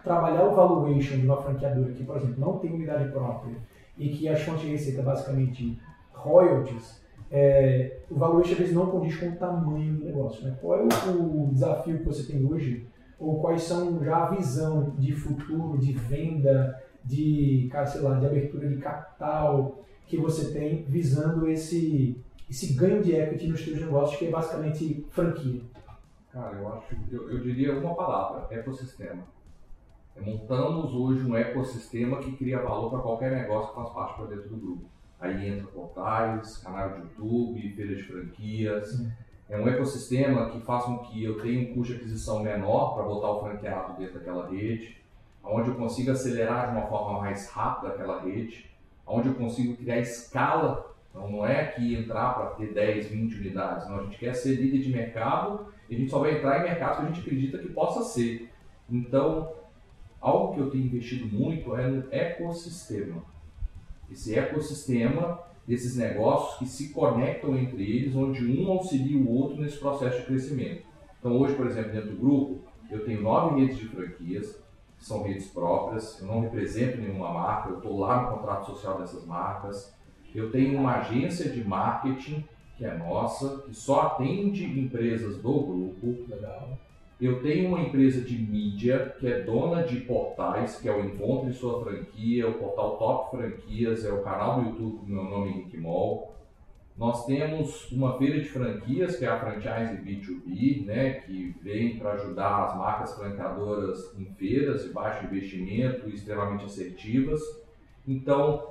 trabalhar 0.02 0.44
o 0.44 0.54
valuation 0.54 1.18
de 1.18 1.26
uma 1.26 1.42
franqueadora 1.42 1.92
que, 1.92 2.02
por 2.02 2.16
exemplo, 2.16 2.40
não 2.40 2.58
tem 2.58 2.72
unidade 2.72 3.12
própria 3.12 3.54
e 3.98 4.08
que 4.08 4.26
as 4.30 4.40
fontes 4.40 4.62
de 4.62 4.70
receita 4.70 5.02
basicamente 5.02 5.78
royalties, 6.14 7.04
é, 7.30 7.98
o 8.10 8.14
valuation 8.14 8.52
às 8.52 8.58
vezes 8.58 8.74
não 8.74 8.86
condiz 8.86 9.14
com 9.20 9.28
o 9.28 9.36
tamanho 9.36 9.92
do 9.96 10.06
negócio. 10.06 10.42
Né? 10.42 10.56
Qual 10.58 10.78
é 10.78 10.82
o, 10.82 11.48
o 11.48 11.50
desafio 11.52 11.98
que 11.98 12.04
você 12.04 12.32
tem 12.32 12.42
hoje? 12.50 12.88
Ou 13.20 13.40
quais 13.40 13.62
são 13.62 14.02
já 14.02 14.24
a 14.24 14.30
visão 14.30 14.94
de 14.98 15.12
futuro, 15.12 15.78
de 15.78 15.92
venda, 15.92 16.82
de, 17.04 17.68
cara, 17.70 17.86
sei 17.86 18.00
lá, 18.00 18.18
de 18.18 18.26
abertura 18.26 18.68
de 18.68 18.78
capital 18.78 19.84
que 20.06 20.16
você 20.16 20.52
tem 20.52 20.84
visando 20.84 21.48
esse, 21.48 22.20
esse 22.48 22.74
ganho 22.74 23.02
de 23.02 23.14
equity 23.14 23.46
nos 23.46 23.62
seus 23.62 23.80
negócios, 23.80 24.18
que 24.18 24.26
é 24.26 24.30
basicamente 24.30 25.06
franquia? 25.10 25.60
Cara, 26.32 26.56
eu 26.56 26.72
acho, 26.72 26.96
eu, 27.12 27.30
eu 27.30 27.40
diria 27.40 27.78
uma 27.78 27.94
palavra, 27.94 28.46
ecossistema. 28.54 29.22
Montamos 30.20 30.92
hoje 30.92 31.24
um 31.24 31.36
ecossistema 31.36 32.18
que 32.18 32.32
cria 32.32 32.60
valor 32.60 32.90
para 32.90 33.00
qualquer 33.00 33.30
negócio 33.30 33.70
que 33.70 33.76
faz 33.76 33.90
parte 33.90 34.16
para 34.16 34.26
dentro 34.26 34.50
do 34.50 34.56
grupo. 34.56 34.84
Aí 35.18 35.48
entra 35.48 35.66
portais, 35.68 36.58
canal 36.58 36.92
de 36.92 37.00
YouTube, 37.00 37.74
feiras 37.74 37.98
de 37.98 38.04
franquias. 38.04 39.06
É 39.50 39.58
um 39.58 39.66
ecossistema 39.66 40.48
que 40.50 40.60
faz 40.60 40.84
com 40.84 40.98
que 40.98 41.24
eu 41.24 41.42
tenha 41.42 41.60
um 41.60 41.74
custo 41.74 41.92
de 41.92 41.98
aquisição 41.98 42.40
menor 42.40 42.94
para 42.94 43.02
botar 43.02 43.32
o 43.32 43.40
franqueado 43.40 43.98
dentro 43.98 44.14
daquela 44.14 44.48
rede, 44.48 44.96
onde 45.42 45.70
eu 45.70 45.74
consiga 45.74 46.12
acelerar 46.12 46.70
de 46.70 46.78
uma 46.78 46.86
forma 46.86 47.18
mais 47.18 47.50
rápida 47.50 47.92
aquela 47.92 48.22
rede, 48.22 48.70
onde 49.04 49.26
eu 49.26 49.34
consigo 49.34 49.76
criar 49.76 49.98
escala. 49.98 50.94
Então 51.10 51.28
não 51.28 51.44
é 51.44 51.62
aqui 51.62 51.96
entrar 51.96 52.34
para 52.34 52.46
ter 52.50 52.72
10, 52.72 53.08
20 53.08 53.34
unidades, 53.38 53.88
não. 53.88 53.98
A 53.98 54.02
gente 54.04 54.18
quer 54.18 54.34
ser 54.34 54.54
líder 54.54 54.78
de 54.78 54.92
mercado 54.92 55.66
e 55.88 55.96
a 55.96 55.98
gente 55.98 56.10
só 56.10 56.20
vai 56.20 56.36
entrar 56.36 56.60
em 56.60 56.70
mercados 56.70 56.98
que 56.98 57.02
a 57.02 57.06
gente 57.08 57.20
acredita 57.20 57.58
que 57.58 57.70
possa 57.70 58.04
ser. 58.04 58.48
Então, 58.88 59.52
algo 60.20 60.54
que 60.54 60.60
eu 60.60 60.70
tenho 60.70 60.84
investido 60.84 61.26
muito 61.26 61.74
é 61.74 61.88
no 61.88 62.06
ecossistema. 62.12 63.20
Esse 64.08 64.38
ecossistema 64.38 65.40
desses 65.70 65.96
negócios 65.96 66.58
que 66.58 66.66
se 66.66 66.92
conectam 66.92 67.56
entre 67.56 67.84
eles, 67.84 68.16
onde 68.16 68.44
um 68.44 68.72
auxilia 68.72 69.16
o 69.16 69.30
outro 69.30 69.62
nesse 69.62 69.78
processo 69.78 70.18
de 70.18 70.26
crescimento. 70.26 70.82
Então, 71.20 71.38
hoje, 71.38 71.54
por 71.54 71.64
exemplo, 71.64 71.92
dentro 71.92 72.10
do 72.10 72.16
grupo, 72.16 72.64
eu 72.90 73.04
tenho 73.04 73.22
nove 73.22 73.60
redes 73.60 73.78
de 73.78 73.86
franquias, 73.86 74.60
que 74.98 75.04
são 75.04 75.22
redes 75.22 75.46
próprias, 75.46 76.20
eu 76.20 76.26
não 76.26 76.40
represento 76.40 77.00
nenhuma 77.00 77.32
marca, 77.32 77.68
eu 77.68 77.76
estou 77.76 78.00
lá 78.00 78.20
no 78.20 78.36
contrato 78.36 78.66
social 78.66 78.98
dessas 78.98 79.24
marcas. 79.24 79.94
Eu 80.34 80.50
tenho 80.50 80.76
uma 80.76 80.96
agência 80.96 81.48
de 81.48 81.62
marketing, 81.62 82.44
que 82.76 82.84
é 82.84 82.98
nossa, 82.98 83.58
que 83.58 83.72
só 83.72 84.00
atende 84.00 84.64
empresas 84.64 85.36
do 85.36 85.52
grupo. 85.52 86.24
Legal. 86.28 86.76
Eu 87.20 87.42
tenho 87.42 87.68
uma 87.68 87.82
empresa 87.82 88.22
de 88.22 88.38
mídia 88.38 89.14
que 89.20 89.26
é 89.26 89.42
dona 89.42 89.82
de 89.82 90.00
portais, 90.00 90.80
que 90.80 90.88
é 90.88 90.92
o 90.92 91.04
Encontre 91.04 91.52
Sua 91.52 91.84
Franquia, 91.84 92.48
o 92.48 92.54
portal 92.54 92.96
Top 92.96 93.36
Franquias, 93.36 94.06
é 94.06 94.10
o 94.10 94.22
canal 94.22 94.62
do 94.62 94.70
YouTube 94.70 95.12
meu 95.12 95.24
nome 95.24 95.50
Henrique 95.50 95.76
Mol. 95.76 96.34
Nós 96.96 97.26
temos 97.26 97.92
uma 97.92 98.16
feira 98.16 98.40
de 98.40 98.48
franquias, 98.48 99.16
que 99.16 99.26
é 99.26 99.28
a 99.28 99.38
Franchise 99.38 100.02
B2B, 100.02 100.86
né, 100.86 101.10
que 101.20 101.54
vem 101.62 101.98
para 101.98 102.12
ajudar 102.12 102.64
as 102.64 102.76
marcas 102.78 103.14
franqueadoras 103.14 104.18
em 104.18 104.24
feiras 104.36 104.84
de 104.84 104.88
baixo 104.90 105.26
investimento 105.26 106.08
extremamente 106.08 106.64
assertivas. 106.64 107.40
Então, 108.08 108.69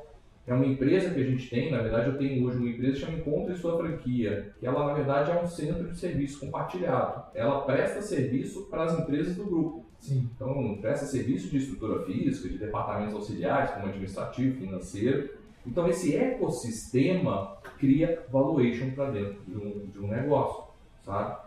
é 0.52 0.56
uma 0.56 0.66
empresa 0.66 1.14
que 1.14 1.20
a 1.20 1.24
gente 1.24 1.50
tem, 1.50 1.72
na 1.72 1.82
verdade 1.82 2.10
eu 2.10 2.18
tenho 2.18 2.46
hoje 2.46 2.58
uma 2.58 2.70
empresa 2.70 2.94
que 2.94 3.00
chama 3.00 3.18
Encontre 3.18 3.56
Sua 3.56 3.78
Franquia, 3.78 4.54
que 4.60 4.66
ela 4.66 4.88
na 4.88 4.94
verdade 4.94 5.32
é 5.32 5.42
um 5.42 5.48
centro 5.48 5.88
de 5.88 5.98
serviço 5.98 6.40
compartilhado. 6.40 7.24
Ela 7.36 7.62
presta 7.62 8.02
serviço 8.02 8.66
para 8.66 8.86
as 8.86 9.00
empresas 9.00 9.36
do 9.36 9.46
grupo. 9.46 9.86
Sim. 10.00 10.30
Então, 10.36 10.78
presta 10.82 11.06
serviço 11.06 11.50
de 11.50 11.58
estrutura 11.58 12.04
física, 12.06 12.50
de 12.50 12.58
departamentos 12.58 13.14
auxiliares, 13.16 13.72
como 13.72 13.88
administrativo, 13.88 14.58
financeiro. 14.58 15.30
Então, 15.66 15.88
esse 15.88 16.16
ecossistema 16.16 17.58
cria 17.78 18.26
valuation 18.32 18.92
para 18.92 19.12
dentro 19.12 19.42
de 19.46 19.58
um, 19.58 19.86
de 19.88 20.00
um 20.00 20.08
negócio, 20.08 20.64
sabe? 21.04 21.38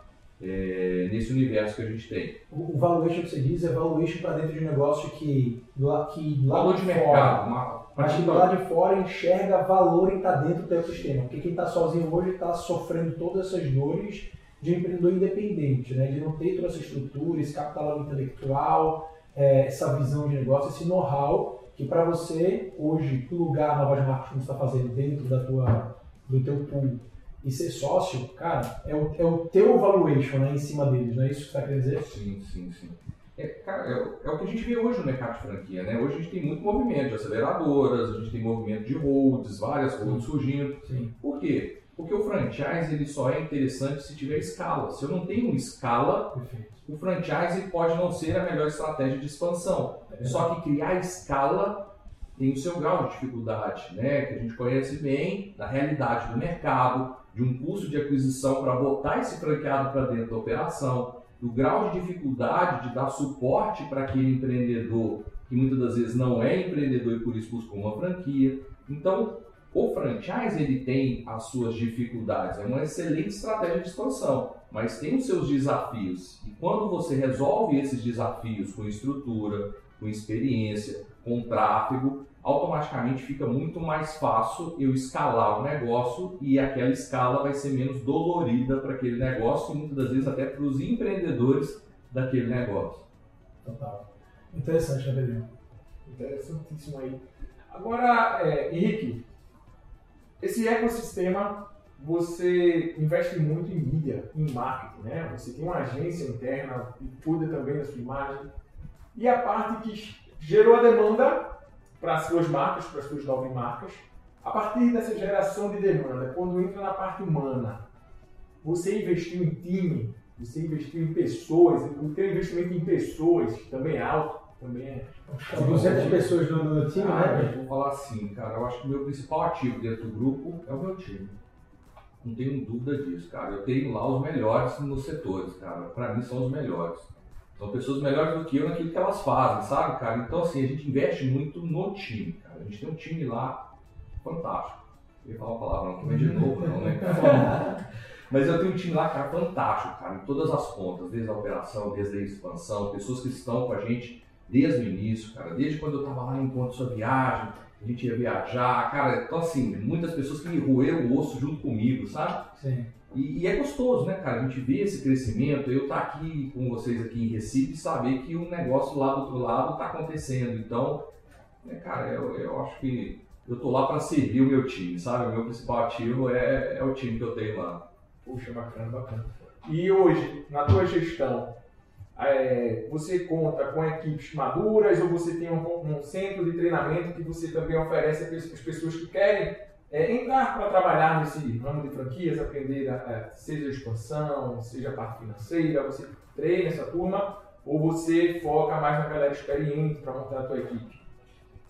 É, 0.41 1.09
nesse 1.11 1.31
universo 1.31 1.77
que 1.77 1.81
a 1.83 1.85
gente 1.85 2.09
tem. 2.09 2.37
O, 2.51 2.75
o 2.75 2.77
valuation 2.77 3.21
que 3.21 3.29
você 3.29 3.39
diz 3.39 3.63
é 3.63 3.69
valuation 3.69 4.21
para 4.21 4.37
dentro 4.37 4.53
de 4.53 4.65
um 4.65 4.69
negócio 4.69 5.09
que, 5.11 5.63
lá, 5.79 6.05
que 6.07 6.41
lá 6.45 6.57
Valor 6.57 6.75
de 6.75 6.81
de 6.81 6.87
fora, 6.87 7.01
mercado, 7.01 7.47
uma, 7.47 7.82
mas 7.95 8.15
que 8.15 8.21
do 8.23 8.33
lado 8.33 8.57
de 8.57 8.65
fora 8.65 8.99
enxerga 8.99 9.63
valor 9.63 10.11
em 10.11 10.17
estar 10.17 10.37
dentro 10.37 10.63
do 10.63 10.75
ecossistema. 10.75 11.23
Porque 11.23 11.41
quem 11.41 11.51
está 11.51 11.67
sozinho 11.67 12.13
hoje 12.13 12.31
está 12.31 12.53
sofrendo 12.53 13.15
todas 13.15 13.47
essas 13.47 13.69
dores 13.71 14.31
de 14.61 14.75
empreendedor 14.75 15.13
independente, 15.13 15.93
né? 15.93 16.07
de 16.07 16.19
não 16.19 16.31
ter 16.33 16.55
toda 16.55 16.69
essa 16.69 16.79
estrutura, 16.79 17.41
esse 17.41 17.53
capital 17.53 18.01
intelectual, 18.01 19.13
é, 19.35 19.67
essa 19.67 19.95
visão 19.97 20.27
de 20.29 20.35
negócio, 20.35 20.69
esse 20.69 20.85
know-how 20.85 21.63
que 21.75 21.85
para 21.85 22.05
você 22.05 22.71
hoje 22.77 23.25
plugar 23.27 23.79
novas 23.79 24.07
marcas 24.07 24.29
como 24.29 24.41
você 24.41 24.51
está 24.51 24.65
fazendo 24.65 24.95
dentro 24.95 25.25
da 25.25 25.43
tua, 25.43 25.97
do 26.29 26.43
teu 26.43 26.65
pool 26.65 26.99
e 27.43 27.51
ser 27.51 27.71
sócio, 27.71 28.27
cara, 28.29 28.81
é 28.85 28.95
o, 28.95 29.13
é 29.17 29.25
o 29.25 29.39
teu 29.49 29.77
valuation 29.77 30.37
né, 30.37 30.53
em 30.53 30.57
cima 30.57 30.85
deles, 30.85 31.15
não 31.15 31.23
é 31.23 31.31
isso 31.31 31.45
que 31.45 31.51
você 31.51 31.57
está 31.57 31.61
querendo 31.61 31.83
dizer? 31.83 32.03
Sim, 32.03 32.41
sim, 32.41 32.71
sim. 32.71 32.89
É, 33.37 33.47
cara, 33.47 33.87
é, 33.89 33.95
o- 34.03 34.15
é 34.23 34.29
o 34.29 34.37
que 34.37 34.43
a 34.43 34.47
gente 34.47 34.63
vê 34.63 34.77
hoje 34.77 34.99
no 34.99 35.05
mercado 35.07 35.33
de 35.41 35.47
franquia, 35.47 35.83
né? 35.83 35.97
Hoje 35.99 36.13
a 36.15 36.17
gente 36.21 36.29
tem 36.31 36.45
muito 36.45 36.61
movimento 36.61 37.09
de 37.09 37.15
aceleradoras, 37.15 38.11
a 38.11 38.19
gente 38.19 38.31
tem 38.31 38.41
movimento 38.43 38.85
de 38.85 38.93
holds, 38.93 39.59
várias 39.59 39.95
holds 39.99 40.23
surgindo. 40.25 40.75
Sim. 40.85 41.11
Por 41.21 41.39
quê? 41.39 41.79
Porque 41.97 42.13
o 42.13 42.23
franchise 42.23 42.93
ele 42.93 43.05
só 43.07 43.29
é 43.31 43.41
interessante 43.41 44.03
se 44.03 44.15
tiver 44.15 44.37
escala. 44.37 44.91
Se 44.91 45.03
eu 45.03 45.09
não 45.09 45.25
tenho 45.25 45.55
escala, 45.55 46.31
Perfeito. 46.31 46.73
o 46.89 46.97
franchise 46.97 47.61
pode 47.71 47.95
não 47.95 48.11
ser 48.11 48.35
a 48.37 48.43
melhor 48.43 48.67
estratégia 48.67 49.17
de 49.17 49.25
expansão. 49.25 49.97
É. 50.11 50.23
Só 50.25 50.55
que 50.55 50.69
criar 50.69 50.99
escala 50.99 51.91
tem 52.37 52.51
o 52.51 52.57
seu 52.57 52.77
grau 52.79 53.05
de 53.05 53.13
dificuldade, 53.13 53.95
né? 53.95 54.25
Que 54.25 54.33
a 54.35 54.37
gente 54.39 54.53
conhece 54.55 54.97
bem 54.97 55.53
da 55.57 55.67
realidade 55.67 56.31
do 56.31 56.37
mercado, 56.37 57.15
de 57.33 57.41
um 57.43 57.57
custo 57.57 57.89
de 57.89 57.97
aquisição 57.97 58.63
para 58.63 58.75
botar 58.75 59.19
esse 59.19 59.39
franqueado 59.39 59.91
para 59.91 60.05
dentro 60.07 60.31
da 60.31 60.37
operação, 60.37 61.22
do 61.43 61.51
grau 61.51 61.89
de 61.89 61.99
dificuldade 61.99 62.87
de 62.87 62.95
dar 62.95 63.09
suporte 63.09 63.83
para 63.89 64.05
aquele 64.05 64.35
empreendedor 64.35 65.25
que 65.49 65.53
muitas 65.53 65.77
das 65.77 65.97
vezes 65.97 66.15
não 66.15 66.41
é 66.41 66.67
empreendedor 66.67 67.17
e 67.17 67.19
por 67.19 67.35
isso 67.35 67.51
busca 67.51 67.75
uma 67.75 67.97
franquia. 67.97 68.61
Então, 68.89 69.39
o 69.73 69.93
franchise 69.93 70.63
ele 70.63 70.85
tem 70.85 71.21
as 71.27 71.47
suas 71.47 71.75
dificuldades, 71.75 72.59
é 72.59 72.65
uma 72.65 72.81
excelente 72.81 73.27
estratégia 73.27 73.81
de 73.81 73.89
expansão, 73.89 74.53
mas 74.71 74.99
tem 74.99 75.17
os 75.17 75.25
seus 75.25 75.49
desafios. 75.49 76.41
E 76.47 76.51
quando 76.51 76.89
você 76.89 77.17
resolve 77.17 77.77
esses 77.77 78.01
desafios 78.01 78.73
com 78.73 78.87
estrutura, 78.87 79.75
com 79.99 80.07
experiência, 80.07 81.05
com 81.25 81.41
tráfego, 81.41 82.25
automaticamente 82.43 83.23
fica 83.23 83.47
muito 83.47 83.79
mais 83.79 84.17
fácil 84.17 84.75
eu 84.77 84.93
escalar 84.93 85.59
o 85.59 85.63
negócio 85.63 86.37
e 86.41 86.59
aquela 86.59 86.89
escala 86.89 87.41
vai 87.41 87.53
ser 87.53 87.69
menos 87.69 88.03
dolorida 88.03 88.77
para 88.77 88.95
aquele 88.95 89.17
negócio 89.17 89.73
e 89.73 89.77
muitas 89.77 89.97
das 89.97 90.09
vezes 90.09 90.27
até 90.27 90.45
para 90.45 90.61
os 90.61 90.79
empreendedores 90.81 91.81
daquele 92.11 92.53
negócio. 92.53 93.03
Total. 93.63 94.13
Interessante, 94.53 95.05
Pedrinho? 95.05 95.49
Interessantíssimo 96.07 96.99
aí. 96.99 97.19
Agora, 97.71 98.41
é, 98.43 98.75
Henrique, 98.75 99.25
esse 100.41 100.67
ecossistema 100.67 101.71
você 102.03 102.95
investe 102.97 103.39
muito 103.39 103.71
em 103.71 103.79
mídia, 103.79 104.29
em 104.35 104.51
marketing, 104.51 105.03
né? 105.03 105.29
Você 105.31 105.53
tem 105.53 105.63
uma 105.63 105.77
agência 105.77 106.29
interna 106.29 106.93
e 106.99 107.07
cuida 107.23 107.47
também 107.47 107.77
da 107.77 107.85
sua 107.85 108.01
imagem. 108.01 108.51
E 109.15 109.27
a 109.27 109.41
parte 109.41 109.89
que 109.89 110.15
gerou 110.41 110.75
a 110.75 110.81
demanda 110.81 111.52
para 112.03 112.15
as 112.15 112.25
suas 112.25 112.49
marcas, 112.49 112.83
para 112.87 112.99
as 112.99 113.05
suas 113.05 113.23
nove 113.23 113.47
marcas, 113.53 113.93
a 114.43 114.51
partir 114.51 114.91
dessa 114.91 115.17
geração 115.17 115.71
de 115.71 115.79
demanda, 115.79 116.33
quando 116.35 116.59
entra 116.59 116.81
na 116.81 116.93
parte 116.93 117.23
humana, 117.23 117.87
você 118.61 119.01
investiu 119.01 119.41
em 119.41 119.51
time, 119.51 120.13
você 120.37 120.65
investiu 120.65 121.01
em 121.01 121.13
pessoas, 121.13 121.81
o 122.01 122.09
teu 122.09 122.29
investimento 122.29 122.73
em 122.73 122.83
pessoas 122.83 123.57
também 123.71 123.95
é 123.95 124.01
alto, 124.01 124.43
também 124.59 124.85
é 124.85 125.05
São 125.49 125.65
200 125.65 126.09
pessoas 126.09 126.51
no, 126.51 126.63
no 126.65 126.91
time, 126.91 127.07
Cara, 127.07 127.41
né? 127.41 127.53
eu 127.53 127.59
vou 127.59 127.67
falar 127.67 127.91
assim, 127.91 128.27
cara, 128.35 128.57
eu 128.57 128.65
acho 128.65 128.81
que 128.81 128.87
o 128.87 128.89
meu 128.89 129.05
principal 129.05 129.41
ativo 129.43 129.79
dentro 129.79 130.03
do 130.05 130.19
grupo 130.19 130.61
é 130.67 130.73
o 130.73 130.83
meu 130.83 130.97
time. 130.97 131.29
Não 132.25 132.35
tenho 132.35 132.65
dúvida 132.65 133.01
disso, 133.01 133.29
cara. 133.29 133.51
Eu 133.51 133.63
tenho 133.63 133.93
lá 133.93 134.05
os 134.07 134.21
melhores 134.21 134.77
nos 134.79 135.05
setores, 135.05 135.55
cara. 135.55 135.83
Pra 135.87 136.13
mim 136.13 136.21
são 136.21 136.45
os 136.45 136.51
melhores. 136.51 136.99
São 137.57 137.71
pessoas 137.71 138.01
melhores 138.01 138.39
do 138.39 138.45
que 138.45 138.57
eu 138.57 138.69
naquilo 138.69 138.89
que 138.89 138.97
elas 138.97 139.21
fazem, 139.21 139.69
sabe, 139.69 139.99
cara? 139.99 140.17
Então, 140.17 140.41
assim, 140.41 140.63
a 140.63 140.67
gente 140.67 140.87
investe 140.87 141.25
muito 141.25 141.61
no 141.61 141.93
time, 141.93 142.33
cara. 142.33 142.59
A 142.59 142.63
gente 142.63 142.79
tem 142.79 142.89
um 142.89 142.95
time 142.95 143.25
lá 143.25 143.73
fantástico. 144.23 144.83
Eu 145.25 145.33
ia 145.33 145.39
falar 145.39 145.51
uma 145.51 145.59
palavra, 145.59 145.91
não, 145.91 145.99
que 145.99 146.05
vem 146.07 146.17
de 146.17 146.25
novo, 146.33 146.67
não, 146.67 146.81
né? 146.81 146.99
Mas 148.31 148.47
eu 148.47 148.57
tenho 148.57 148.71
um 148.71 148.75
time 148.75 148.95
lá, 148.95 149.09
cara, 149.09 149.29
fantástico, 149.29 149.99
cara, 149.99 150.15
em 150.15 150.25
todas 150.25 150.49
as 150.49 150.75
pontas, 150.75 151.11
desde 151.11 151.29
a 151.29 151.33
operação, 151.33 151.93
desde 151.93 152.17
a 152.17 152.21
expansão, 152.21 152.91
pessoas 152.91 153.21
que 153.21 153.29
estão 153.29 153.67
com 153.67 153.73
a 153.73 153.81
gente 153.81 154.23
desde 154.49 154.81
o 154.81 154.89
início, 154.89 155.35
cara, 155.35 155.53
desde 155.53 155.77
quando 155.77 155.99
eu 155.99 156.03
tava 156.03 156.23
lá 156.23 156.33
no 156.33 156.43
Encontro 156.45 156.75
Sua 156.75 156.89
Viagem, 156.89 157.53
a 157.79 157.85
gente 157.85 158.07
ia 158.07 158.17
viajar, 158.17 158.89
cara, 158.89 159.23
então 159.23 159.37
assim, 159.37 159.75
muitas 159.75 160.13
pessoas 160.13 160.41
que 160.41 160.57
roeram 160.57 161.05
o 161.05 161.19
osso 161.19 161.39
junto 161.39 161.57
comigo, 161.57 162.07
sabe? 162.07 162.47
Sim. 162.59 162.85
E, 163.13 163.41
e 163.41 163.47
é 163.47 163.55
gostoso, 163.55 164.05
né, 164.05 164.15
cara? 164.15 164.41
A 164.41 164.47
gente 164.47 164.59
vê 164.61 164.81
esse 164.81 165.03
crescimento, 165.03 165.71
eu 165.71 165.83
estar 165.83 165.99
aqui 165.99 166.51
com 166.53 166.69
vocês 166.69 167.01
aqui 167.01 167.23
em 167.23 167.27
Recife 167.27 167.73
e 167.73 167.77
saber 167.77 168.23
que 168.23 168.35
o 168.35 168.49
negócio 168.49 168.97
lá 168.97 169.13
do 169.13 169.21
outro 169.21 169.37
lado 169.37 169.73
está 169.73 169.87
acontecendo. 169.87 170.59
Então, 170.59 171.07
né, 171.63 171.75
cara, 171.75 172.07
eu, 172.07 172.35
eu 172.37 172.61
acho 172.63 172.79
que 172.79 173.21
eu 173.47 173.59
tô 173.59 173.69
lá 173.69 173.87
para 173.87 173.99
servir 173.99 174.41
o 174.41 174.47
meu 174.47 174.65
time, 174.65 174.99
sabe? 174.99 175.27
O 175.27 175.35
meu 175.35 175.45
principal 175.45 175.85
ativo 175.85 176.29
é, 176.29 176.77
é 176.77 176.83
o 176.83 176.93
time 176.93 177.17
que 177.17 177.23
eu 177.23 177.35
tenho 177.35 177.57
lá. 177.57 177.91
Puxa, 178.25 178.51
bacana, 178.51 178.89
bacana. 178.89 179.25
E 179.69 179.91
hoje, 179.91 180.45
na 180.49 180.63
tua 180.63 180.85
gestão, 180.85 181.53
é, 182.17 182.87
você 182.89 183.19
conta 183.19 183.65
com 183.67 183.83
equipes 183.83 184.33
maduras 184.33 184.99
ou 185.01 185.09
você 185.09 185.35
tem 185.35 185.49
um, 185.49 185.97
um 185.97 186.01
centro 186.01 186.45
de 186.45 186.57
treinamento 186.57 187.13
que 187.13 187.23
você 187.23 187.51
também 187.51 187.77
oferece 187.77 188.25
para 188.25 188.37
as 188.37 188.61
pessoas 188.61 188.95
que 188.95 189.07
querem 189.07 189.55
é, 189.93 190.11
entrar 190.11 190.57
para 190.57 190.69
trabalhar 190.69 191.19
nesse 191.19 191.57
ramo 191.59 191.83
de 191.83 191.89
franquias, 191.89 192.39
aprender, 192.39 192.89
a, 192.89 192.95
a- 192.95 193.31
seja 193.35 193.67
a 193.67 193.69
expansão, 193.69 194.61
seja 194.61 194.89
a 194.89 194.93
parte 194.93 195.19
financeira, 195.19 195.83
você 195.83 196.07
treina 196.35 196.69
essa 196.69 196.85
turma 196.87 197.37
ou 197.65 197.79
você 197.79 198.39
foca 198.41 198.81
mais 198.81 198.99
na 198.99 199.07
galera 199.07 199.31
experiente 199.31 200.01
para 200.01 200.13
montar 200.13 200.39
a 200.39 200.43
tua 200.43 200.57
equipe? 200.57 200.99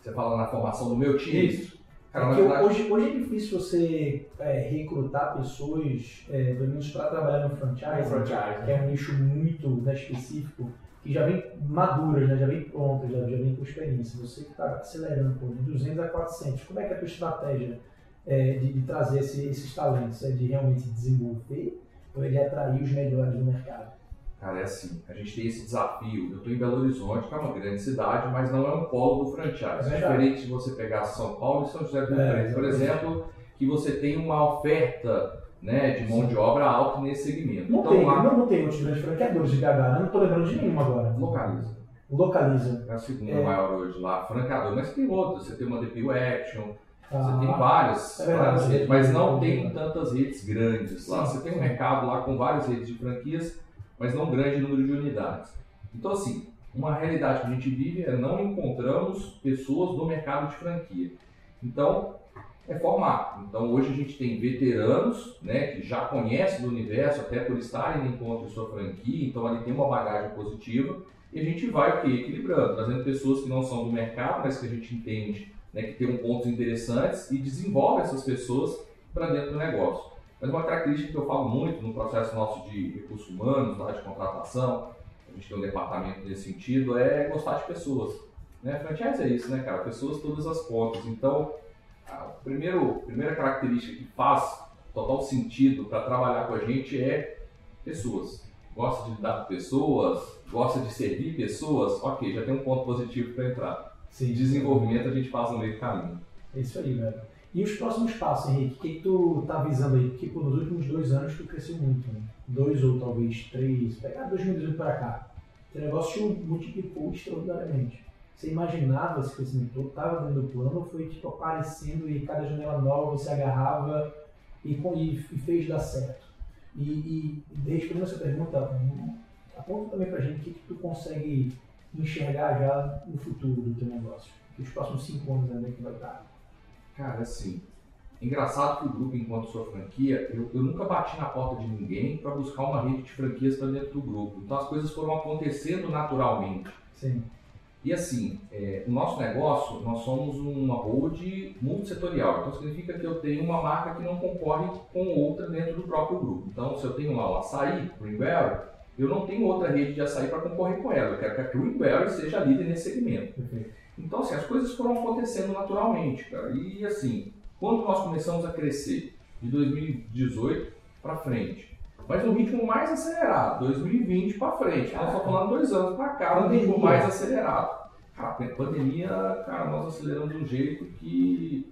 Você 0.01 0.11
fala 0.13 0.37
na 0.37 0.47
formação 0.47 0.89
do 0.89 0.95
meu 0.95 1.17
time? 1.17 1.47
Isso. 1.47 1.83
Cara, 2.11 2.27
Porque 2.27 2.41
verdade, 2.43 2.65
hoje, 2.65 2.91
hoje 2.91 3.07
é 3.09 3.19
difícil 3.19 3.59
você 3.59 4.27
é, 4.39 4.59
recrutar 4.69 5.35
pessoas, 5.35 6.25
é, 6.29 6.53
pelo 6.53 6.67
menos 6.69 6.91
para 6.91 7.09
trabalhar 7.09 7.47
no 7.47 7.55
franchise, 7.55 8.09
franchise, 8.09 8.63
que 8.65 8.71
é 8.71 8.81
um 8.81 8.87
nicho 8.91 9.13
muito 9.13 9.67
né, 9.81 9.93
específico, 9.95 10.69
que 11.01 11.11
já 11.11 11.25
vem 11.25 11.43
maduras, 11.67 12.29
né, 12.29 12.37
já 12.37 12.45
vem 12.45 12.63
prontas, 12.65 13.11
já, 13.11 13.17
já 13.19 13.35
vem 13.37 13.55
com 13.55 13.63
experiência. 13.63 14.19
Você 14.21 14.43
que 14.43 14.51
está 14.51 14.75
acelerando 14.75 15.39
pô, 15.39 15.47
de 15.47 15.61
200 15.63 15.99
a 15.99 16.07
400, 16.09 16.63
como 16.65 16.79
é 16.79 16.85
que 16.85 16.93
é 16.93 16.95
a 16.95 16.99
tua 16.99 17.07
estratégia 17.07 17.79
é, 18.25 18.53
de, 18.53 18.73
de 18.73 18.81
trazer 18.81 19.19
esse- 19.19 19.45
esses 19.47 19.73
talentos? 19.75 20.23
É 20.23 20.31
de 20.31 20.47
realmente 20.47 20.89
desenvolver 20.89 21.81
ou 22.15 22.23
é 22.23 22.29
de 22.29 22.37
atrair 22.37 22.81
os 22.81 22.91
melhores 22.91 23.33
do 23.33 23.43
mercado? 23.45 23.91
Cara, 24.39 24.59
é 24.59 24.63
assim, 24.63 25.01
a 25.07 25.13
gente 25.13 25.35
tem 25.35 25.47
esse 25.47 25.63
desafio. 25.63 26.31
Eu 26.31 26.37
estou 26.37 26.51
em 26.51 26.57
Belo 26.57 26.81
Horizonte, 26.81 27.27
que 27.29 27.33
é 27.33 27.37
uma 27.37 27.53
grande 27.53 27.81
cidade, 27.81 28.29
mas 28.31 28.51
não 28.51 28.65
é 28.67 28.75
um 28.75 28.83
polo 28.85 29.23
do 29.25 29.31
franchise. 29.31 29.65
É 29.89 29.93
É 29.93 29.95
diferente 29.95 30.41
de 30.41 30.51
você 30.51 30.71
pegar 30.75 31.05
São 31.05 31.35
Paulo 31.35 31.65
e 31.65 31.69
São 31.69 31.81
José 31.85 32.01
do 32.05 32.13
Rio 32.13 32.21
É, 32.21 32.33
Preto, 32.33 32.53
por 32.55 32.65
exemplo, 32.65 33.25
que 33.57 33.65
você 33.65 33.93
tem 33.93 34.17
uma 34.17 34.55
oferta 34.55 35.41
né, 35.61 35.91
de 35.91 36.11
mão 36.11 36.25
de 36.27 36.35
obra 36.35 36.65
alta 36.65 36.99
nesse 36.99 37.31
segmento. 37.31 37.71
Não, 37.71 37.79
então 37.79 37.91
tem, 37.93 38.05
lá 38.05 38.21
não, 38.23 38.37
não 38.39 38.47
tem 38.47 38.63
outros 38.63 38.81
grandes 38.81 39.01
franqueadores 39.05 39.51
de 39.51 39.61
né? 39.61 39.95
não 39.97 40.05
estou 40.07 40.21
lembrando 40.21 40.49
de 40.49 40.55
nenhum 40.57 40.79
agora. 40.79 41.15
localiza. 41.17 41.77
Localiza. 42.11 42.85
É 42.89 42.93
a 42.93 42.99
segunda 42.99 43.31
É. 43.31 43.43
maior 43.43 43.71
hoje 43.75 43.97
lá, 43.99 44.25
franqueador, 44.25 44.75
mas 44.75 44.93
tem 44.93 45.07
outras. 45.09 45.45
Você 45.47 45.55
tem 45.55 45.65
uma 45.65 45.79
DPU 45.79 46.11
Action, 46.11 46.73
Ah, 47.11 47.21
você 47.21 47.45
tem 47.45 47.57
várias, 47.57 48.19
é 48.19 48.37
várias 48.37 48.67
redes, 48.67 48.87
mas 48.87 49.13
não 49.13 49.39
verdade. 49.39 49.61
tem 49.61 49.73
tantas 49.73 50.13
redes 50.13 50.45
grandes 50.45 51.07
lá. 51.07 51.25
Você 51.25 51.41
tem 51.41 51.57
um 51.57 51.61
mercado 51.61 52.07
lá 52.07 52.21
com 52.21 52.37
várias 52.37 52.67
redes 52.67 52.87
de 52.87 52.95
franquias, 52.95 53.59
mas 53.99 54.13
não 54.15 54.31
grande 54.31 54.61
número 54.61 54.83
de 54.83 54.91
unidades. 54.91 55.53
Então, 55.93 56.11
assim, 56.11 56.47
uma 56.73 56.95
realidade 56.95 57.41
que 57.41 57.47
a 57.47 57.49
gente 57.51 57.69
vive 57.69 58.03
é 58.03 58.17
não 58.17 58.39
encontramos 58.39 59.39
pessoas 59.43 59.97
no 59.97 60.05
mercado 60.05 60.49
de 60.49 60.55
franquia. 60.55 61.11
Então, 61.61 62.15
é 62.67 62.79
formar. 62.79 63.43
Então 63.47 63.71
hoje 63.71 63.91
a 63.91 63.95
gente 63.95 64.17
tem 64.17 64.39
veteranos, 64.39 65.37
né, 65.41 65.67
que 65.67 65.85
já 65.85 66.05
conhecem 66.05 66.61
do 66.61 66.69
universo, 66.69 67.21
até 67.21 67.39
por 67.39 67.57
estarem 67.57 68.03
no 68.03 68.09
encontro 68.15 68.47
de 68.47 68.53
sua 68.53 68.69
franquia, 68.69 69.27
então 69.27 69.45
ali 69.45 69.63
tem 69.63 69.73
uma 69.73 69.87
bagagem 69.87 70.31
positiva, 70.31 71.01
e 71.31 71.39
a 71.39 71.43
gente 71.43 71.67
vai 71.67 71.97
o 71.97 72.01
quê? 72.01 72.07
equilibrando, 72.07 72.75
trazendo 72.75 73.03
pessoas 73.03 73.41
que 73.41 73.49
não 73.49 73.63
são 73.63 73.85
do 73.85 73.91
mercado, 73.91 74.43
mas 74.43 74.59
que 74.59 74.65
a 74.65 74.69
gente 74.69 74.95
entende 74.95 75.52
né, 75.73 75.83
que 75.83 75.93
tem 75.93 76.17
pontos 76.17 76.47
interessantes 76.47 77.31
e 77.31 77.37
desenvolve 77.37 78.03
essas 78.03 78.23
pessoas 78.23 78.79
para 79.13 79.31
dentro 79.31 79.53
do 79.53 79.57
negócio. 79.57 80.13
Mas 80.39 80.49
uma 80.49 80.63
característica 80.63 81.11
que 81.11 81.17
eu 81.17 81.25
falo 81.25 81.49
muito 81.49 81.81
no 81.81 81.93
processo 81.93 82.35
nosso 82.35 82.69
de 82.69 82.91
recursos 82.91 83.29
humanos, 83.29 83.77
de 83.95 84.01
contratação, 84.01 84.91
a 85.27 85.31
gente 85.31 85.47
tem 85.47 85.57
um 85.57 85.61
departamento 85.61 86.27
nesse 86.27 86.51
sentido, 86.51 86.97
é 86.97 87.29
gostar 87.29 87.59
de 87.59 87.67
pessoas. 87.67 88.13
Né? 88.61 88.79
Franchise 88.79 89.23
é 89.23 89.27
isso, 89.27 89.49
né, 89.49 89.63
cara? 89.63 89.79
Pessoas 89.79 90.21
todas 90.21 90.45
as 90.45 90.61
pontas. 90.67 91.05
Então, 91.05 91.53
a 92.07 92.15
primeiro, 92.43 93.01
primeira 93.05 93.35
característica 93.35 93.97
que 93.97 94.05
faz 94.15 94.63
total 94.93 95.21
sentido 95.21 95.85
para 95.85 96.01
trabalhar 96.01 96.47
com 96.47 96.53
a 96.53 96.59
gente 96.59 97.01
é 97.01 97.39
pessoas. 97.83 98.43
Gosta 98.75 99.09
de 99.09 99.15
lidar 99.15 99.41
com 99.41 99.47
pessoas, 99.47 100.39
gosta 100.51 100.79
de 100.79 100.93
servir 100.93 101.35
pessoas, 101.35 102.03
ok, 102.03 102.33
já 102.33 102.43
tem 102.43 102.53
um 102.53 102.63
ponto 102.63 102.85
positivo 102.85 103.33
para 103.33 103.49
entrar. 103.49 103.92
Sim. 104.13 104.31
Desenvolvimento 104.31 105.09
a 105.09 105.11
gente 105.11 105.29
faz 105.29 105.51
no 105.51 105.57
meio 105.57 105.73
do 105.73 105.79
caminho. 105.79 106.19
É 106.55 106.59
isso 106.59 106.77
aí, 106.77 106.93
velho. 106.93 107.19
E 107.51 107.63
os 107.63 107.75
próximos 107.77 108.13
passos, 108.13 108.51
Henrique? 108.51 108.75
O 108.75 108.79
que, 108.79 108.93
que 108.93 109.01
tu 109.01 109.43
tá 109.47 109.63
visando 109.63 109.95
aí? 109.95 110.09
Porque 110.09 110.27
nos 110.27 110.53
últimos 110.53 110.85
dois 110.85 111.11
anos 111.11 111.35
tu 111.35 111.45
cresceu 111.45 111.77
muito, 111.77 112.11
né? 112.13 112.21
Dois 112.47 112.83
ou 112.83 112.99
talvez 112.99 113.49
três, 113.51 113.95
pegar 113.95 114.29
2018 114.29 114.77
para 114.77 114.95
cá. 114.97 115.31
O 115.73 115.79
negócio 115.79 116.29
multiplicou 116.45 117.11
extraordinariamente. 117.11 118.03
Você 118.35 118.51
imaginava 118.51 119.21
esse 119.21 119.35
crescimento 119.35 119.73
todo? 119.73 119.87
Estava 119.87 120.27
dentro 120.27 120.43
do 120.43 120.47
plano 120.49 120.75
ou 120.75 120.85
foi 120.85 121.09
tipo 121.09 121.27
aparecendo 121.29 122.07
e 122.07 122.21
cada 122.21 122.47
janela 122.47 122.79
nova 122.81 123.11
você 123.11 123.31
agarrava 123.31 124.13
e, 124.63 124.73
e, 124.73 125.15
e 125.15 125.37
fez 125.39 125.67
dar 125.67 125.79
certo? 125.79 126.23
E, 126.75 126.83
e 126.83 127.43
respondendo 127.67 128.03
essa 128.03 128.19
pergunta, 128.19 128.79
aponta 129.57 129.91
também 129.91 130.09
pra 130.09 130.21
gente 130.21 130.39
o 130.39 130.43
que, 130.43 130.51
que 130.51 130.67
tu 130.67 130.75
consegue 130.75 131.51
enxergar 131.97 132.59
já 132.59 133.03
no 133.05 133.17
futuro 133.17 133.61
do 133.61 133.73
teu 133.75 133.87
negócio. 133.87 134.31
Que 134.55 134.61
os 134.61 134.69
próximos 134.69 135.03
cinco 135.03 135.33
anos 135.33 135.51
ainda 135.51 135.71
que 135.71 135.81
vai 135.81 135.93
estar. 135.93 136.25
Cara, 136.95 137.21
assim, 137.21 137.61
engraçado 138.21 138.79
que 138.79 138.85
o 138.85 138.99
grupo, 138.99 139.15
enquanto 139.15 139.49
sua 139.49 139.65
franquia, 139.71 140.29
eu, 140.33 140.49
eu 140.53 140.61
nunca 140.61 140.85
bati 140.85 141.17
na 141.17 141.25
porta 141.25 141.61
de 141.61 141.67
ninguém 141.67 142.17
para 142.17 142.35
buscar 142.35 142.63
uma 142.63 142.81
rede 142.81 143.03
de 143.03 143.11
franquias 143.11 143.57
para 143.57 143.67
dentro 143.67 143.93
do 143.93 144.01
grupo. 144.01 144.41
Então 144.43 144.57
as 144.57 144.67
coisas 144.67 144.91
foram 144.91 145.17
acontecendo 145.17 145.89
naturalmente. 145.89 146.69
Sim. 146.95 147.23
E 147.83 147.91
assim, 147.91 148.39
é, 148.49 148.85
o 148.87 148.91
nosso 148.91 149.19
negócio, 149.19 149.81
nós 149.81 150.03
somos 150.05 150.37
uma 150.37 150.75
hold 150.75 151.19
multissetorial. 151.61 152.39
Então 152.39 152.53
significa 152.53 152.97
que 152.97 153.05
eu 153.05 153.19
tenho 153.19 153.43
uma 153.43 153.61
marca 153.61 153.95
que 153.95 154.03
não 154.03 154.15
concorre 154.17 154.69
com 154.93 155.05
outra 155.07 155.49
dentro 155.49 155.75
do 155.75 155.83
próprio 155.83 156.19
grupo. 156.19 156.47
Então 156.47 156.77
se 156.77 156.85
eu 156.85 156.93
tenho 156.93 157.15
lá 157.15 157.29
o 157.29 157.37
açaí, 157.39 157.91
Greenberry, 157.99 158.72
eu 158.97 159.07
não 159.07 159.25
tenho 159.25 159.45
outra 159.45 159.71
rede 159.71 159.93
de 159.93 160.01
açaí 160.01 160.27
para 160.27 160.41
concorrer 160.41 160.77
com 160.77 160.91
ela. 160.91 161.15
Eu 161.15 161.19
quero 161.19 161.35
que 161.35 161.41
a 161.41 161.43
Greenberry 161.45 162.09
seja 162.11 162.43
líder 162.43 162.65
nesse 162.65 162.91
segmento. 162.91 163.39
Uhum. 163.39 163.63
Então 163.97 164.19
assim, 164.19 164.35
as 164.35 164.45
coisas 164.45 164.75
foram 164.75 164.99
acontecendo 164.99 165.53
naturalmente, 165.53 166.25
cara. 166.25 166.51
E 166.51 166.85
assim, 166.85 167.33
quando 167.59 167.83
nós 167.83 168.03
começamos 168.03 168.45
a 168.45 168.51
crescer, 168.51 169.15
de 169.43 169.51
2018 169.51 170.71
para 171.01 171.17
frente, 171.17 171.77
mas 172.07 172.23
no 172.25 172.33
ritmo 172.33 172.65
mais 172.65 172.91
acelerado, 172.91 173.65
2020 173.67 174.37
para 174.37 174.53
frente. 174.53 174.93
Nós 174.93 175.07
estamos 175.07 175.25
falando 175.25 175.49
dois 175.49 175.71
anos 175.73 175.95
para 175.95 176.09
cá, 176.09 176.41
no 176.41 176.47
ritmo 176.49 176.79
mais 176.79 177.05
acelerado. 177.05 177.83
Cara, 178.15 178.29
a 178.29 178.33
pandemia, 178.33 179.07
cara, 179.45 179.65
nós 179.69 179.87
aceleramos 179.87 180.29
de 180.29 180.37
um 180.37 180.45
jeito 180.45 180.85
que, 180.97 181.71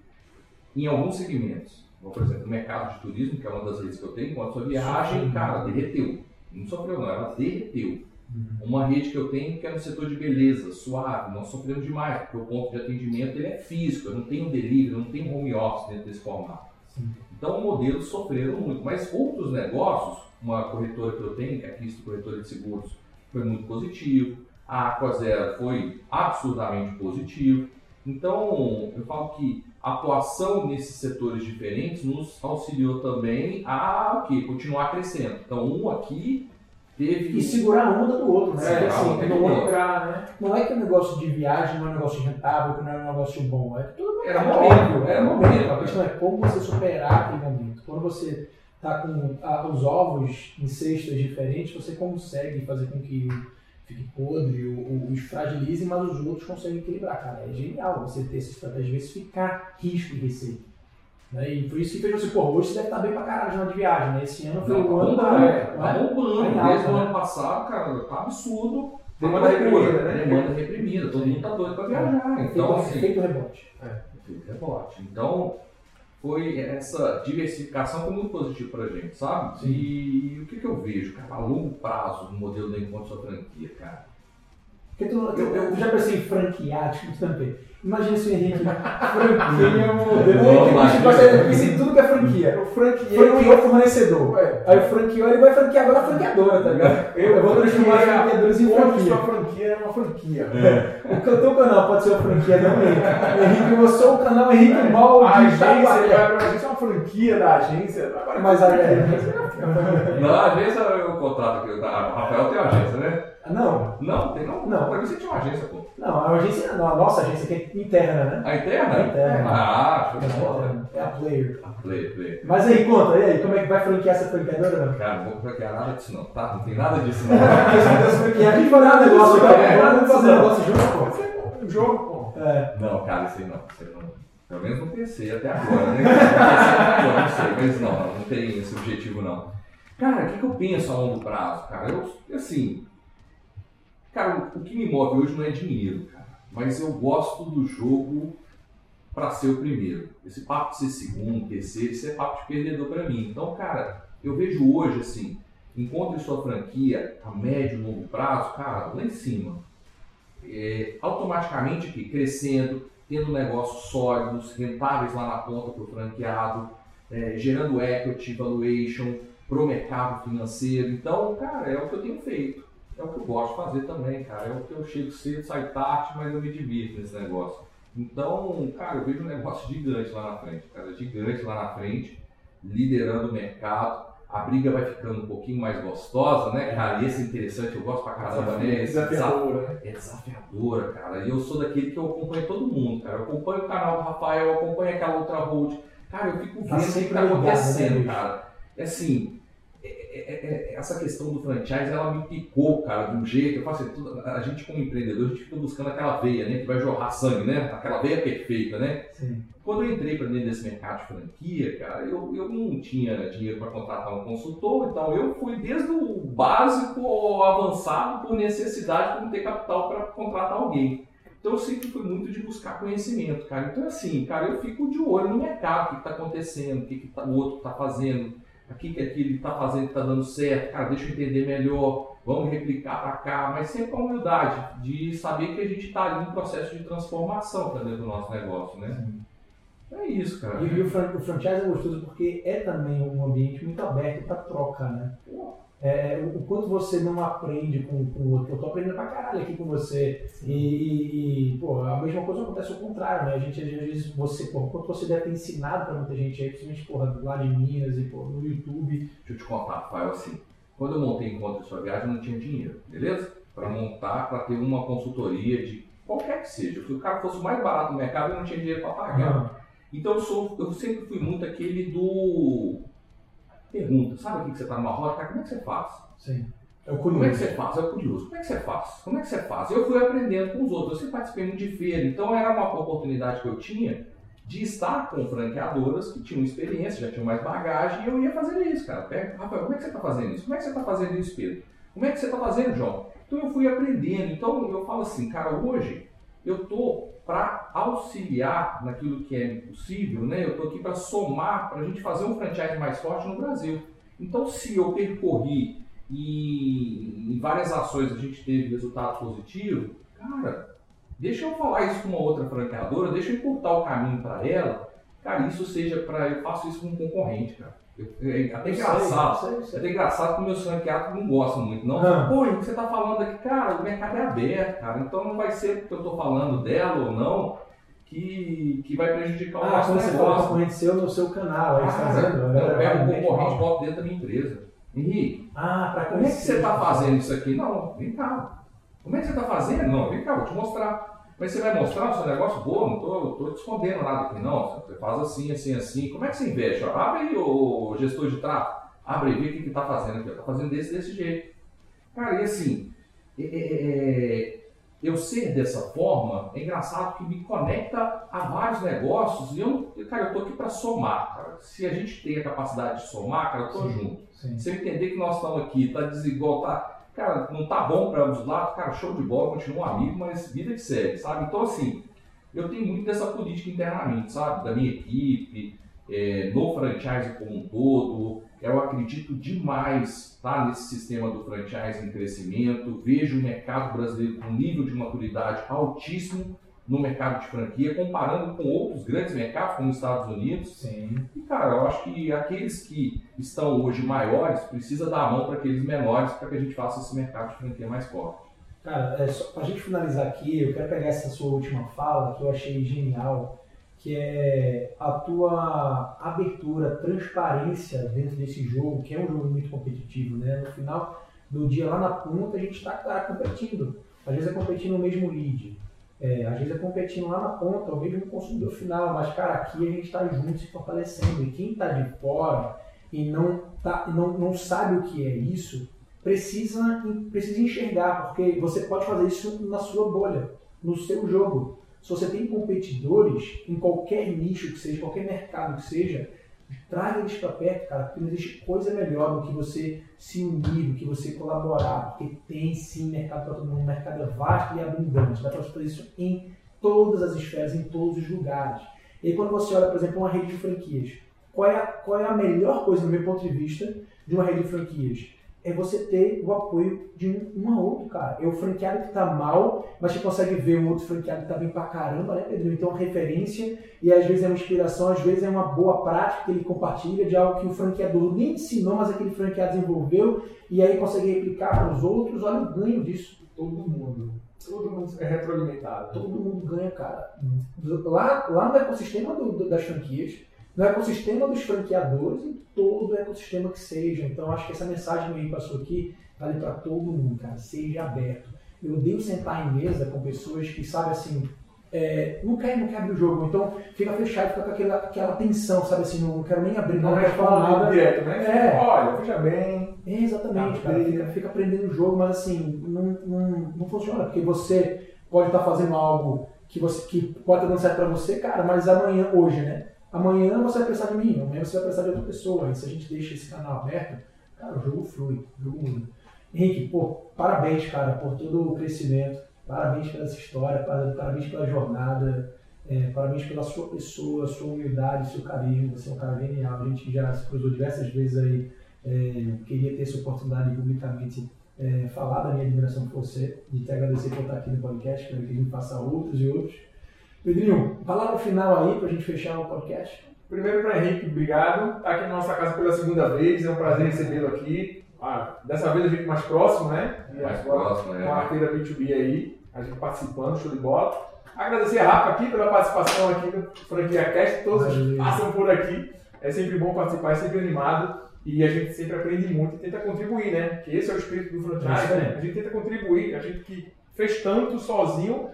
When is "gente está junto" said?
419.90-420.56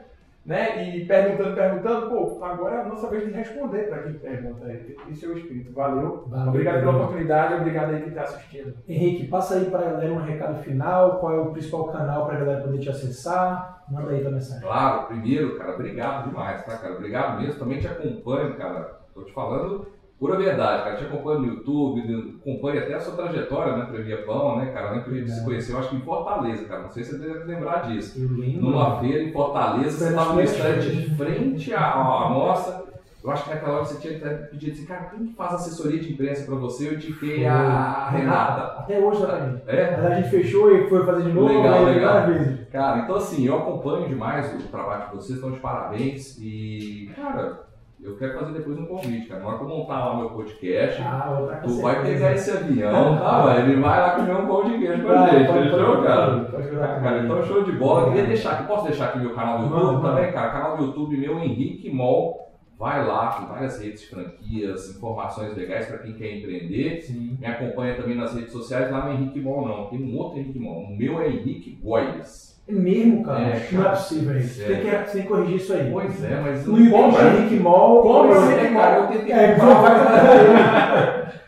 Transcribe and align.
né? 0.45 0.97
E 0.97 1.05
perguntando, 1.05 1.55
perguntando, 1.55 2.09
pô, 2.09 2.45
agora 2.45 2.77
é 2.77 2.81
a 2.81 2.89
nossa 2.89 3.09
vez 3.09 3.27
de 3.27 3.33
responder 3.33 3.89
para 3.89 4.03
quem 4.03 4.15
pergunta. 4.15 4.71
Esse 5.11 5.25
é 5.25 5.29
o 5.29 5.37
espírito. 5.37 5.73
Valeu. 5.73 6.25
Valeu, 6.27 6.49
obrigado 6.49 6.81
pela 6.81 6.97
oportunidade, 6.97 7.55
obrigado 7.55 7.91
aí 7.91 8.01
quem 8.01 8.09
está 8.09 8.23
assistindo. 8.23 8.75
Henrique, 8.89 9.29
passa 9.29 9.57
aí 9.57 9.67
pra 9.67 9.83
galera 9.83 10.13
um 10.13 10.23
recado 10.23 10.63
final, 10.63 11.19
qual 11.19 11.33
é 11.35 11.41
o 11.41 11.53
principal 11.53 11.89
canal 11.89 12.27
pra 12.27 12.39
galera 12.39 12.63
poder 12.63 12.79
te 12.79 12.89
acessar. 12.89 13.85
Manda 13.91 14.11
aí 14.11 14.21
tua 14.21 14.31
mensagem. 14.31 14.63
Claro, 14.63 15.07
primeiro, 15.07 15.59
cara, 15.59 15.75
obrigado 15.75 16.29
demais, 16.29 16.65
tá, 16.65 16.77
cara? 16.77 16.95
Obrigado 16.95 17.41
mesmo. 17.41 17.59
Também 17.59 17.79
te 17.79 17.87
acompanho, 17.87 18.57
cara. 18.57 18.99
Tô 19.15 19.23
te 19.23 19.33
falando 19.33 19.87
pura 20.19 20.37
verdade, 20.37 20.85
cara. 20.85 20.97
Te 20.97 21.05
acompanho 21.05 21.41
no 21.41 21.47
YouTube, 21.47 22.39
acompanho 22.41 22.83
até 22.83 22.95
a 22.95 23.01
sua 23.01 23.15
trajetória, 23.15 23.77
né, 23.77 23.87
Previa 23.87 24.23
Pão, 24.25 24.59
né, 24.59 24.73
cara? 24.73 24.93
Nem 24.93 25.03
que 25.03 25.11
a 25.11 25.15
gente 25.15 25.31
se 25.31 25.45
conheceu, 25.45 25.79
acho 25.79 25.91
que 25.91 25.97
em 25.97 26.01
Fortaleza, 26.01 26.65
cara. 26.65 26.83
Não 26.83 26.91
sei 26.91 27.05
se 27.05 27.13
você 27.13 27.27
deve 27.27 27.45
lembrar 27.45 27.89
disso. 27.89 28.21
Eu. 28.21 28.29
Numa 28.61 28.99
feira 29.01 29.23
em 29.23 29.33
Fortaleza, 29.33 29.99
você 29.99 30.09
estava 30.11 30.33
no 30.33 30.47
feiras. 30.47 30.85
de 30.85 31.15
frente 31.15 31.75
à, 31.75 31.93
à 31.93 32.31
nossa. 32.31 32.89
Eu 33.23 33.33
acho 33.33 33.45
que 33.45 33.51
naquela 33.51 33.75
hora 33.75 33.85
você 33.85 34.01
tinha 34.01 34.17
até 34.17 34.31
pedido 34.47 34.73
assim, 34.73 34.87
cara, 34.87 35.07
quem 35.07 35.27
que 35.27 35.35
faz 35.35 35.55
assessoria 35.55 35.99
de 35.99 36.13
imprensa 36.13 36.47
pra 36.47 36.55
você? 36.55 36.89
Eu 36.89 36.95
indiquei 36.95 37.45
a 37.47 38.11
Renata. 38.11 38.81
Até 38.81 39.01
hoje 39.01 39.21
tá 39.21 39.27
também. 39.27 39.61
É? 39.67 39.95
A 39.95 40.15
gente 40.15 40.31
fechou 40.31 40.75
e 40.75 40.89
foi 40.89 41.05
fazer 41.05 41.25
de 41.25 41.33
novo, 41.33 41.53
Legal, 41.53 41.85
legal. 41.85 42.27
Cara, 42.71 43.01
então 43.01 43.17
assim, 43.17 43.45
eu 43.45 43.59
acompanho 43.59 44.09
demais 44.09 44.55
o 44.55 44.69
trabalho 44.69 45.11
de 45.11 45.17
vocês, 45.17 45.39
estão 45.39 45.51
de 45.51 45.59
parabéns 45.59 46.39
e, 46.39 47.11
cara, 47.17 47.68
eu 48.03 48.17
quero 48.17 48.39
fazer 48.39 48.53
depois 48.53 48.79
um 48.79 48.87
convite, 48.87 49.27
cara. 49.29 49.41
Na 49.43 49.49
hora 49.49 49.59
que 49.59 49.65
eu 49.65 49.69
montar 49.69 49.99
lá 50.05 50.13
o 50.15 50.19
meu 50.19 50.31
podcast, 50.31 51.03
Ah, 51.03 51.61
tu 51.63 51.81
vai 51.83 52.03
pegar 52.03 52.33
esse 52.33 52.51
avião, 52.51 53.17
tá, 53.19 53.47
velho? 53.47 53.73
Ele 53.73 53.81
vai 53.81 54.01
lá 54.01 54.11
comer 54.13 54.37
um 54.37 54.47
pão 54.47 54.65
de 54.71 54.79
queijo 54.79 55.03
com 55.03 55.11
a 55.11 55.27
gente, 55.29 55.53
fechou, 55.53 56.03
cara? 56.03 56.41
pode- 56.45 56.69
cara, 56.77 57.25
então 57.25 57.43
show 57.45 57.65
de 57.65 57.73
bola. 57.73 58.07
Queria 58.09 58.27
deixar 58.27 58.53
aqui, 58.53 58.67
posso 58.69 58.85
deixar 58.87 59.07
aqui 59.07 59.19
meu 59.19 59.35
canal 59.35 59.59
do 59.59 59.75
YouTube 59.75 60.03
também, 60.03 60.33
cara? 60.33 60.51
Canal 60.51 60.77
do 60.77 60.85
YouTube 60.85 61.17
meu, 61.17 61.39
Henrique 61.41 61.91
Mol. 61.91 62.47
Vai 62.79 63.05
lá, 63.05 63.33
tem 63.33 63.49
várias 63.49 63.83
redes 63.83 64.03
de 64.03 64.07
franquias, 64.07 64.89
informações 64.97 65.57
legais 65.57 65.87
para 65.87 65.99
quem 65.99 66.13
quer 66.13 66.37
empreender. 66.39 67.01
Sim. 67.03 67.37
Me 67.41 67.45
acompanha 67.45 67.97
também 67.97 68.17
nas 68.17 68.33
redes 68.33 68.53
sociais, 68.53 68.89
lá 68.93 69.05
no 69.07 69.13
Henrique 69.15 69.41
Mol 69.41 69.67
não, 69.67 69.87
tem 69.87 70.01
um 70.01 70.17
outro 70.17 70.39
Henrique 70.39 70.61
Mol. 70.61 70.85
O 70.85 70.97
meu 70.97 71.21
é 71.21 71.27
Henrique 71.29 71.77
Goiás. 71.83 72.48
É 72.69 72.73
mesmo, 72.73 73.23
cara? 73.25 73.41
É, 73.41 73.69
não 73.73 73.81
é 73.81 73.85
cara. 73.85 73.97
possível. 73.97 74.43
Sério. 74.43 74.77
Tem 74.77 74.85
que, 74.85 74.97
você 75.07 75.13
tem 75.13 75.23
que 75.23 75.29
corrigir 75.29 75.57
isso 75.57 75.73
aí. 75.73 75.91
Pois 75.91 76.23
é, 76.25 76.41
mas 76.41 76.67
YouTube, 76.67 76.91
Compra. 76.91 77.25
Henrique 77.29 77.57
Mol. 77.57 78.03
Compra, 78.03 78.35
você- 78.41 78.53
Henrique 78.55 78.75
cara, 78.75 78.93
Mol. 79.01 79.03
eu 79.05 79.19
tentei 79.19 79.33
É, 79.33 79.53
comprar. 79.55 81.43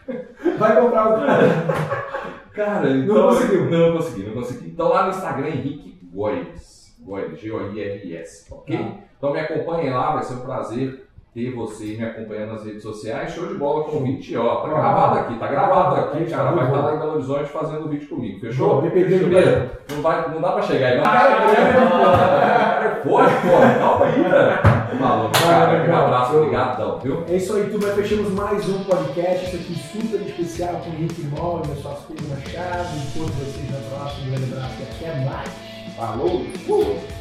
vai, 0.58 0.72
vai 0.72 0.80
comprar 0.80 1.08
o 1.08 2.52
Cara, 2.52 2.90
então. 2.90 3.14
Não 3.14 3.28
conseguiu. 3.28 3.70
Não 3.70 3.92
consegui, 3.96 4.22
não 4.26 4.34
consegui. 4.34 4.68
Então 4.70 4.88
lá 4.88 5.04
no 5.04 5.10
Instagram, 5.10 5.48
Henrique 5.48 5.98
Goiás. 6.12 6.94
Goiás, 7.00 7.38
G-O-I-R-S, 7.38 8.46
ok? 8.52 8.76
Tá. 8.76 8.84
Então 9.18 9.32
me 9.32 9.40
acompanhem 9.40 9.92
lá, 9.92 10.14
vai 10.14 10.22
ser 10.22 10.34
um 10.34 10.40
prazer 10.40 11.06
ter 11.32 11.54
você 11.54 11.84
me 11.96 12.04
acompanhando 12.04 12.52
nas 12.52 12.64
redes 12.64 12.82
sociais. 12.82 13.32
Show 13.32 13.46
de 13.46 13.54
bola 13.54 13.84
convite, 13.84 14.36
ó. 14.36 14.56
Tá 14.62 14.68
gravado 14.68 15.18
aqui, 15.20 15.38
tá 15.38 15.46
gravado 15.46 15.96
aqui, 15.96 16.18
aí, 16.18 16.26
cara. 16.30 16.44
tá 16.44 16.50
Vai 16.52 16.66
estar 16.66 16.80
lá 16.80 16.94
em 16.94 16.98
Belo 16.98 17.12
Horizonte 17.14 17.48
fazendo 17.50 17.88
vídeo 17.88 18.08
comigo, 18.08 18.40
fechou? 18.40 18.82
DPD 18.82 19.18
de 19.18 19.24
Beleza? 19.26 19.70
Não, 19.90 20.02
vai, 20.02 20.28
não 20.28 20.40
dá 20.40 20.52
pra 20.52 20.62
chegar 20.62 20.88
aí, 20.88 20.96
não. 20.96 21.04
Ah, 21.04 21.10
Cara, 21.10 21.44
é, 21.44 21.60
é. 21.60 21.72
Cara, 21.72 22.86
é 22.86 23.02
forte, 23.08 23.34
pô. 23.42 23.78
Calma 23.80 24.04
aí, 24.06 24.22
velho. 24.22 24.80
Falou, 25.00 25.30
cara. 25.30 25.66
Valeu, 25.66 25.78
Um 25.78 25.82
legal. 25.82 26.04
abraço, 26.06 26.36
obrigadão, 26.36 26.98
viu? 26.98 27.24
É 27.28 27.36
isso 27.36 27.54
aí, 27.54 27.70
turma. 27.70 27.88
Fechamos 27.88 28.32
mais 28.32 28.68
um 28.68 28.84
podcast. 28.84 29.46
Esse 29.46 29.56
aqui 29.56 29.74
super 29.74 30.20
especial 30.20 30.74
com 30.84 30.90
o 30.90 30.94
Henrique 30.94 31.22
Mol, 31.22 31.62
meu 31.64 31.76
sócio 31.76 32.04
Pedro 32.08 32.26
Machado. 32.28 32.88
Todos 33.14 33.34
vocês 33.36 33.70
na 33.70 33.96
próxima. 33.96 34.26
Um 34.26 34.30
grande 34.30 34.52
abraço 34.52 34.74
e 34.80 35.06
até 35.06 35.24
mais. 35.24 35.50
Falou! 35.96 36.42
Uh! 36.68 37.19